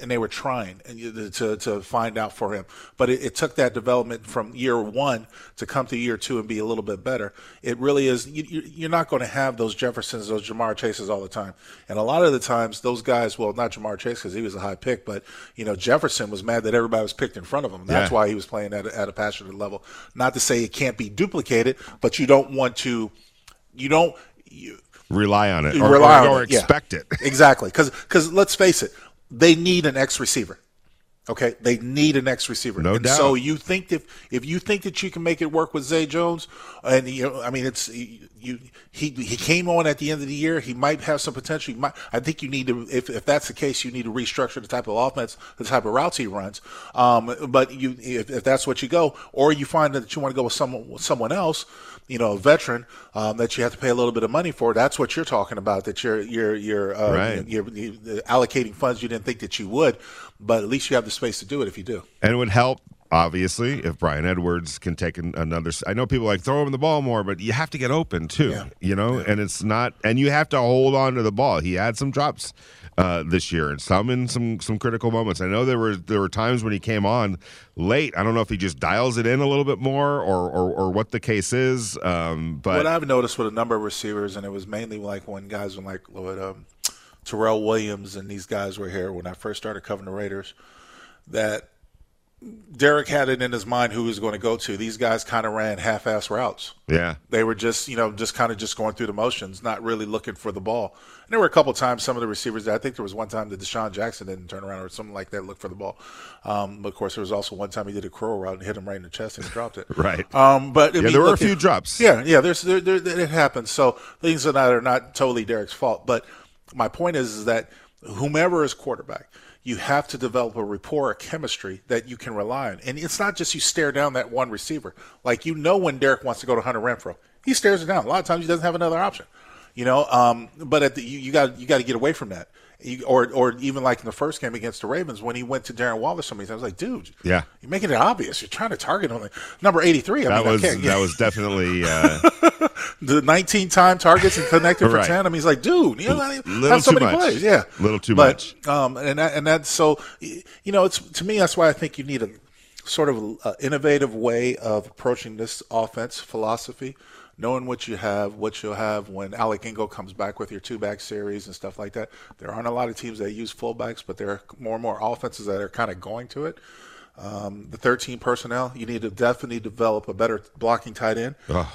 And 0.00 0.08
they 0.08 0.18
were 0.18 0.28
trying 0.28 0.80
and 0.86 1.32
to 1.34 1.56
to 1.56 1.80
find 1.80 2.16
out 2.18 2.32
for 2.32 2.54
him, 2.54 2.64
but 2.96 3.10
it, 3.10 3.22
it 3.22 3.34
took 3.34 3.56
that 3.56 3.74
development 3.74 4.26
from 4.26 4.54
year 4.54 4.80
one 4.80 5.26
to 5.56 5.66
come 5.66 5.86
to 5.86 5.96
year 5.96 6.16
two 6.16 6.38
and 6.38 6.46
be 6.48 6.58
a 6.60 6.64
little 6.64 6.84
bit 6.84 7.02
better. 7.02 7.32
It 7.62 7.78
really 7.78 8.06
is. 8.08 8.28
You, 8.28 8.44
you- 8.48 8.62
you're 8.74 8.90
not 8.90 9.08
going 9.08 9.20
to 9.20 9.26
have 9.28 9.56
those 9.56 9.74
Jeffersons, 9.74 10.28
those 10.28 10.48
Ja'Marr 10.48 10.76
Chases 10.76 11.10
all 11.10 11.20
the 11.20 11.28
time, 11.28 11.54
and 11.88 11.98
a 11.98 12.02
lot 12.02 12.24
of 12.24 12.32
the 12.32 12.38
times 12.38 12.80
those 12.80 13.02
guys, 13.02 13.38
well, 13.38 13.52
not 13.52 13.72
Ja'Marr 13.72 13.98
Chase 13.98 14.18
because 14.18 14.32
he 14.34 14.42
was 14.42 14.54
a 14.54 14.60
high 14.60 14.76
pick, 14.76 15.04
but 15.04 15.24
you 15.56 15.64
know 15.64 15.74
Jefferson 15.76 16.30
was 16.30 16.42
mad 16.44 16.62
that 16.64 16.74
everybody 16.74 17.02
was 17.02 17.12
picked 17.12 17.36
in 17.36 17.44
front 17.44 17.66
of 17.66 17.72
him. 17.72 17.86
That's 17.86 18.10
Yeah. 18.10 18.14
why 18.14 18.28
he 18.28 18.34
was 18.34 18.46
playing 18.46 18.72
at 18.72 18.86
a, 18.86 18.96
at 18.98 19.08
a 19.08 19.12
passionate 19.12 19.54
level. 19.54 19.84
Not 20.14 20.34
to 20.34 20.40
say 20.40 20.62
it 20.64 20.72
can't 20.72 20.96
be 20.96 21.08
duplicated, 21.08 21.76
but 22.00 22.18
you 22.20 22.26
don't 22.26 22.52
want 22.52 22.76
to. 22.78 23.10
You 23.74 23.88
don't. 23.88 24.14
You, 24.48 24.78
rely 25.12 25.50
on 25.50 25.66
it 25.66 25.76
or, 25.76 25.90
rely 25.90 26.24
or, 26.24 26.28
on 26.28 26.28
or 26.28 26.42
it, 26.42 26.50
yeah. 26.50 26.58
expect 26.58 26.92
it. 26.92 27.06
exactly. 27.20 27.70
Because 27.70 28.32
let's 28.32 28.54
face 28.54 28.82
it, 28.82 28.92
they 29.30 29.54
need 29.54 29.86
an 29.86 29.96
X 29.96 30.20
receiver. 30.20 30.58
Okay, 31.28 31.54
they 31.60 31.78
need 31.78 32.16
an 32.16 32.26
X 32.26 32.48
receiver. 32.48 32.82
No 32.82 32.96
and 32.96 33.04
doubt. 33.04 33.16
So 33.16 33.34
you 33.34 33.56
think 33.56 33.92
if 33.92 34.04
if 34.32 34.44
you 34.44 34.58
think 34.58 34.82
that 34.82 35.04
you 35.04 35.10
can 35.10 35.22
make 35.22 35.40
it 35.40 35.52
work 35.52 35.72
with 35.72 35.84
Zay 35.84 36.04
Jones, 36.04 36.48
and 36.82 37.08
you 37.08 37.22
know, 37.22 37.40
I 37.40 37.50
mean, 37.50 37.64
it's 37.64 37.88
you. 37.88 38.58
He 38.90 39.10
he 39.10 39.36
came 39.36 39.68
on 39.68 39.86
at 39.86 39.98
the 39.98 40.10
end 40.10 40.20
of 40.20 40.26
the 40.26 40.34
year. 40.34 40.58
He 40.58 40.74
might 40.74 41.02
have 41.02 41.20
some 41.20 41.32
potential. 41.32 41.76
Might, 41.76 41.92
I 42.12 42.18
think 42.18 42.42
you 42.42 42.48
need 42.48 42.66
to. 42.66 42.88
If 42.90 43.08
if 43.08 43.24
that's 43.24 43.46
the 43.46 43.54
case, 43.54 43.84
you 43.84 43.92
need 43.92 44.02
to 44.02 44.12
restructure 44.12 44.60
the 44.60 44.66
type 44.66 44.88
of 44.88 44.96
offense, 44.96 45.36
the 45.58 45.64
type 45.64 45.84
of 45.84 45.92
routes 45.92 46.16
he 46.16 46.26
runs. 46.26 46.60
Um, 46.92 47.32
but 47.48 47.72
you, 47.72 47.94
if, 48.00 48.28
if 48.28 48.42
that's 48.42 48.66
what 48.66 48.82
you 48.82 48.88
go, 48.88 49.14
or 49.32 49.52
you 49.52 49.64
find 49.64 49.94
that 49.94 50.16
you 50.16 50.20
want 50.20 50.34
to 50.34 50.36
go 50.36 50.42
with 50.42 50.52
someone 50.52 50.88
with 50.88 51.02
someone 51.02 51.30
else, 51.30 51.66
you 52.12 52.18
know, 52.18 52.32
a 52.32 52.38
veteran 52.38 52.86
um, 53.14 53.38
that 53.38 53.56
you 53.56 53.62
have 53.64 53.72
to 53.72 53.78
pay 53.78 53.88
a 53.88 53.94
little 53.94 54.12
bit 54.12 54.22
of 54.22 54.30
money 54.30 54.52
for. 54.52 54.74
That's 54.74 54.98
what 54.98 55.16
you're 55.16 55.24
talking 55.24 55.58
about. 55.58 55.84
That 55.86 56.04
you're 56.04 56.20
you're 56.20 56.54
you're 56.54 56.94
uh, 56.94 57.12
Right. 57.16 57.48
you're, 57.48 57.66
you're 57.70 58.22
allocating 58.22 58.74
funds 58.74 59.02
you 59.02 59.08
didn't 59.08 59.24
think 59.24 59.38
that 59.40 59.58
you 59.58 59.68
would, 59.68 59.96
but 60.38 60.62
at 60.62 60.68
least 60.68 60.90
you 60.90 60.96
have 60.96 61.04
the 61.04 61.10
space 61.10 61.38
to 61.40 61.46
do 61.46 61.62
it 61.62 61.68
if 61.68 61.76
you 61.78 61.84
do. 61.84 62.02
And 62.20 62.32
it 62.32 62.36
would 62.36 62.50
help, 62.50 62.80
obviously, 63.10 63.80
if 63.80 63.98
Bryan 63.98 64.26
Edwards 64.26 64.78
can 64.78 64.94
take 64.96 65.18
an, 65.18 65.34
another. 65.36 65.70
I 65.86 65.94
know 65.94 66.06
people 66.06 66.26
like 66.26 66.40
throw 66.42 66.62
him 66.64 66.70
the 66.72 66.78
ball 66.78 67.02
more, 67.02 67.24
but 67.24 67.40
you 67.40 67.52
have 67.52 67.70
to 67.70 67.78
get 67.78 67.90
open 67.90 68.28
too, 68.28 68.50
Yeah. 68.50 68.64
you 68.80 68.94
know. 68.94 69.18
And 69.18 69.40
it's 69.40 69.62
not, 69.62 69.94
and 70.04 70.18
you 70.18 70.30
have 70.30 70.48
to 70.50 70.58
hold 70.58 70.94
on 70.94 71.14
to 71.14 71.22
the 71.22 71.32
ball. 71.32 71.60
He 71.60 71.74
had 71.74 71.96
some 71.96 72.10
drops 72.10 72.52
uh, 72.98 73.24
this 73.26 73.52
year, 73.52 73.70
and 73.70 73.80
some 73.80 74.10
in 74.10 74.28
some 74.28 74.60
some 74.60 74.78
critical 74.78 75.10
moments. 75.10 75.40
I 75.40 75.46
know 75.46 75.64
there 75.64 75.78
were 75.78 75.96
there 75.96 76.20
were 76.20 76.28
times 76.28 76.62
when 76.62 76.72
he 76.72 76.78
came 76.78 77.06
on 77.06 77.38
late. 77.76 78.14
I 78.16 78.22
don't 78.22 78.34
know 78.34 78.40
if 78.40 78.48
he 78.48 78.56
just 78.56 78.78
dials 78.78 79.16
it 79.16 79.26
in 79.26 79.40
a 79.40 79.46
little 79.46 79.64
bit 79.64 79.78
more, 79.78 80.20
or 80.20 80.50
or, 80.50 80.72
or 80.72 80.90
what 80.90 81.10
the 81.10 81.20
case 81.20 81.52
is. 81.52 81.96
Um, 82.02 82.60
but 82.62 82.76
what 82.76 82.86
I've 82.86 83.06
noticed 83.06 83.38
with 83.38 83.48
a 83.48 83.52
number 83.52 83.74
of 83.74 83.82
receivers, 83.82 84.36
and 84.36 84.44
it 84.44 84.50
was 84.50 84.66
mainly 84.66 84.98
like 84.98 85.26
when 85.26 85.48
guys 85.48 85.76
were 85.76 85.82
like 85.82 86.08
with 86.08 86.40
um, 86.40 86.66
Tyrell 87.24 87.62
Williams 87.64 88.16
and 88.16 88.28
these 88.28 88.46
guys 88.46 88.78
were 88.78 88.88
here 88.88 89.12
when 89.12 89.26
I 89.26 89.32
first 89.32 89.58
started 89.58 89.82
covering 89.82 90.06
the 90.06 90.12
Raiders, 90.16 90.54
that 91.28 91.68
Derek 92.76 93.06
had 93.06 93.28
it 93.28 93.40
in 93.42 93.52
his 93.52 93.64
mind 93.66 93.92
who 93.92 94.00
he 94.02 94.06
was 94.08 94.18
going 94.18 94.32
to 94.32 94.38
go 94.38 94.56
to. 94.56 94.76
These 94.76 94.96
guys 94.96 95.22
kind 95.22 95.46
of 95.46 95.52
ran 95.52 95.78
half-ass 95.78 96.30
routes. 96.30 96.72
Yeah. 96.88 97.16
They 97.30 97.44
were 97.44 97.54
just, 97.54 97.86
you 97.86 97.96
know, 97.96 98.10
just 98.10 98.34
kind 98.34 98.50
of 98.50 98.58
just 98.58 98.76
going 98.76 98.94
through 98.94 99.06
the 99.06 99.12
motions, 99.12 99.62
not 99.62 99.82
really 99.82 100.06
looking 100.06 100.34
for 100.34 100.50
the 100.50 100.60
ball. 100.60 100.96
And 101.24 101.30
there 101.32 101.38
were 101.38 101.46
a 101.46 101.50
couple 101.50 101.72
times 101.74 102.02
some 102.02 102.16
of 102.16 102.20
the 102.20 102.26
receivers. 102.26 102.66
I 102.66 102.78
think 102.78 102.96
there 102.96 103.04
was 103.04 103.14
one 103.14 103.28
time 103.28 103.50
that 103.50 103.60
DeSean 103.60 103.92
Jackson 103.92 104.26
didn't 104.26 104.48
turn 104.48 104.64
around 104.64 104.80
or 104.82 104.88
something 104.88 105.14
like 105.14 105.30
that, 105.30 105.44
look 105.44 105.58
for 105.58 105.68
the 105.68 105.74
ball. 105.76 105.96
Um, 106.44 106.82
but 106.82 106.88
of 106.88 106.94
course, 106.96 107.14
there 107.14 107.22
was 107.22 107.30
also 107.30 107.54
one 107.54 107.70
time 107.70 107.86
he 107.86 107.92
did 107.92 108.04
a 108.04 108.10
crow 108.10 108.36
route 108.38 108.54
and 108.54 108.62
hit 108.62 108.76
him 108.76 108.88
right 108.88 108.96
in 108.96 109.02
the 109.02 109.10
chest 109.10 109.36
and 109.38 109.46
he 109.46 109.52
dropped 109.52 109.78
it. 109.78 109.86
Right. 109.96 110.34
Um, 110.34 110.72
but 110.72 110.94
Yeah, 110.94 111.02
there 111.10 111.20
were 111.20 111.34
a 111.34 111.36
few 111.36 111.52
it- 111.52 111.58
drops. 111.60 112.00
Yeah, 112.00 112.24
yeah. 112.24 112.40
There's 112.40 112.62
there, 112.62 112.80
there, 112.80 112.96
it 113.20 113.28
happens. 113.30 113.70
So 113.70 113.92
things 114.20 114.42
that 114.44 114.56
are 114.56 114.80
not 114.80 115.14
totally 115.14 115.44
Derek's 115.44 115.72
fault. 115.72 116.06
But 116.06 116.24
my 116.74 116.88
point 116.88 117.14
is, 117.16 117.34
is 117.34 117.44
that 117.44 117.70
whomever 118.02 118.64
is 118.64 118.74
quarterback, 118.74 119.28
you 119.62 119.76
have 119.76 120.08
to 120.08 120.18
develop 120.18 120.56
a 120.56 120.64
rapport, 120.64 121.10
a 121.10 121.14
chemistry 121.14 121.82
that 121.86 122.08
you 122.08 122.16
can 122.16 122.34
rely 122.34 122.70
on. 122.70 122.80
And 122.84 122.98
it's 122.98 123.18
not 123.18 123.36
just 123.36 123.54
you 123.54 123.60
stare 123.60 123.92
down 123.92 124.14
that 124.14 124.30
one 124.30 124.50
receiver. 124.50 124.94
Like 125.24 125.46
you 125.46 125.54
know 125.54 125.76
when 125.76 125.98
Derek 125.98 126.24
wants 126.24 126.40
to 126.40 126.46
go 126.46 126.54
to 126.54 126.60
Hunter 126.60 126.80
Renfrow, 126.80 127.16
he 127.44 127.54
stares 127.54 127.82
it 127.82 127.86
down. 127.86 128.04
A 128.04 128.08
lot 128.08 128.20
of 128.20 128.24
times 128.24 128.44
he 128.44 128.48
doesn't 128.48 128.64
have 128.64 128.74
another 128.74 128.98
option. 128.98 129.26
You 129.74 129.84
know, 129.84 130.04
um, 130.06 130.48
but 130.58 130.94
the, 130.96 131.02
you 131.02 131.32
got 131.32 131.58
you 131.58 131.66
got 131.66 131.78
to 131.78 131.84
get 131.84 131.96
away 131.96 132.12
from 132.12 132.28
that. 132.30 132.48
Or 133.06 133.30
or 133.32 133.52
even 133.60 133.82
like 133.84 134.00
in 134.00 134.06
the 134.06 134.12
first 134.12 134.40
game 134.40 134.54
against 134.54 134.80
the 134.80 134.86
Ravens 134.88 135.22
when 135.22 135.36
he 135.36 135.42
went 135.42 135.64
to 135.66 135.72
Darren 135.72 135.98
Waller 135.98 136.22
so 136.22 136.34
many 136.34 136.46
times, 136.46 136.50
I 136.50 136.54
was 136.54 136.62
like, 136.64 136.76
dude, 136.76 137.10
Yeah. 137.22 137.42
you're 137.60 137.70
making 137.70 137.90
it 137.90 137.94
obvious. 137.96 138.42
You're 138.42 138.48
trying 138.48 138.70
to 138.70 138.76
target 138.76 139.12
on 139.12 139.28
number 139.60 139.80
83. 139.80 140.26
I 140.26 140.28
That 140.28 140.44
mean, 140.44 140.52
was 140.52 140.64
I 140.64 140.68
can't, 140.68 140.82
that 140.82 140.98
was 140.98 141.14
definitely 141.16 141.82
uh, 141.86 142.68
the 143.00 143.22
19 143.22 143.68
time 143.68 143.98
targets 143.98 144.36
and 144.38 144.46
connected 144.48 144.90
for 144.90 145.02
10. 145.02 145.26
I 145.26 145.28
mean, 145.28 145.34
he's 145.34 145.44
like, 145.44 145.62
dude, 145.62 146.00
you 146.00 146.08
know, 146.08 146.16
have 146.68 146.82
so 146.82 146.90
too 146.90 146.98
many 146.98 147.06
much. 147.06 147.14
plays. 147.20 147.42
Yeah. 147.42 147.62
Little 147.78 147.98
too 148.00 148.14
but, 148.14 148.54
much. 148.56 148.66
Um, 148.68 148.96
and 148.96 149.18
that, 149.18 149.34
and 149.34 149.46
that's 149.46 149.68
so, 149.68 149.98
you 150.20 150.42
know, 150.72 150.84
it's 150.84 150.98
to 150.98 151.24
me, 151.24 151.38
that's 151.38 151.56
why 151.56 151.68
I 151.68 151.72
think 151.72 151.98
you 151.98 152.04
need 152.04 152.22
a 152.22 152.30
sort 152.84 153.08
of 153.08 153.38
a, 153.44 153.54
innovative 153.60 154.14
way 154.14 154.56
of 154.56 154.86
approaching 154.86 155.36
this 155.36 155.62
offense 155.70 156.18
philosophy, 156.18 156.96
knowing 157.42 157.66
what 157.66 157.86
you 157.88 157.96
have, 157.96 158.36
what 158.36 158.62
you'll 158.62 158.72
have 158.74 159.08
when 159.10 159.34
Alec 159.34 159.66
Ingold 159.66 159.90
comes 159.90 160.12
back 160.12 160.38
with 160.38 160.50
your 160.50 160.60
two 160.60 160.78
back 160.78 161.00
series 161.00 161.46
and 161.46 161.54
stuff 161.54 161.78
like 161.78 161.92
that. 161.94 162.08
There 162.38 162.50
aren't 162.50 162.68
a 162.68 162.70
lot 162.70 162.88
of 162.88 162.96
teams 162.96 163.18
that 163.18 163.32
use 163.32 163.52
fullbacks, 163.52 164.02
but 164.06 164.16
there 164.16 164.30
are 164.30 164.40
more 164.58 164.74
and 164.74 164.82
more 164.82 164.98
offenses 165.02 165.46
that 165.46 165.60
are 165.60 165.68
kind 165.68 165.90
of 165.90 166.00
going 166.00 166.28
to 166.28 166.46
it. 166.46 166.56
Um, 167.18 167.66
the 167.70 167.76
13 167.76 168.18
personnel, 168.20 168.72
you 168.74 168.86
need 168.86 169.02
to 169.02 169.10
definitely 169.10 169.60
develop 169.60 170.08
a 170.08 170.14
better 170.14 170.40
blocking 170.56 170.94
tight 170.94 171.18
end. 171.18 171.34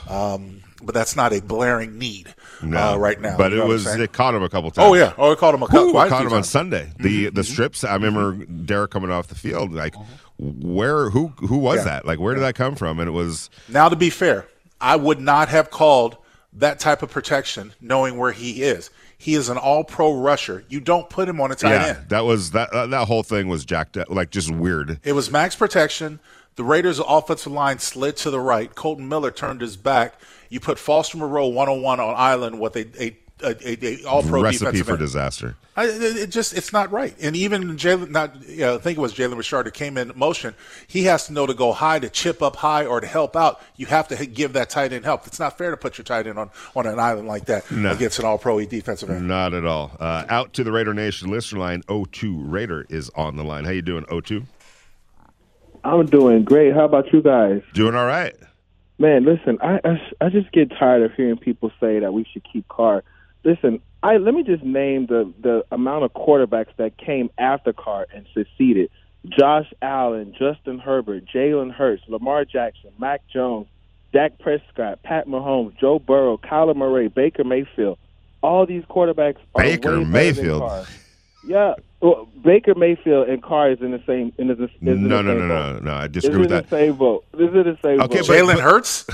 Um, 0.09 0.63
but 0.81 0.95
that's 0.95 1.15
not 1.15 1.31
a 1.31 1.41
blaring 1.41 1.99
need 1.99 2.33
no, 2.63 2.93
uh, 2.93 2.97
right 2.97 3.21
now. 3.21 3.37
But 3.37 3.51
You 3.51 3.57
know 3.59 3.65
it 3.65 3.67
was 3.67 3.85
it 3.85 4.13
caught 4.13 4.33
him 4.33 4.41
a 4.41 4.49
couple 4.49 4.71
times. 4.71 4.87
Oh 4.89 4.93
yeah, 4.95 5.13
oh, 5.15 5.31
it 5.33 5.37
called 5.37 5.53
him 5.53 5.61
a 5.61 5.67
couple. 5.67 5.91
caught 5.93 6.07
him 6.07 6.13
on 6.13 6.31
times. 6.31 6.31
Mm-hmm. 6.33 6.43
Sunday. 6.43 6.91
The 6.99 7.29
the 7.29 7.43
strips. 7.43 7.83
I 7.83 7.93
remember 7.93 8.33
Derek 8.45 8.89
coming 8.89 9.11
off 9.11 9.27
the 9.27 9.35
field. 9.35 9.73
Like, 9.73 9.93
where? 10.39 11.11
Who? 11.11 11.27
Who 11.37 11.57
was 11.57 11.77
Yeah. 11.79 11.83
that? 11.85 12.05
Like, 12.07 12.19
where 12.19 12.33
did 12.33 12.41
that 12.41 12.55
come 12.55 12.75
from? 12.75 12.99
And 12.99 13.07
it 13.07 13.11
was 13.11 13.51
Now, 13.69 13.89
to 13.89 13.95
be 13.95 14.09
fair, 14.09 14.47
I 14.79 14.95
would 14.95 15.19
not 15.19 15.49
have 15.49 15.71
called 15.71 16.17
that 16.53 16.79
type 16.79 17.01
of 17.01 17.11
protection 17.11 17.73
knowing 17.81 18.17
where 18.17 18.31
he 18.31 18.63
is. 18.63 18.89
He 19.17 19.33
is 19.33 19.49
an 19.49 19.57
all-pro 19.57 20.13
rusher. 20.13 20.63
You 20.69 20.79
don't 20.79 21.09
put 21.09 21.27
him 21.27 21.41
on 21.41 21.51
a 21.51 21.55
tight 21.55 21.69
yeah. 21.71 21.85
end. 21.87 22.09
That 22.09 22.25
was 22.25 22.51
that. 22.51 22.69
Uh, 22.69 22.87
that 22.87 23.07
whole 23.07 23.23
thing 23.23 23.47
was 23.47 23.65
jacked 23.65 23.97
up. 23.97 24.09
Like 24.09 24.29
just 24.29 24.51
weird. 24.51 24.99
It 25.03 25.13
was 25.13 25.31
max 25.31 25.55
protection. 25.55 26.19
The 26.55 26.63
Raiders' 26.63 26.99
offensive 26.99 27.51
line 27.51 27.79
slid 27.79 28.17
to 28.17 28.31
the 28.31 28.39
right. 28.39 28.73
Kolton 28.73 29.07
Miller 29.07 29.31
turned 29.31 29.61
his 29.61 29.77
back. 29.77 30.19
You 30.49 30.59
put 30.59 30.79
Foster 30.79 31.17
Moreau 31.17 31.47
one-on-one 31.47 31.99
on 31.99 32.13
Island 32.15 32.59
with 32.59 32.75
a 32.75 32.87
a, 33.01 33.17
a, 33.43 33.55
a, 33.67 33.77
a 34.03 34.03
all-pro 34.05 34.41
Recipe 34.41 34.65
defensive 34.65 34.85
for 34.87 34.91
end. 34.93 34.99
disaster. 34.99 35.55
I, 35.75 35.85
it 35.85 36.01
it 36.17 36.29
just 36.31 36.57
it's 36.57 36.73
not 36.73 36.91
right. 36.91 37.15
And 37.21 37.35
even 37.35 37.77
Jalen, 37.77 38.09
not 38.09 38.35
you 38.49 38.61
know, 38.61 38.75
I 38.75 38.77
think 38.79 38.97
it 38.97 39.01
was 39.01 39.13
Jalen 39.13 39.37
Richard 39.37 39.65
who 39.67 39.71
came 39.71 39.95
in 39.97 40.11
motion. 40.15 40.55
He 40.87 41.03
has 41.03 41.27
to 41.27 41.33
know 41.33 41.45
to 41.45 41.53
go 41.53 41.71
high, 41.71 41.99
to 41.99 42.09
chip 42.09 42.41
up 42.41 42.55
high, 42.55 42.85
or 42.85 42.99
to 42.99 43.05
help 43.05 43.35
out. 43.35 43.61
You 43.75 43.85
have 43.85 44.07
to 44.07 44.25
give 44.25 44.53
that 44.53 44.69
tight 44.71 44.91
end 44.91 45.05
help. 45.05 45.27
It's 45.27 45.39
not 45.39 45.55
fair 45.57 45.69
to 45.71 45.77
put 45.77 45.97
your 45.99 46.05
tight 46.05 46.25
end 46.25 46.39
on, 46.39 46.49
on 46.75 46.87
an 46.87 46.99
island 46.99 47.27
like 47.27 47.45
that 47.45 47.69
No. 47.69 47.91
against 47.91 48.17
an 48.17 48.25
All 48.25 48.39
Pro 48.39 48.59
defensive 48.65 49.09
end. 49.11 49.27
Not 49.27 49.53
at 49.53 49.65
all. 49.65 49.91
Uh, 49.99 50.25
out 50.29 50.53
to 50.53 50.63
the 50.63 50.71
Raider 50.71 50.95
Nation 50.95 51.29
listener 51.29 51.59
line. 51.59 51.83
O2 51.83 52.51
Raider 52.51 52.87
is 52.89 53.11
on 53.15 53.35
the 53.35 53.43
line. 53.43 53.65
How 53.65 53.71
you 53.71 53.83
doing, 53.83 54.03
O2? 54.05 54.45
I'm 55.83 56.05
doing 56.07 56.43
great. 56.43 56.73
How 56.73 56.85
about 56.85 57.11
you 57.13 57.21
guys? 57.21 57.61
Doing 57.73 57.95
all 57.95 58.05
right. 58.07 58.35
Man, 58.99 59.25
listen, 59.25 59.59
I, 59.61 59.79
I 59.85 60.01
I 60.25 60.29
just 60.29 60.51
get 60.51 60.71
tired 60.71 61.03
of 61.03 61.13
hearing 61.13 61.37
people 61.37 61.71
say 61.79 61.99
that 61.99 62.13
we 62.13 62.25
should 62.33 62.43
keep 62.51 62.67
Carr. 62.67 63.03
Listen, 63.47 63.79
I 64.03 64.17
let 64.17 64.33
me 64.33 64.43
just 64.43 64.61
name 64.63 65.05
the 65.05 65.31
the 65.41 65.63
amount 65.71 66.03
of 66.03 66.11
quarterbacks 66.13 66.75
that 66.75 66.97
came 66.97 67.29
after 67.37 67.71
Carr 67.71 68.05
and 68.13 68.25
succeeded. 68.33 68.89
Josh 69.25 69.73
Allen, 69.81 70.33
Justin 70.37 70.79
Herbert, 70.79 71.23
Jalen 71.33 71.71
Hurts, 71.71 72.03
Lamar 72.09 72.43
Jackson, 72.43 72.91
Mac 72.99 73.21
Jones, 73.33 73.67
Dak 74.11 74.37
Prescott, 74.39 75.01
Pat 75.03 75.27
Mahomes, 75.27 75.77
Joe 75.79 75.97
Burrow, 75.97 76.37
Kyler 76.37 76.75
Murray, 76.75 77.07
Baker 77.07 77.45
Mayfield. 77.45 77.97
All 78.43 78.65
these 78.65 78.83
quarterbacks 78.83 79.37
are 79.55 79.63
Baker 79.63 79.69
way 79.71 79.77
better 79.77 79.95
than 80.01 80.11
Mayfield. 80.11 80.61
Carr. 80.61 80.85
Yeah, 81.45 81.73
well, 82.01 82.27
Baker 82.43 82.75
Mayfield 82.75 83.29
and 83.29 83.41
Carr 83.41 83.71
is 83.71 83.79
in 83.81 83.91
the 83.91 84.03
same. 84.05 84.33
In 84.37 84.47
the, 84.47 84.53
is 84.61 84.69
in 84.81 85.07
No, 85.07 85.17
the 85.21 85.23
no, 85.23 85.37
same 85.37 85.47
no, 85.47 85.47
boat. 85.47 85.83
no, 85.83 85.91
no. 85.91 85.93
I 85.97 86.07
This 86.07 86.23
disagree 86.23 86.35
is 86.35 86.39
with 86.41 86.49
the 86.49 86.55
that. 86.61 86.69
same 86.69 86.93
vote. 86.93 87.23
This 87.31 87.47
is 87.47 87.53
the 87.53 87.77
same 87.81 88.01
Okay, 88.01 88.17
vote. 88.19 88.27
but- 88.27 88.33
Jalen 88.35 88.59
Hurts, 88.59 89.05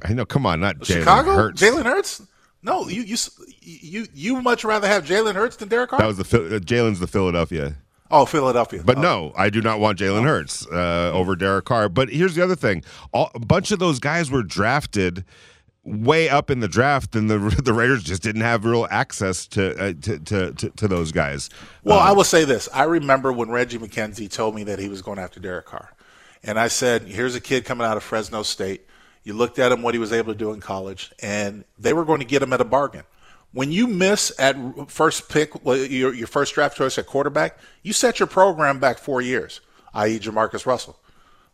I 0.04 0.12
know. 0.12 0.24
Come 0.26 0.44
on, 0.46 0.58
not 0.60 0.76
Jalen 0.78 0.86
Chicago, 0.98 1.34
Hurts. 1.36 1.62
Jalen 1.62 1.84
Hurts. 1.84 2.22
No, 2.66 2.88
you 2.88 3.02
you 3.02 3.16
you 3.62 4.06
you 4.12 4.42
much 4.42 4.64
rather 4.64 4.88
have 4.88 5.04
Jalen 5.04 5.34
Hurts 5.34 5.56
than 5.56 5.68
Derek 5.68 5.90
Carr. 5.90 6.00
That 6.00 6.06
was 6.06 6.18
the 6.18 6.22
uh, 6.56 6.58
Jalen's 6.58 6.98
the 7.00 7.06
Philadelphia. 7.06 7.76
oh, 8.10 8.26
Philadelphia. 8.26 8.82
But 8.84 8.98
Oh. 8.98 9.02
no, 9.02 9.32
I 9.36 9.50
do 9.50 9.60
not 9.62 9.78
want 9.80 9.98
Jalen 9.98 10.24
Hurts 10.24 10.66
uh, 10.70 11.10
over 11.14 11.36
Derek 11.36 11.64
Carr. 11.64 11.88
But 11.88 12.08
here's 12.10 12.34
the 12.34 12.42
other 12.42 12.56
thing: 12.56 12.82
All, 13.12 13.30
a 13.34 13.40
bunch 13.40 13.70
of 13.70 13.78
those 13.78 13.98
guys 14.00 14.30
were 14.30 14.42
drafted 14.42 15.24
way 15.84 16.28
up 16.28 16.50
in 16.50 16.58
the 16.58 16.66
draft, 16.66 17.14
and 17.14 17.30
the 17.30 17.38
the 17.64 17.72
Raiders 17.72 18.02
just 18.02 18.22
didn't 18.22 18.42
have 18.42 18.64
real 18.64 18.88
access 18.90 19.46
to 19.48 19.70
uh, 19.80 19.92
to, 20.02 20.18
to, 20.18 20.52
to 20.52 20.70
to 20.70 20.88
those 20.88 21.12
guys. 21.12 21.48
Well, 21.84 22.00
Um, 22.00 22.06
I 22.08 22.12
will 22.12 22.24
say 22.24 22.44
this. 22.44 22.68
I 22.74 22.82
remember 22.82 23.32
when 23.32 23.48
Reggie 23.48 23.78
McKenzie 23.78 24.28
told 24.30 24.54
me 24.56 24.64
that 24.64 24.78
he 24.80 24.88
was 24.88 25.02
going 25.02 25.18
after 25.20 25.38
Derek 25.40 25.66
Carr. 25.66 25.92
And 26.42 26.60
I 26.60 26.68
said, 26.68 27.02
here's 27.02 27.34
a 27.34 27.40
kid 27.40 27.64
coming 27.64 27.86
out 27.86 27.96
of 27.96 28.04
Fresno 28.04 28.42
State. 28.44 28.86
You 29.26 29.34
looked 29.34 29.58
at 29.58 29.72
him, 29.72 29.82
what 29.82 29.92
he 29.92 29.98
was 29.98 30.12
able 30.12 30.32
to 30.32 30.38
do 30.38 30.52
in 30.52 30.60
college, 30.60 31.10
and 31.18 31.64
they 31.80 31.92
were 31.92 32.04
going 32.04 32.20
to 32.20 32.24
get 32.24 32.42
him 32.42 32.52
at 32.52 32.60
a 32.60 32.64
bargain. 32.64 33.02
When 33.50 33.72
you 33.72 33.88
miss 33.88 34.32
at 34.38 34.56
first 34.88 35.28
pick, 35.28 35.50
your, 35.64 36.14
your 36.14 36.28
first 36.28 36.54
draft 36.54 36.76
choice 36.76 36.96
at 36.96 37.08
quarterback, 37.08 37.58
you 37.82 37.92
set 37.92 38.20
your 38.20 38.28
program 38.28 38.78
back 38.78 38.98
four 38.98 39.20
years, 39.20 39.60
i.e., 39.94 40.20
JaMarcus 40.20 40.64
Russell. 40.64 40.96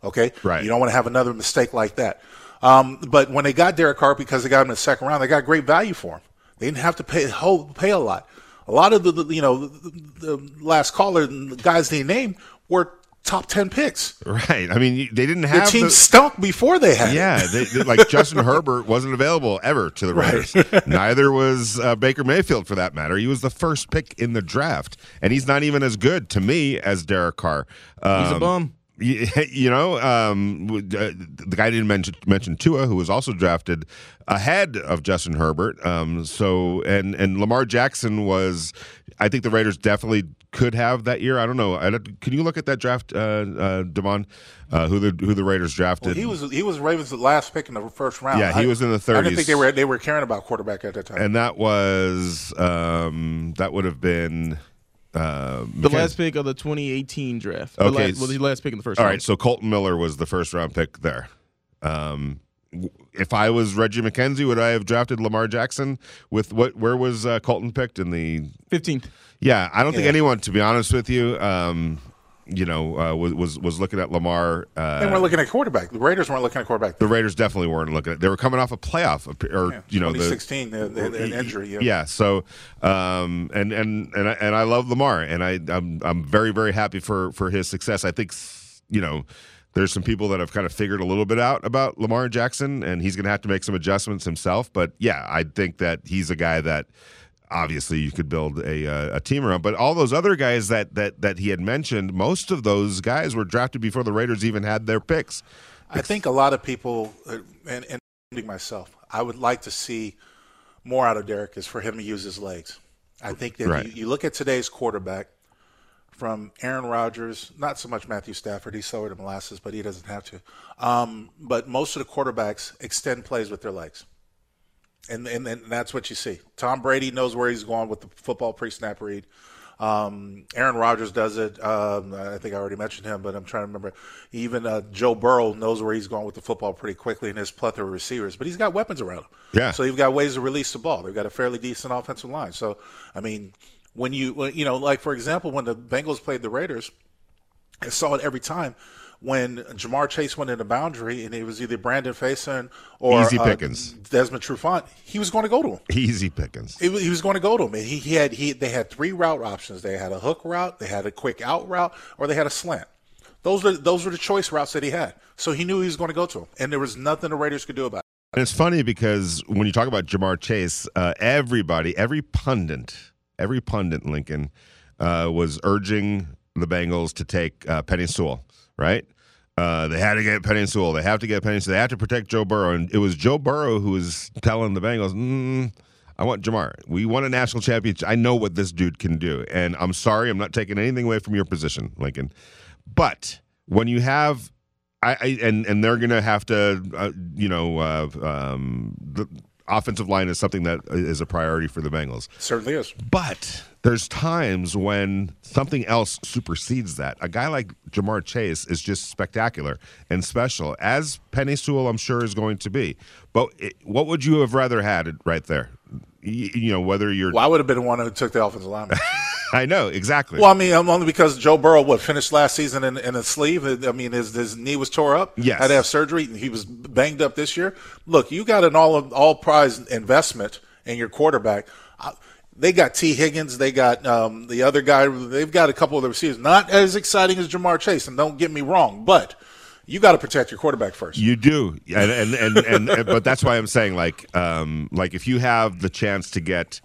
Okay? 0.04 0.32
Right. 0.42 0.62
You 0.62 0.68
don't 0.68 0.80
want 0.80 0.90
to 0.90 0.94
have 0.94 1.06
another 1.06 1.32
mistake 1.32 1.72
like 1.72 1.96
that. 1.96 2.20
Um, 2.60 2.98
but 3.08 3.30
when 3.30 3.44
they 3.44 3.54
got 3.54 3.74
Derek 3.74 3.96
Carr 3.96 4.16
because 4.16 4.42
they 4.42 4.50
got 4.50 4.60
him 4.60 4.66
in 4.66 4.72
the 4.72 4.76
second 4.76 5.08
round, 5.08 5.22
they 5.22 5.26
got 5.26 5.46
great 5.46 5.64
value 5.64 5.94
for 5.94 6.16
him. 6.16 6.22
They 6.58 6.66
didn't 6.66 6.76
have 6.76 6.96
to 6.96 7.04
pay 7.04 7.26
whole, 7.26 7.64
pay 7.72 7.90
a 7.90 7.98
lot. 7.98 8.28
A 8.68 8.72
lot 8.72 8.92
of 8.92 9.02
the, 9.02 9.12
the 9.12 9.34
you 9.34 9.40
know 9.40 9.66
the, 9.66 9.90
the 10.20 10.52
last 10.60 10.92
caller 10.92 11.26
the 11.26 11.56
guys 11.56 11.88
they 11.88 12.02
named 12.02 12.36
were 12.68 12.92
top 13.24 13.46
ten 13.46 13.70
picks. 13.70 14.14
right. 14.26 14.70
I 14.70 14.78
mean, 14.78 15.08
they 15.12 15.26
didn't 15.26 15.44
have 15.44 15.66
The 15.66 15.70
team 15.70 15.84
the- 15.84 15.90
stunk 15.90 16.40
before 16.40 16.78
they 16.78 16.94
had. 16.94 17.14
Yeah, 17.14 17.46
they, 17.46 17.64
they- 17.64 17.82
like 17.84 18.08
Justin 18.10 18.44
Herbert 18.44 18.86
wasn't 18.86 19.14
available 19.14 19.60
ever 19.62 19.90
to 19.90 20.06
the 20.06 20.14
Raiders. 20.14 20.54
Neither 20.86 21.30
was 21.32 21.78
uh, 21.80 21.94
Baker 21.96 22.24
Mayfield, 22.24 22.66
for 22.66 22.74
that 22.74 22.94
matter. 22.94 23.16
He 23.16 23.26
was 23.26 23.40
the 23.40 23.50
first 23.50 23.90
pick 23.90 24.14
in 24.18 24.32
the 24.32 24.42
draft, 24.42 24.96
and 25.20 25.32
he's 25.32 25.46
not 25.46 25.62
even 25.62 25.82
as 25.82 25.96
good 25.96 26.28
to 26.30 26.40
me 26.40 26.78
as 26.80 27.04
Derek 27.04 27.36
Carr. 27.36 27.66
Um, 28.02 28.22
He's 28.24 28.32
a 28.36 28.40
bum. 28.40 28.74
You, 28.98 29.26
you 29.50 29.70
know, 29.70 29.98
um, 30.00 30.68
uh, 30.70 30.78
the 31.16 31.56
guy 31.56 31.70
didn't 31.70 31.88
mention 31.88 32.14
mention 32.26 32.56
Tua, 32.56 32.86
who 32.86 32.94
was 32.94 33.10
also 33.10 33.32
drafted 33.32 33.84
ahead 34.28 34.76
of 34.76 35.02
Justin 35.02 35.32
Herbert. 35.32 35.84
Um, 35.84 36.24
so 36.24 36.82
and 36.82 37.14
and 37.16 37.38
Lamar 37.40 37.64
Jackson 37.64 38.26
was, 38.26 38.72
I 39.18 39.28
think 39.28 39.42
the 39.42 39.50
Raiders 39.50 39.76
definitely 39.76 40.24
could 40.52 40.74
have 40.74 41.04
that 41.04 41.20
year. 41.20 41.38
I 41.38 41.46
don't 41.46 41.56
know. 41.56 41.74
I 41.74 41.90
don't, 41.90 42.20
can 42.20 42.32
you 42.32 42.42
look 42.42 42.56
at 42.56 42.66
that 42.66 42.78
draft, 42.78 43.12
uh, 43.14 43.18
uh, 43.18 43.82
Devon, 43.82 44.26
uh, 44.70 44.86
who 44.86 44.98
the 45.00 45.24
who 45.24 45.34
the 45.34 45.42
Raiders 45.44 45.74
drafted? 45.74 46.08
Well, 46.08 46.14
he 46.14 46.26
was 46.26 46.42
he 46.52 46.62
was 46.62 46.78
Ravens' 46.78 47.12
last 47.12 47.52
pick 47.54 47.68
in 47.68 47.74
the 47.74 47.88
first 47.90 48.22
round. 48.22 48.38
Yeah, 48.38 48.52
he 48.52 48.62
I- 48.62 48.66
was 48.66 48.80
in 48.82 48.90
the 48.92 48.98
30s. 48.98 49.16
I 49.16 49.22
didn't 49.22 49.36
think 49.36 49.48
they 49.48 49.54
were 49.54 49.72
they 49.72 49.84
were 49.84 49.98
caring 49.98 50.22
about 50.22 50.44
quarterback 50.44 50.84
at 50.84 50.94
that 50.94 51.06
time. 51.06 51.20
and 51.20 51.34
that 51.34 51.56
was 51.56 52.52
um, 52.58 53.54
that 53.58 53.72
would 53.72 53.84
have 53.84 54.00
been 54.00 54.58
uh, 55.14 55.64
The 55.74 55.88
last 55.90 56.16
pick 56.16 56.36
of 56.36 56.44
the 56.44 56.54
2018 56.54 57.38
draft. 57.38 57.76
The 57.76 57.84
Okay, 57.84 58.08
last, 58.08 58.18
well, 58.18 58.28
the 58.28 58.38
last 58.38 58.62
pick 58.62 58.72
in 58.72 58.78
the 58.78 58.82
first 58.84 58.98
All 59.00 59.04
round. 59.06 59.14
right, 59.14 59.22
so 59.22 59.36
Kolton 59.36 59.68
Miller 59.70 59.96
was 59.96 60.16
the 60.18 60.26
first 60.26 60.52
round 60.54 60.74
pick 60.74 60.98
there. 61.00 61.28
Um, 61.82 61.88
w- 61.90 62.38
if 63.12 63.32
I 63.32 63.50
was 63.50 63.74
Reggie 63.74 64.00
McKenzie, 64.00 64.46
would 64.46 64.58
I 64.58 64.68
have 64.68 64.86
drafted 64.86 65.20
Lamar 65.20 65.46
Jackson 65.48 65.98
with 66.30 66.52
what? 66.52 66.76
Where 66.76 66.96
was 66.96 67.26
uh, 67.26 67.40
Kolton 67.40 67.72
picked 67.72 67.98
in 67.98 68.10
the? 68.10 68.48
15th. 68.70 69.04
Yeah, 69.40 69.70
I 69.72 69.82
don't 69.82 69.92
think 69.92 70.06
anyone, 70.06 70.38
to 70.40 70.52
be 70.52 70.60
honest 70.60 70.92
with 70.92 71.10
you, 71.10 71.36
um, 71.40 71.98
you 72.46 72.64
know, 72.64 72.98
uh, 72.98 73.14
was, 73.14 73.34
was 73.34 73.58
was 73.58 73.80
looking 73.80 73.98
at 73.98 74.10
Lamar. 74.10 74.68
Uh, 74.76 75.00
they 75.00 75.06
weren't 75.06 75.22
looking 75.22 75.40
at 75.40 75.48
quarterback. 75.48 75.90
The 75.90 75.98
Raiders 75.98 76.28
weren't 76.28 76.42
looking 76.42 76.60
at 76.60 76.66
quarterback. 76.66 76.98
the 76.98 77.06
Raiders 77.06 77.34
definitely 77.34 77.68
weren't 77.68 77.92
looking 77.92 78.14
at. 78.14 78.20
They 78.20 78.28
were 78.28 78.36
coming 78.36 78.60
off 78.60 78.72
a 78.72 78.76
playoff, 78.76 79.26
or 79.52 79.72
Yeah, 79.72 79.80
you 79.88 80.00
know, 80.00 80.12
the 80.12 80.18
2016, 80.18 80.70
the, 80.70 80.88
the, 80.88 81.10
the 81.10 81.38
injury. 81.38 81.68
Yeah. 81.68 81.80
yeah. 81.82 82.04
So, 82.04 82.44
um, 82.82 83.50
and 83.54 83.72
and 83.72 84.12
and 84.14 84.28
I, 84.28 84.32
and 84.34 84.54
I 84.54 84.62
love 84.62 84.88
Lamar, 84.88 85.22
and 85.22 85.42
I 85.42 85.58
I'm 85.68 86.00
I'm 86.02 86.24
very 86.24 86.52
very 86.52 86.72
happy 86.72 87.00
for 87.00 87.32
for 87.32 87.50
his 87.50 87.68
success. 87.68 88.04
I 88.04 88.10
think 88.10 88.32
you 88.90 89.00
know, 89.00 89.24
there's 89.74 89.92
some 89.92 90.02
people 90.02 90.28
that 90.28 90.40
have 90.40 90.52
kind 90.52 90.66
of 90.66 90.72
figured 90.72 91.00
a 91.00 91.04
little 91.04 91.24
bit 91.24 91.38
out 91.38 91.64
about 91.64 91.98
Lamar 91.98 92.28
Jackson, 92.28 92.82
and 92.82 93.00
he's 93.02 93.16
going 93.16 93.24
to 93.24 93.30
have 93.30 93.40
to 93.42 93.48
make 93.48 93.64
some 93.64 93.74
adjustments 93.74 94.24
himself. 94.24 94.72
But 94.72 94.92
yeah, 94.98 95.26
I 95.28 95.44
think 95.44 95.78
that 95.78 96.00
he's 96.04 96.30
a 96.30 96.36
guy 96.36 96.60
that 96.60 96.86
obviously 97.50 97.98
you 97.98 98.10
could 98.10 98.28
build 98.28 98.58
a 98.60 98.86
uh, 98.86 99.16
a 99.16 99.20
team 99.20 99.44
around. 99.44 99.62
But 99.62 99.74
all 99.74 99.94
those 99.94 100.12
other 100.12 100.36
guys 100.36 100.68
that 100.68 100.94
that 100.94 101.20
that 101.20 101.38
he 101.38 101.50
had 101.50 101.60
mentioned, 101.60 102.12
most 102.12 102.50
of 102.50 102.62
those 102.62 103.00
guys 103.00 103.34
were 103.34 103.44
drafted 103.44 103.80
before 103.80 104.02
the 104.04 104.12
Raiders 104.12 104.44
even 104.44 104.62
had 104.62 104.86
their 104.86 105.00
picks. 105.00 105.42
I 105.90 106.00
think 106.00 106.24
a 106.24 106.30
lot 106.30 106.54
of 106.54 106.62
people, 106.62 107.12
uh, 107.26 107.38
and, 107.68 107.84
and 107.84 107.98
including 108.30 108.46
myself, 108.46 108.96
I 109.10 109.20
would 109.20 109.36
like 109.36 109.62
to 109.62 109.70
see 109.70 110.16
more 110.84 111.06
out 111.06 111.18
of 111.18 111.26
Derek 111.26 111.56
is 111.56 111.66
for 111.66 111.82
him 111.82 111.96
to 111.98 112.02
use 112.02 112.22
his 112.22 112.38
legs. 112.38 112.78
I 113.22 113.34
think 113.34 113.56
that 113.58 113.68
Right. 113.68 113.86
you, 113.86 113.92
you 113.92 114.06
look 114.08 114.24
at 114.24 114.32
today's 114.34 114.68
quarterback 114.70 115.28
from 116.22 116.52
Aaron 116.62 116.86
Rodgers, 116.86 117.50
not 117.58 117.80
so 117.80 117.88
much 117.88 118.06
Matthew 118.06 118.32
Stafford. 118.32 118.76
He's 118.76 118.86
slower 118.86 119.08
than 119.08 119.18
molasses, 119.18 119.58
but 119.58 119.74
he 119.74 119.82
doesn't 119.82 120.06
have 120.06 120.22
to. 120.26 120.40
Um, 120.78 121.30
but 121.36 121.66
most 121.66 121.96
of 121.96 122.06
the 122.06 122.08
quarterbacks 122.08 122.80
extend 122.80 123.24
plays 123.24 123.50
with 123.50 123.60
their 123.60 123.72
legs. 123.72 124.06
And, 125.10 125.26
and 125.26 125.48
and 125.48 125.62
that's 125.66 125.92
what 125.92 126.10
you 126.10 126.14
see. 126.14 126.38
Tom 126.56 126.80
Brady 126.80 127.10
knows 127.10 127.34
where 127.34 127.50
he's 127.50 127.64
going 127.64 127.88
with 127.88 128.02
the 128.02 128.06
football 128.14 128.52
pre-snap 128.52 129.00
read. 129.00 129.26
Um, 129.80 130.44
Aaron 130.54 130.76
Rodgers 130.76 131.10
does 131.10 131.38
it. 131.38 131.60
Um, 131.60 132.14
I 132.14 132.38
think 132.38 132.54
I 132.54 132.58
already 132.58 132.76
mentioned 132.76 133.04
him, 133.04 133.20
but 133.20 133.34
I'm 133.34 133.42
trying 133.42 133.62
to 133.62 133.66
remember. 133.66 133.92
Even 134.30 134.64
uh, 134.64 134.82
Joe 134.92 135.16
Burrow 135.16 135.54
knows 135.54 135.82
where 135.82 135.92
he's 135.92 136.06
going 136.06 136.24
with 136.24 136.36
the 136.36 136.40
football 136.40 136.72
pretty 136.72 136.94
quickly 136.94 137.30
in 137.30 137.36
his 137.36 137.50
plethora 137.50 137.84
of 137.84 137.90
receivers. 137.90 138.36
But 138.36 138.46
he's 138.46 138.56
got 138.56 138.74
weapons 138.74 139.00
around 139.00 139.22
him. 139.22 139.30
Yeah. 139.54 139.72
So 139.72 139.82
you've 139.82 139.96
got 139.96 140.12
ways 140.12 140.34
to 140.34 140.40
release 140.40 140.72
the 140.72 140.78
ball. 140.78 141.02
They've 141.02 141.12
got 141.12 141.26
a 141.26 141.30
fairly 141.30 141.58
decent 141.58 141.92
offensive 141.92 142.30
line. 142.30 142.52
So 142.52 142.78
I 143.12 143.18
mean, 143.18 143.54
when 143.94 144.12
you 144.12 144.46
you 144.48 144.64
know, 144.64 144.76
like 144.76 145.00
for 145.00 145.12
example, 145.12 145.50
when 145.50 145.64
the 145.64 145.74
Bengals 145.74 146.22
played 146.22 146.42
the 146.42 146.50
Raiders, 146.50 146.90
I 147.80 147.88
saw 147.88 148.14
it 148.14 148.22
every 148.22 148.40
time 148.40 148.74
when 149.20 149.58
Ja'Marr 149.58 150.08
Chase 150.08 150.36
went 150.36 150.50
in 150.50 150.58
the 150.58 150.64
boundary 150.64 151.24
and 151.24 151.34
it 151.34 151.44
was 151.44 151.62
either 151.62 151.78
Brandon 151.78 152.12
Facyson 152.12 152.70
or 152.98 153.22
Easy 153.22 153.38
uh. 153.38 153.54
Desmond 153.54 154.42
Trufant. 154.42 154.84
He 155.04 155.18
was 155.18 155.30
going 155.30 155.44
to 155.44 155.48
go 155.48 155.62
to 155.62 155.68
him. 155.68 155.80
Easy 155.92 156.28
Pickens. 156.28 156.76
He, 156.78 156.88
was- 156.88 157.02
he 157.02 157.08
was 157.08 157.22
going 157.22 157.34
to 157.34 157.40
go 157.40 157.56
to 157.56 157.64
him, 157.64 157.74
and 157.74 157.84
he, 157.84 157.98
he 157.98 158.14
had 158.14 158.32
he 158.32 158.52
they 158.52 158.68
had 158.70 158.90
three 158.90 159.12
route 159.12 159.42
options. 159.42 159.82
They 159.82 159.96
had 159.96 160.12
a 160.12 160.18
hook 160.18 160.42
route, 160.44 160.78
they 160.78 160.88
had 160.88 161.06
a 161.06 161.10
quick 161.10 161.40
out 161.40 161.68
route, 161.68 161.94
or 162.18 162.26
they 162.26 162.34
had 162.34 162.46
a 162.46 162.50
slant. 162.50 162.88
Those 163.42 163.64
were 163.64 163.72
those 163.72 164.04
were 164.04 164.10
the 164.10 164.18
choice 164.18 164.52
routes 164.52 164.72
that 164.72 164.82
he 164.82 164.90
had. 164.90 165.14
So 165.36 165.52
he 165.52 165.64
knew 165.64 165.80
he 165.80 165.86
was 165.86 165.96
going 165.96 166.08
to 166.08 166.14
go 166.14 166.26
to 166.26 166.40
him, 166.40 166.46
and 166.58 166.72
there 166.72 166.78
was 166.78 166.96
nothing 166.96 167.30
the 167.30 167.36
Raiders 167.36 167.64
could 167.64 167.76
do 167.76 167.86
about 167.86 167.98
it. 167.98 168.04
And 168.34 168.40
it's 168.42 168.52
funny 168.52 168.82
because 168.82 169.42
when 169.46 169.66
you 169.66 169.72
talk 169.72 169.88
about 169.88 170.06
Ja'Marr 170.06 170.40
Chase, 170.40 170.88
uh, 170.96 171.12
everybody, 171.20 171.96
every 171.98 172.22
pundit, 172.22 173.11
every 173.38 173.60
pundit, 173.60 174.04
Lincoln, 174.04 174.50
uh, 174.98 175.30
was 175.32 175.58
urging 175.64 176.28
the 176.54 176.66
Bengals 176.66 177.12
to 177.14 177.24
take 177.24 177.68
uh, 177.68 177.82
Penei 177.82 178.08
Sewell, 178.08 178.44
right? 178.78 179.04
Uh, 179.56 179.88
they 179.88 179.98
had 179.98 180.14
to 180.14 180.22
get 180.22 180.42
Penei 180.42 180.68
Sewell. 180.68 180.92
They 180.92 181.02
have 181.02 181.20
to 181.20 181.26
get 181.26 181.42
Penei 181.42 181.62
Sewell. 181.62 181.74
They 181.74 181.80
have 181.80 181.90
to 181.90 181.96
protect 181.96 182.28
Joe 182.28 182.44
Burrow. 182.44 182.74
And 182.74 182.92
it 182.92 182.98
was 182.98 183.14
Joe 183.14 183.38
Burrow 183.38 183.80
who 183.80 183.90
was 183.90 184.30
telling 184.40 184.74
the 184.74 184.80
Bengals, 184.80 185.12
mm, 185.12 185.72
I 186.18 186.24
want 186.24 186.42
Ja'Marr. 186.42 186.72
We 186.86 187.04
won 187.04 187.24
a 187.24 187.28
national 187.28 187.62
championship. 187.62 188.08
I 188.08 188.14
know 188.14 188.34
what 188.34 188.54
this 188.54 188.72
dude 188.72 188.98
can 188.98 189.18
do. 189.18 189.44
And 189.50 189.76
I'm 189.78 189.92
sorry, 189.92 190.30
I'm 190.30 190.38
not 190.38 190.52
taking 190.52 190.78
anything 190.78 191.04
away 191.04 191.18
from 191.18 191.34
your 191.34 191.44
position, 191.44 191.92
Lincoln. 191.98 192.32
But 192.86 193.40
when 193.66 193.88
you 193.88 194.00
have 194.00 194.50
I, 195.02 195.16
I 195.20 195.38
and 195.42 195.66
and 195.66 195.82
they're 195.82 195.96
to 195.96 196.22
have 196.22 196.46
to, 196.46 196.82
uh, 196.96 197.10
you 197.34 197.48
know, 197.48 197.78
uh, 197.78 198.08
um, 198.22 198.94
the 199.00 199.26
offensive 199.68 200.08
line 200.08 200.28
is 200.28 200.38
something 200.38 200.62
that 200.64 200.80
is 200.90 201.20
a 201.20 201.26
priority 201.26 201.66
for 201.66 201.80
the 201.80 201.90
Bengals. 201.90 202.28
Certainly 202.38 202.74
is. 202.74 202.94
But 203.10 203.62
there's 203.82 204.08
times 204.08 204.76
when 204.76 205.34
something 205.42 205.84
else 205.86 206.18
supersedes 206.22 206.96
that. 206.96 207.18
A 207.20 207.28
guy 207.28 207.48
like 207.48 207.72
Ja'Marr 207.90 208.24
Chase 208.24 208.66
is 208.66 208.80
just 208.80 209.10
spectacular 209.10 209.78
and 210.08 210.24
special, 210.24 210.76
as 210.80 211.20
Penei 211.32 211.58
Sewell, 211.58 211.88
I'm 211.88 211.96
sure, 211.96 212.24
is 212.24 212.34
going 212.34 212.58
to 212.58 212.70
be. 212.70 212.96
But 213.32 213.48
it, 213.58 213.74
what 213.84 214.06
would 214.06 214.24
you 214.24 214.40
have 214.40 214.54
rather 214.54 214.82
had 214.82 215.16
right 215.24 215.44
there? 215.44 215.70
You, 216.22 216.50
you 216.54 216.72
know, 216.72 216.80
whether 216.80 217.12
you're. 217.12 217.32
Well, 217.32 217.44
I 217.44 217.48
would 217.48 217.60
have 217.60 217.66
been 217.66 217.78
the 217.78 217.82
one 217.82 217.98
who 217.98 218.10
took 218.10 218.32
the 218.32 218.44
offensive 218.44 218.70
lineman. 218.70 218.98
I 219.52 219.66
know 219.66 219.88
exactly. 219.88 220.40
well, 220.40 220.50
I 220.50 220.54
mean, 220.54 220.72
um, 220.72 220.88
only 220.88 221.04
because 221.04 221.36
Joe 221.36 221.58
Burrow 221.58 221.82
what 221.82 222.00
finished 222.00 222.32
last 222.32 222.56
season 222.56 222.84
in, 222.84 222.96
in 222.96 223.14
a 223.14 223.22
sleeve. 223.22 223.84
I 223.84 223.92
mean, 223.92 224.12
his, 224.12 224.32
his 224.34 224.56
knee 224.56 224.76
was 224.76 224.88
tore 224.88 225.14
up. 225.14 225.34
Yes. 225.36 225.60
had 225.60 225.68
to 225.68 225.74
have 225.74 225.86
surgery. 225.86 226.24
and 226.24 226.36
He 226.36 226.48
was 226.48 226.64
banged 226.64 227.20
up 227.20 227.34
this 227.34 227.56
year. 227.56 227.76
Look, 228.06 228.30
you 228.32 228.44
got 228.44 228.64
an 228.64 228.74
all 228.74 229.12
all 229.12 229.34
prize 229.34 229.78
investment 229.88 230.60
in 230.86 230.96
your 230.96 231.10
quarterback. 231.10 231.68
Uh, 232.00 232.12
They 232.56 232.72
got 232.72 232.94
Tee 232.94 233.14
Higgins. 233.14 233.58
They 233.58 233.72
got 233.72 234.06
um, 234.06 234.46
the 234.46 234.62
other 234.62 234.80
guy. 234.82 235.06
They've 235.08 235.50
got 235.52 235.68
a 235.68 235.72
couple 235.72 235.98
of 235.98 236.02
the 236.02 236.08
receivers. 236.08 236.38
Not 236.38 236.70
as 236.70 236.96
exciting 236.96 237.38
as 237.38 237.48
Ja'Marr 237.48 237.78
Chase, 237.78 238.08
and 238.08 238.16
don't 238.16 238.38
get 238.38 238.50
me 238.50 238.60
wrong, 238.62 239.04
but 239.04 239.34
you 239.84 240.00
got 240.00 240.12
to 240.12 240.18
protect 240.18 240.50
your 240.50 240.58
quarterback 240.58 240.94
first. 240.94 241.18
You 241.18 241.36
do, 241.36 241.76
and 241.94 242.10
and, 242.10 242.34
and, 242.34 242.56
and, 242.58 242.88
and 242.88 243.06
but 243.16 243.24
that's 243.24 243.42
why 243.44 243.56
I'm 243.58 243.66
saying 243.66 243.96
like 243.96 244.34
um 244.34 244.88
like 244.92 245.12
if 245.14 245.26
you 245.26 245.38
have 245.40 245.80
the 245.80 245.90
chance 245.90 246.30
to 246.32 246.40
get, 246.40 246.80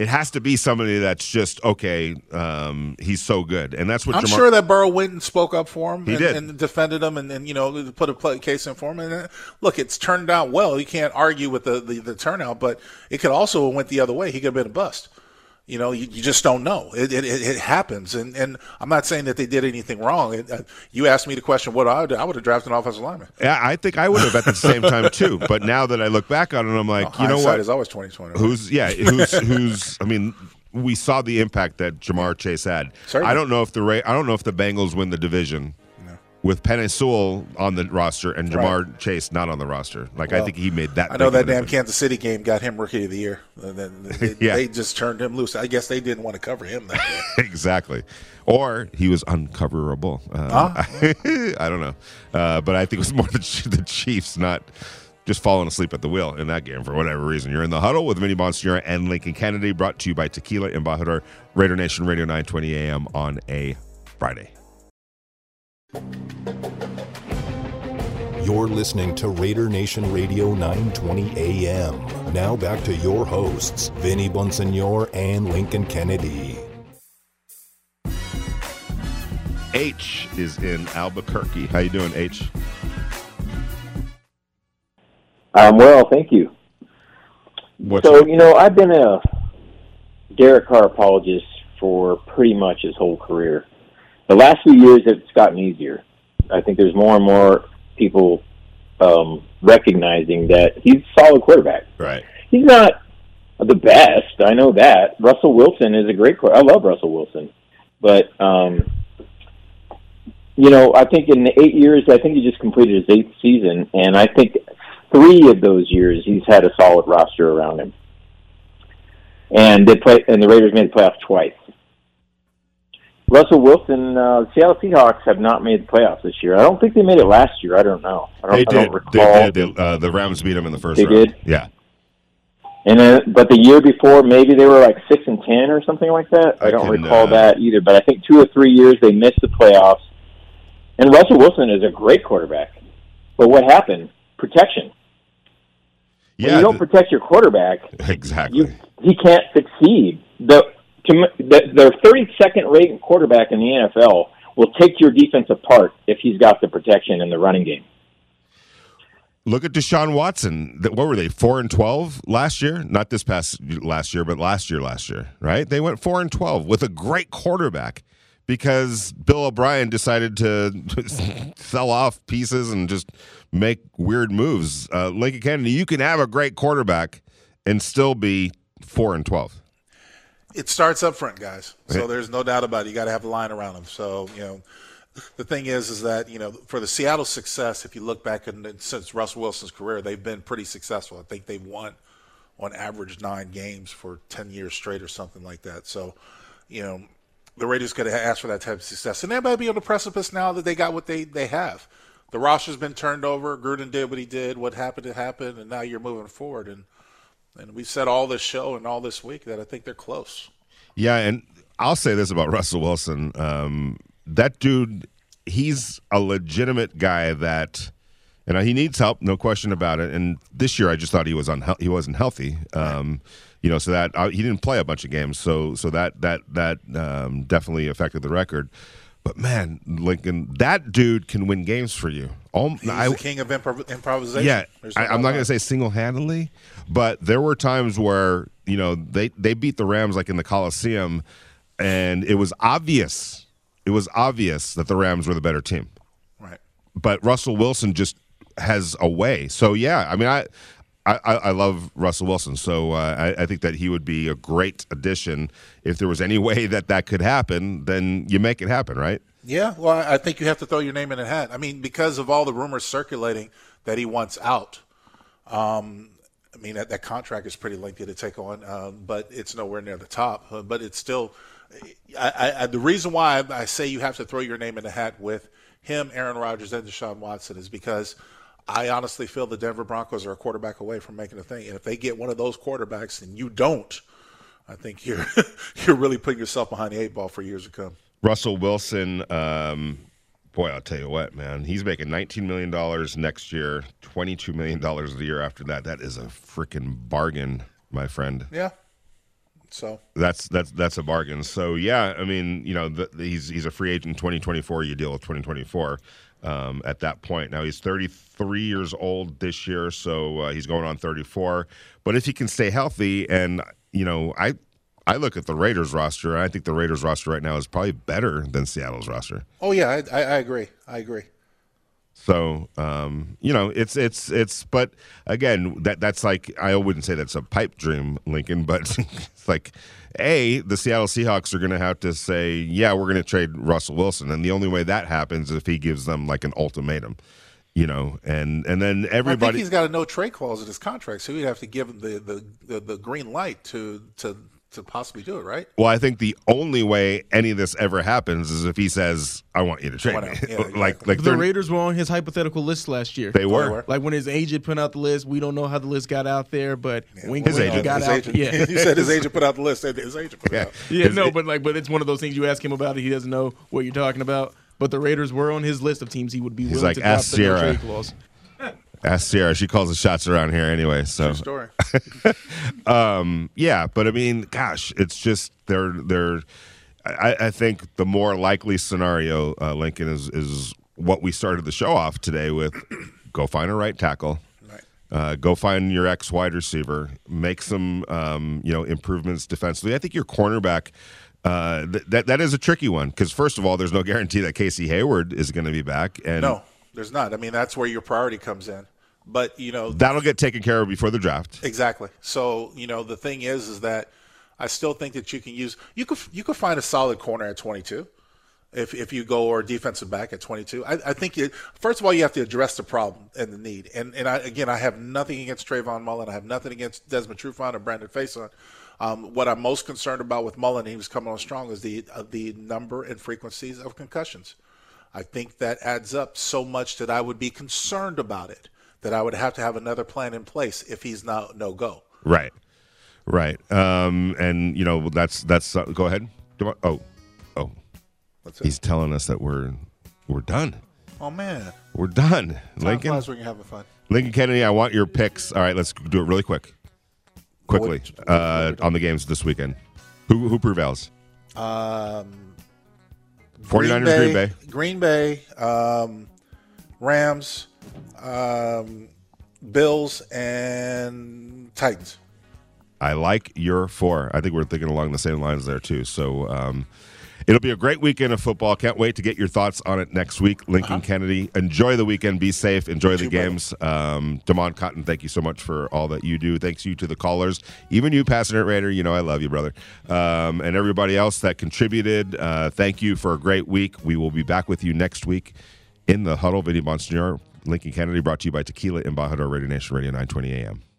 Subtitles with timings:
[0.00, 2.16] it has to be somebody that's just okay.
[2.32, 5.52] Um, he's so good, and that's what I'm Ja'Marr- sure that Burrow went and spoke
[5.52, 6.36] up for him He and, did.
[6.36, 9.00] and defended him and, and you know put a play, case in for him.
[9.00, 9.28] And uh,
[9.60, 10.80] look, it's turned out well.
[10.80, 12.80] You can't argue with the, the, the turnout, but
[13.10, 14.30] it could also have went the other way.
[14.30, 15.08] He could have been a bust.
[15.70, 16.90] You know, you, you just don't know.
[16.94, 20.34] It, it, it, happens, and, and I'm not saying that they did anything wrong.
[20.34, 22.78] It, uh, you asked me the question, what I would, I would have drafted an
[22.78, 23.28] offensive lineman.
[23.40, 25.38] Yeah, I think I would have at the same time too.
[25.48, 27.60] But now that I look back on it, I'm like, you know what?
[27.60, 28.38] is always 2020.
[28.38, 28.90] Who's yeah?
[28.90, 29.98] Who's who's?
[30.00, 30.34] I mean,
[30.72, 32.92] we saw the impact that Ja'Marr Chase had.
[33.06, 33.30] Certainly.
[33.30, 35.74] I don't know if the Ra- I don't know if the Bengals win the division
[36.42, 40.08] with Penei Sewell on the roster and Ja'Marr Chase not on the roster.
[40.16, 41.12] Like I think he made that.
[41.12, 41.66] I know that damn.
[41.66, 43.40] Kansas City game got him rookie of the year.
[43.62, 44.56] And then they, Yeah.
[44.56, 45.54] they just turned him loose.
[45.54, 46.96] I guess they didn't want to cover him that
[47.36, 47.42] day.
[47.44, 48.02] exactly.
[48.46, 50.22] Or he was uncoverable.
[50.32, 50.72] Uh,
[51.60, 51.94] I don't know.
[52.32, 54.62] Uh, but I think it was more the, the Chiefs not
[55.26, 57.52] just falling asleep at the wheel in that game for whatever reason.
[57.52, 60.70] You're in the huddle with Vinny Bonsignore and Lincoln Kennedy, brought to you by Tequila
[60.70, 61.20] Embajador,
[61.54, 63.76] Raider Nation Radio 920 AM on a
[64.18, 64.50] Friday.
[68.44, 72.32] You're listening to Raider Nation Radio 920 AM.
[72.32, 76.58] Now back to your hosts, Vinny Bonsignore and Lincoln Kennedy.
[79.74, 81.66] H is in Albuquerque.
[81.66, 82.50] How you doing, H?
[85.54, 86.54] Um, well, thank you.
[87.78, 89.20] What's so, you know, I've been a
[90.36, 91.46] Derek Carr apologist
[91.80, 93.64] for pretty much his whole career.
[94.30, 96.04] The last few years, it's gotten easier.
[96.52, 97.64] I think there's more and more
[97.96, 98.44] people
[99.00, 101.82] um, recognizing that he's a solid quarterback.
[101.98, 102.22] right?
[102.48, 103.02] He's not
[103.58, 105.16] the best, I know that.
[105.18, 106.62] Russell Wilson is a great quarterback.
[106.64, 107.50] I love Russell Wilson.
[108.00, 108.88] But, um,
[110.54, 113.34] you know, I think in the eight years, I think he just completed his eighth
[113.42, 114.56] season, and I think
[115.12, 117.92] three of those years he's had a solid roster around him.
[119.50, 121.52] And they play, and the Raiders made the playoffs twice.
[123.30, 126.56] Russell Wilson, uh, Seattle Seahawks have not made the playoffs this year.
[126.56, 127.76] I don't think they made it last year.
[127.76, 128.28] I don't know.
[128.42, 128.90] I don't, They I did.
[128.90, 129.50] don't They recall.
[129.52, 129.54] did.
[129.76, 131.28] They, uh, the Rams beat them in the first They round.
[131.28, 131.36] did?
[131.46, 131.68] Yeah.
[132.86, 136.10] And then, but the year before, maybe they were like six and ten or something
[136.10, 136.56] like that.
[136.60, 137.80] I, I don't can, recall uh, that either.
[137.80, 140.00] But I think two or three years they missed the playoffs,
[140.98, 142.70] And Russell Wilson is a great quarterback.
[143.36, 144.10] But what happened?
[144.38, 144.90] Protection.
[146.38, 147.78] When Yeah, you don't th- protect your quarterback,
[148.08, 148.58] exactly.
[148.60, 148.66] you
[149.02, 150.22] he can't succeed.
[150.40, 150.64] The,
[151.06, 156.18] to, the their 32nd rated quarterback in the NFL will take your defense apart if
[156.20, 157.84] he's got the protection in the running game.
[159.46, 160.80] Look at Deshaun Watson.
[160.82, 161.28] What were they?
[161.28, 162.84] Four and twelve last year?
[162.84, 165.66] Not this past last year, but last year, last year, right?
[165.66, 168.02] They went four and twelve with a great quarterback
[168.46, 170.72] because Bill O'Brien decided to
[171.56, 173.10] sell off pieces and just
[173.50, 174.88] make weird moves.
[174.92, 177.22] Uh, Lincoln Kennedy, you can have a great quarterback
[177.64, 179.59] and still be four and twelve.
[180.54, 181.74] It starts up front, guys.
[181.86, 182.88] So there's no doubt about it.
[182.88, 183.84] You got to have a line around them.
[183.84, 184.62] So you know,
[185.36, 188.46] the thing is, is that you know, for the Seattle success, if you look back
[188.46, 191.18] and since Russell Wilson's career, they've been pretty successful.
[191.18, 191.94] I think they've won
[192.58, 195.86] on average nine games for ten years straight or something like that.
[195.86, 196.14] So,
[196.68, 197.02] you know,
[197.56, 199.74] the Raiders could have asked for that type of success, and they might be on
[199.74, 201.86] the precipice now that they got what they they have.
[202.30, 203.56] The roster's been turned over.
[203.58, 204.56] Gruden did what he did.
[204.56, 206.68] What happened to happen, and now you're moving forward.
[206.68, 206.84] And
[207.58, 210.50] and we've said all this show and all this week that I think they're close.
[210.94, 211.42] Yeah, and
[211.78, 213.32] I'll say this about Russell Wilson.
[213.34, 215.08] Um, that dude,
[215.46, 217.90] he's a legitimate guy that,
[218.46, 220.12] and he needs help, no question about it.
[220.12, 222.58] And this year, I just thought he was unhe- he wasn't healthy.
[222.74, 223.20] Um,
[223.62, 226.20] you know, so that uh, he didn't play a bunch of games, so so that
[226.22, 228.70] that that um, definitely affected the record.
[229.22, 232.30] But man, Lincoln, that dude can win games for you.
[232.52, 234.46] All, He's I, the king of improv- improvisation.
[234.46, 234.64] yeah,
[234.96, 236.50] I, I'm not going to say single handedly,
[236.88, 240.42] but there were times where you know they they beat the Rams like in the
[240.44, 241.22] Coliseum,
[241.78, 243.46] and it was obvious.
[243.86, 245.88] It was obvious that the Rams were the better team.
[246.38, 246.58] Right.
[246.94, 248.16] But Russell Wilson just
[248.58, 249.48] has a way.
[249.48, 250.46] So yeah, I mean I.
[251.06, 254.34] I, I love Russell Wilson, so uh, I, I think that he would be a
[254.34, 255.50] great addition.
[255.82, 259.22] If there was any way that that could happen, then you make it happen, right?
[259.42, 261.50] Yeah, well, I think you have to throw your name in a hat.
[261.52, 263.50] I mean, because of all the rumors circulating
[263.84, 264.80] that he wants out.
[265.46, 266.10] Um,
[266.54, 269.80] I mean, that, that contract is pretty lengthy to take on, um, but it's nowhere
[269.80, 270.46] near the top.
[270.50, 271.32] Uh, but it's still,
[272.18, 274.90] I, I, the reason why I say you have to throw your name in the
[274.90, 275.48] hat with
[275.80, 278.16] him, Aaron Rodgers, and Deshaun Watson is because
[278.70, 281.66] I honestly feel the Denver Broncos are a quarterback away from making a thing.
[281.66, 284.00] And if they get one of those quarterbacks and you don't,
[284.68, 285.26] I think you're
[285.86, 287.96] you're really putting yourself behind the eight ball for years to come.
[288.22, 289.98] Russell Wilson, um,
[290.52, 292.70] boy, I'll tell you what, man, he's making $19 million
[293.16, 295.84] next year, $22 million the year after that.
[295.84, 298.46] That is a freaking bargain, my friend.
[298.52, 298.70] Yeah.
[299.72, 301.44] So That's that's that's a bargain.
[301.44, 304.82] So yeah, I mean, you know, the, the- he's he's a free agent in 2024.
[304.82, 306.00] You deal with 2024
[306.42, 307.50] um, at that point.
[307.50, 311.66] Now he's 33 years old this year, so uh, he's going on 34.
[312.04, 313.62] But if he can stay healthy, and
[313.92, 314.54] you know, I
[315.06, 316.36] I look at the Raiders roster.
[316.36, 319.44] I think the Raiders roster right now is probably better than Seattle's roster.
[319.60, 320.68] Oh yeah, I, I, I agree.
[320.86, 321.24] I agree.
[322.22, 324.64] So um, you know, it's it's it's.
[324.64, 324.92] But
[325.26, 328.64] again, that that's like I wouldn't say that's a pipe dream, Lincoln.
[328.64, 329.72] But it's like,
[330.18, 333.56] a the Seattle Seahawks are going to have to say, yeah, we're going to trade
[333.56, 336.52] Russell Wilson, and the only way that happens is if he gives them like an
[336.58, 337.16] ultimatum,
[337.74, 339.58] you know, and and then I think everybody.
[339.58, 342.18] he's got a no trade clause in his contract, so he'd have to give the,
[342.18, 344.36] the, the, the green light to, to
[344.72, 345.66] to possibly do it, right?
[345.76, 349.42] well, I think the only way any of this ever happens is if he says,
[349.54, 352.62] "I want you to trade me." Yeah, like like the Raiders were on his hypothetical
[352.64, 353.32] list last year.
[353.32, 353.84] They were.
[353.88, 356.26] Like when his agent put out the list, we don't know how the list got
[356.26, 357.80] out there, but wink, His wink, agent.
[357.80, 358.18] it got his out.
[358.18, 359.82] agent, Yeah, you said his agent put out the list.
[359.82, 360.62] His agent put it Yeah.
[360.62, 360.72] out.
[360.90, 362.96] yeah, His- no, but like, but it's one of those things you ask him about
[362.96, 364.54] it, he doesn't know what you're talking about.
[364.78, 366.94] But the Raiders were on his list of teams he would be He's willing like,
[366.94, 368.14] to drop ask the no trade clause.
[369.02, 369.54] Ask Ciara.
[369.54, 371.04] She calls the shots around here anyway.
[371.04, 371.68] So True story.
[372.86, 376.42] um, yeah, but I mean, gosh, it's just they're they're.
[377.06, 381.72] I, I think the more likely scenario, uh, Lincoln, is is what we started the
[381.72, 382.74] show off today with:
[383.32, 384.38] go find a right tackle,
[384.70, 384.82] Right.
[385.10, 389.94] uh, go find your ex wide receiver, make some um, you know improvements defensively.
[389.94, 390.90] I think your cornerback.
[391.42, 394.40] Uh, th- that that is a tricky one because first of all, there's no guarantee
[394.40, 396.60] that Casey Hayward is going to be back, and No,
[397.00, 397.32] there's not.
[397.32, 398.86] I mean, that's where your priority comes in.
[399.26, 401.60] But you know, that'll get taken care of before the draft.
[401.62, 402.10] Exactly.
[402.20, 404.08] So you know the thing is, is that
[404.58, 407.46] I still think that you can use you could you could find a solid corner
[407.46, 408.06] at 22
[408.72, 410.84] if if you go or defensive back at 22.
[410.84, 413.58] I, I think it, first of all you have to address the problem and the
[413.58, 413.90] need.
[413.94, 416.28] And and I, again I have nothing against Trayvon Mullen.
[416.28, 418.50] I have nothing against Desmond Trufant or Brandon Facyson.
[419.00, 422.04] Um, what I'm most concerned about with Mullen, he was coming on strong, is the
[422.14, 424.56] uh, the number and frequencies of concussions.
[425.12, 428.68] I think that adds up so much that I would be concerned about it.
[429.02, 432.02] That I would have to have another plan in place if he's not no go.
[432.24, 432.52] Right,
[433.26, 433.58] right.
[433.72, 435.74] Um, and you know that's that's.
[435.74, 436.28] Uh, go ahead.
[436.82, 437.00] Oh,
[437.56, 437.70] oh,
[438.62, 439.72] he's telling us that we're
[440.28, 440.76] we're done.
[441.20, 442.48] Oh man, We're done.
[442.54, 443.84] time Lincoln, flies when you're having fun.
[444.10, 445.52] Lincoln Kennedy, I want your picks.
[445.52, 446.74] All right, let's do it really quick.
[447.66, 449.76] Quickly uh, on the games this weekend.
[450.28, 451.10] Who who prevails?
[451.56, 452.49] Um,
[453.62, 454.52] 49ers, Green Bay.
[454.68, 456.28] Green Bay, um,
[456.98, 457.66] Rams,
[458.20, 459.08] um,
[459.70, 462.18] Bills, and Titans.
[463.00, 464.30] I like your four.
[464.34, 466.04] I think we're thinking along the same lines there too.
[466.04, 466.86] So um,
[467.50, 468.76] it'll be a great weekend of football.
[468.76, 470.68] Can't wait to get your thoughts on it next week.
[470.68, 472.38] Lincoln Kennedy, enjoy the weekend.
[472.38, 472.88] Be safe.
[472.88, 473.74] Enjoy the games.
[473.80, 476.60] Um, Damon Cotton, thank you so much for all that you do.
[476.60, 478.88] Thanks you to the callers, even you, Passionate Raider.
[478.88, 479.74] You know I love you, brother.
[480.08, 482.36] Um, and everybody else that contributed.
[482.36, 483.96] Uh, thank you for a great week.
[484.04, 485.54] We will be back with you next week
[486.06, 486.62] in the huddle.
[486.62, 490.89] Vinny Bonsignore, Lincoln Kennedy, brought to you by Tequila Embajador Radio Nation Radio 920 AM.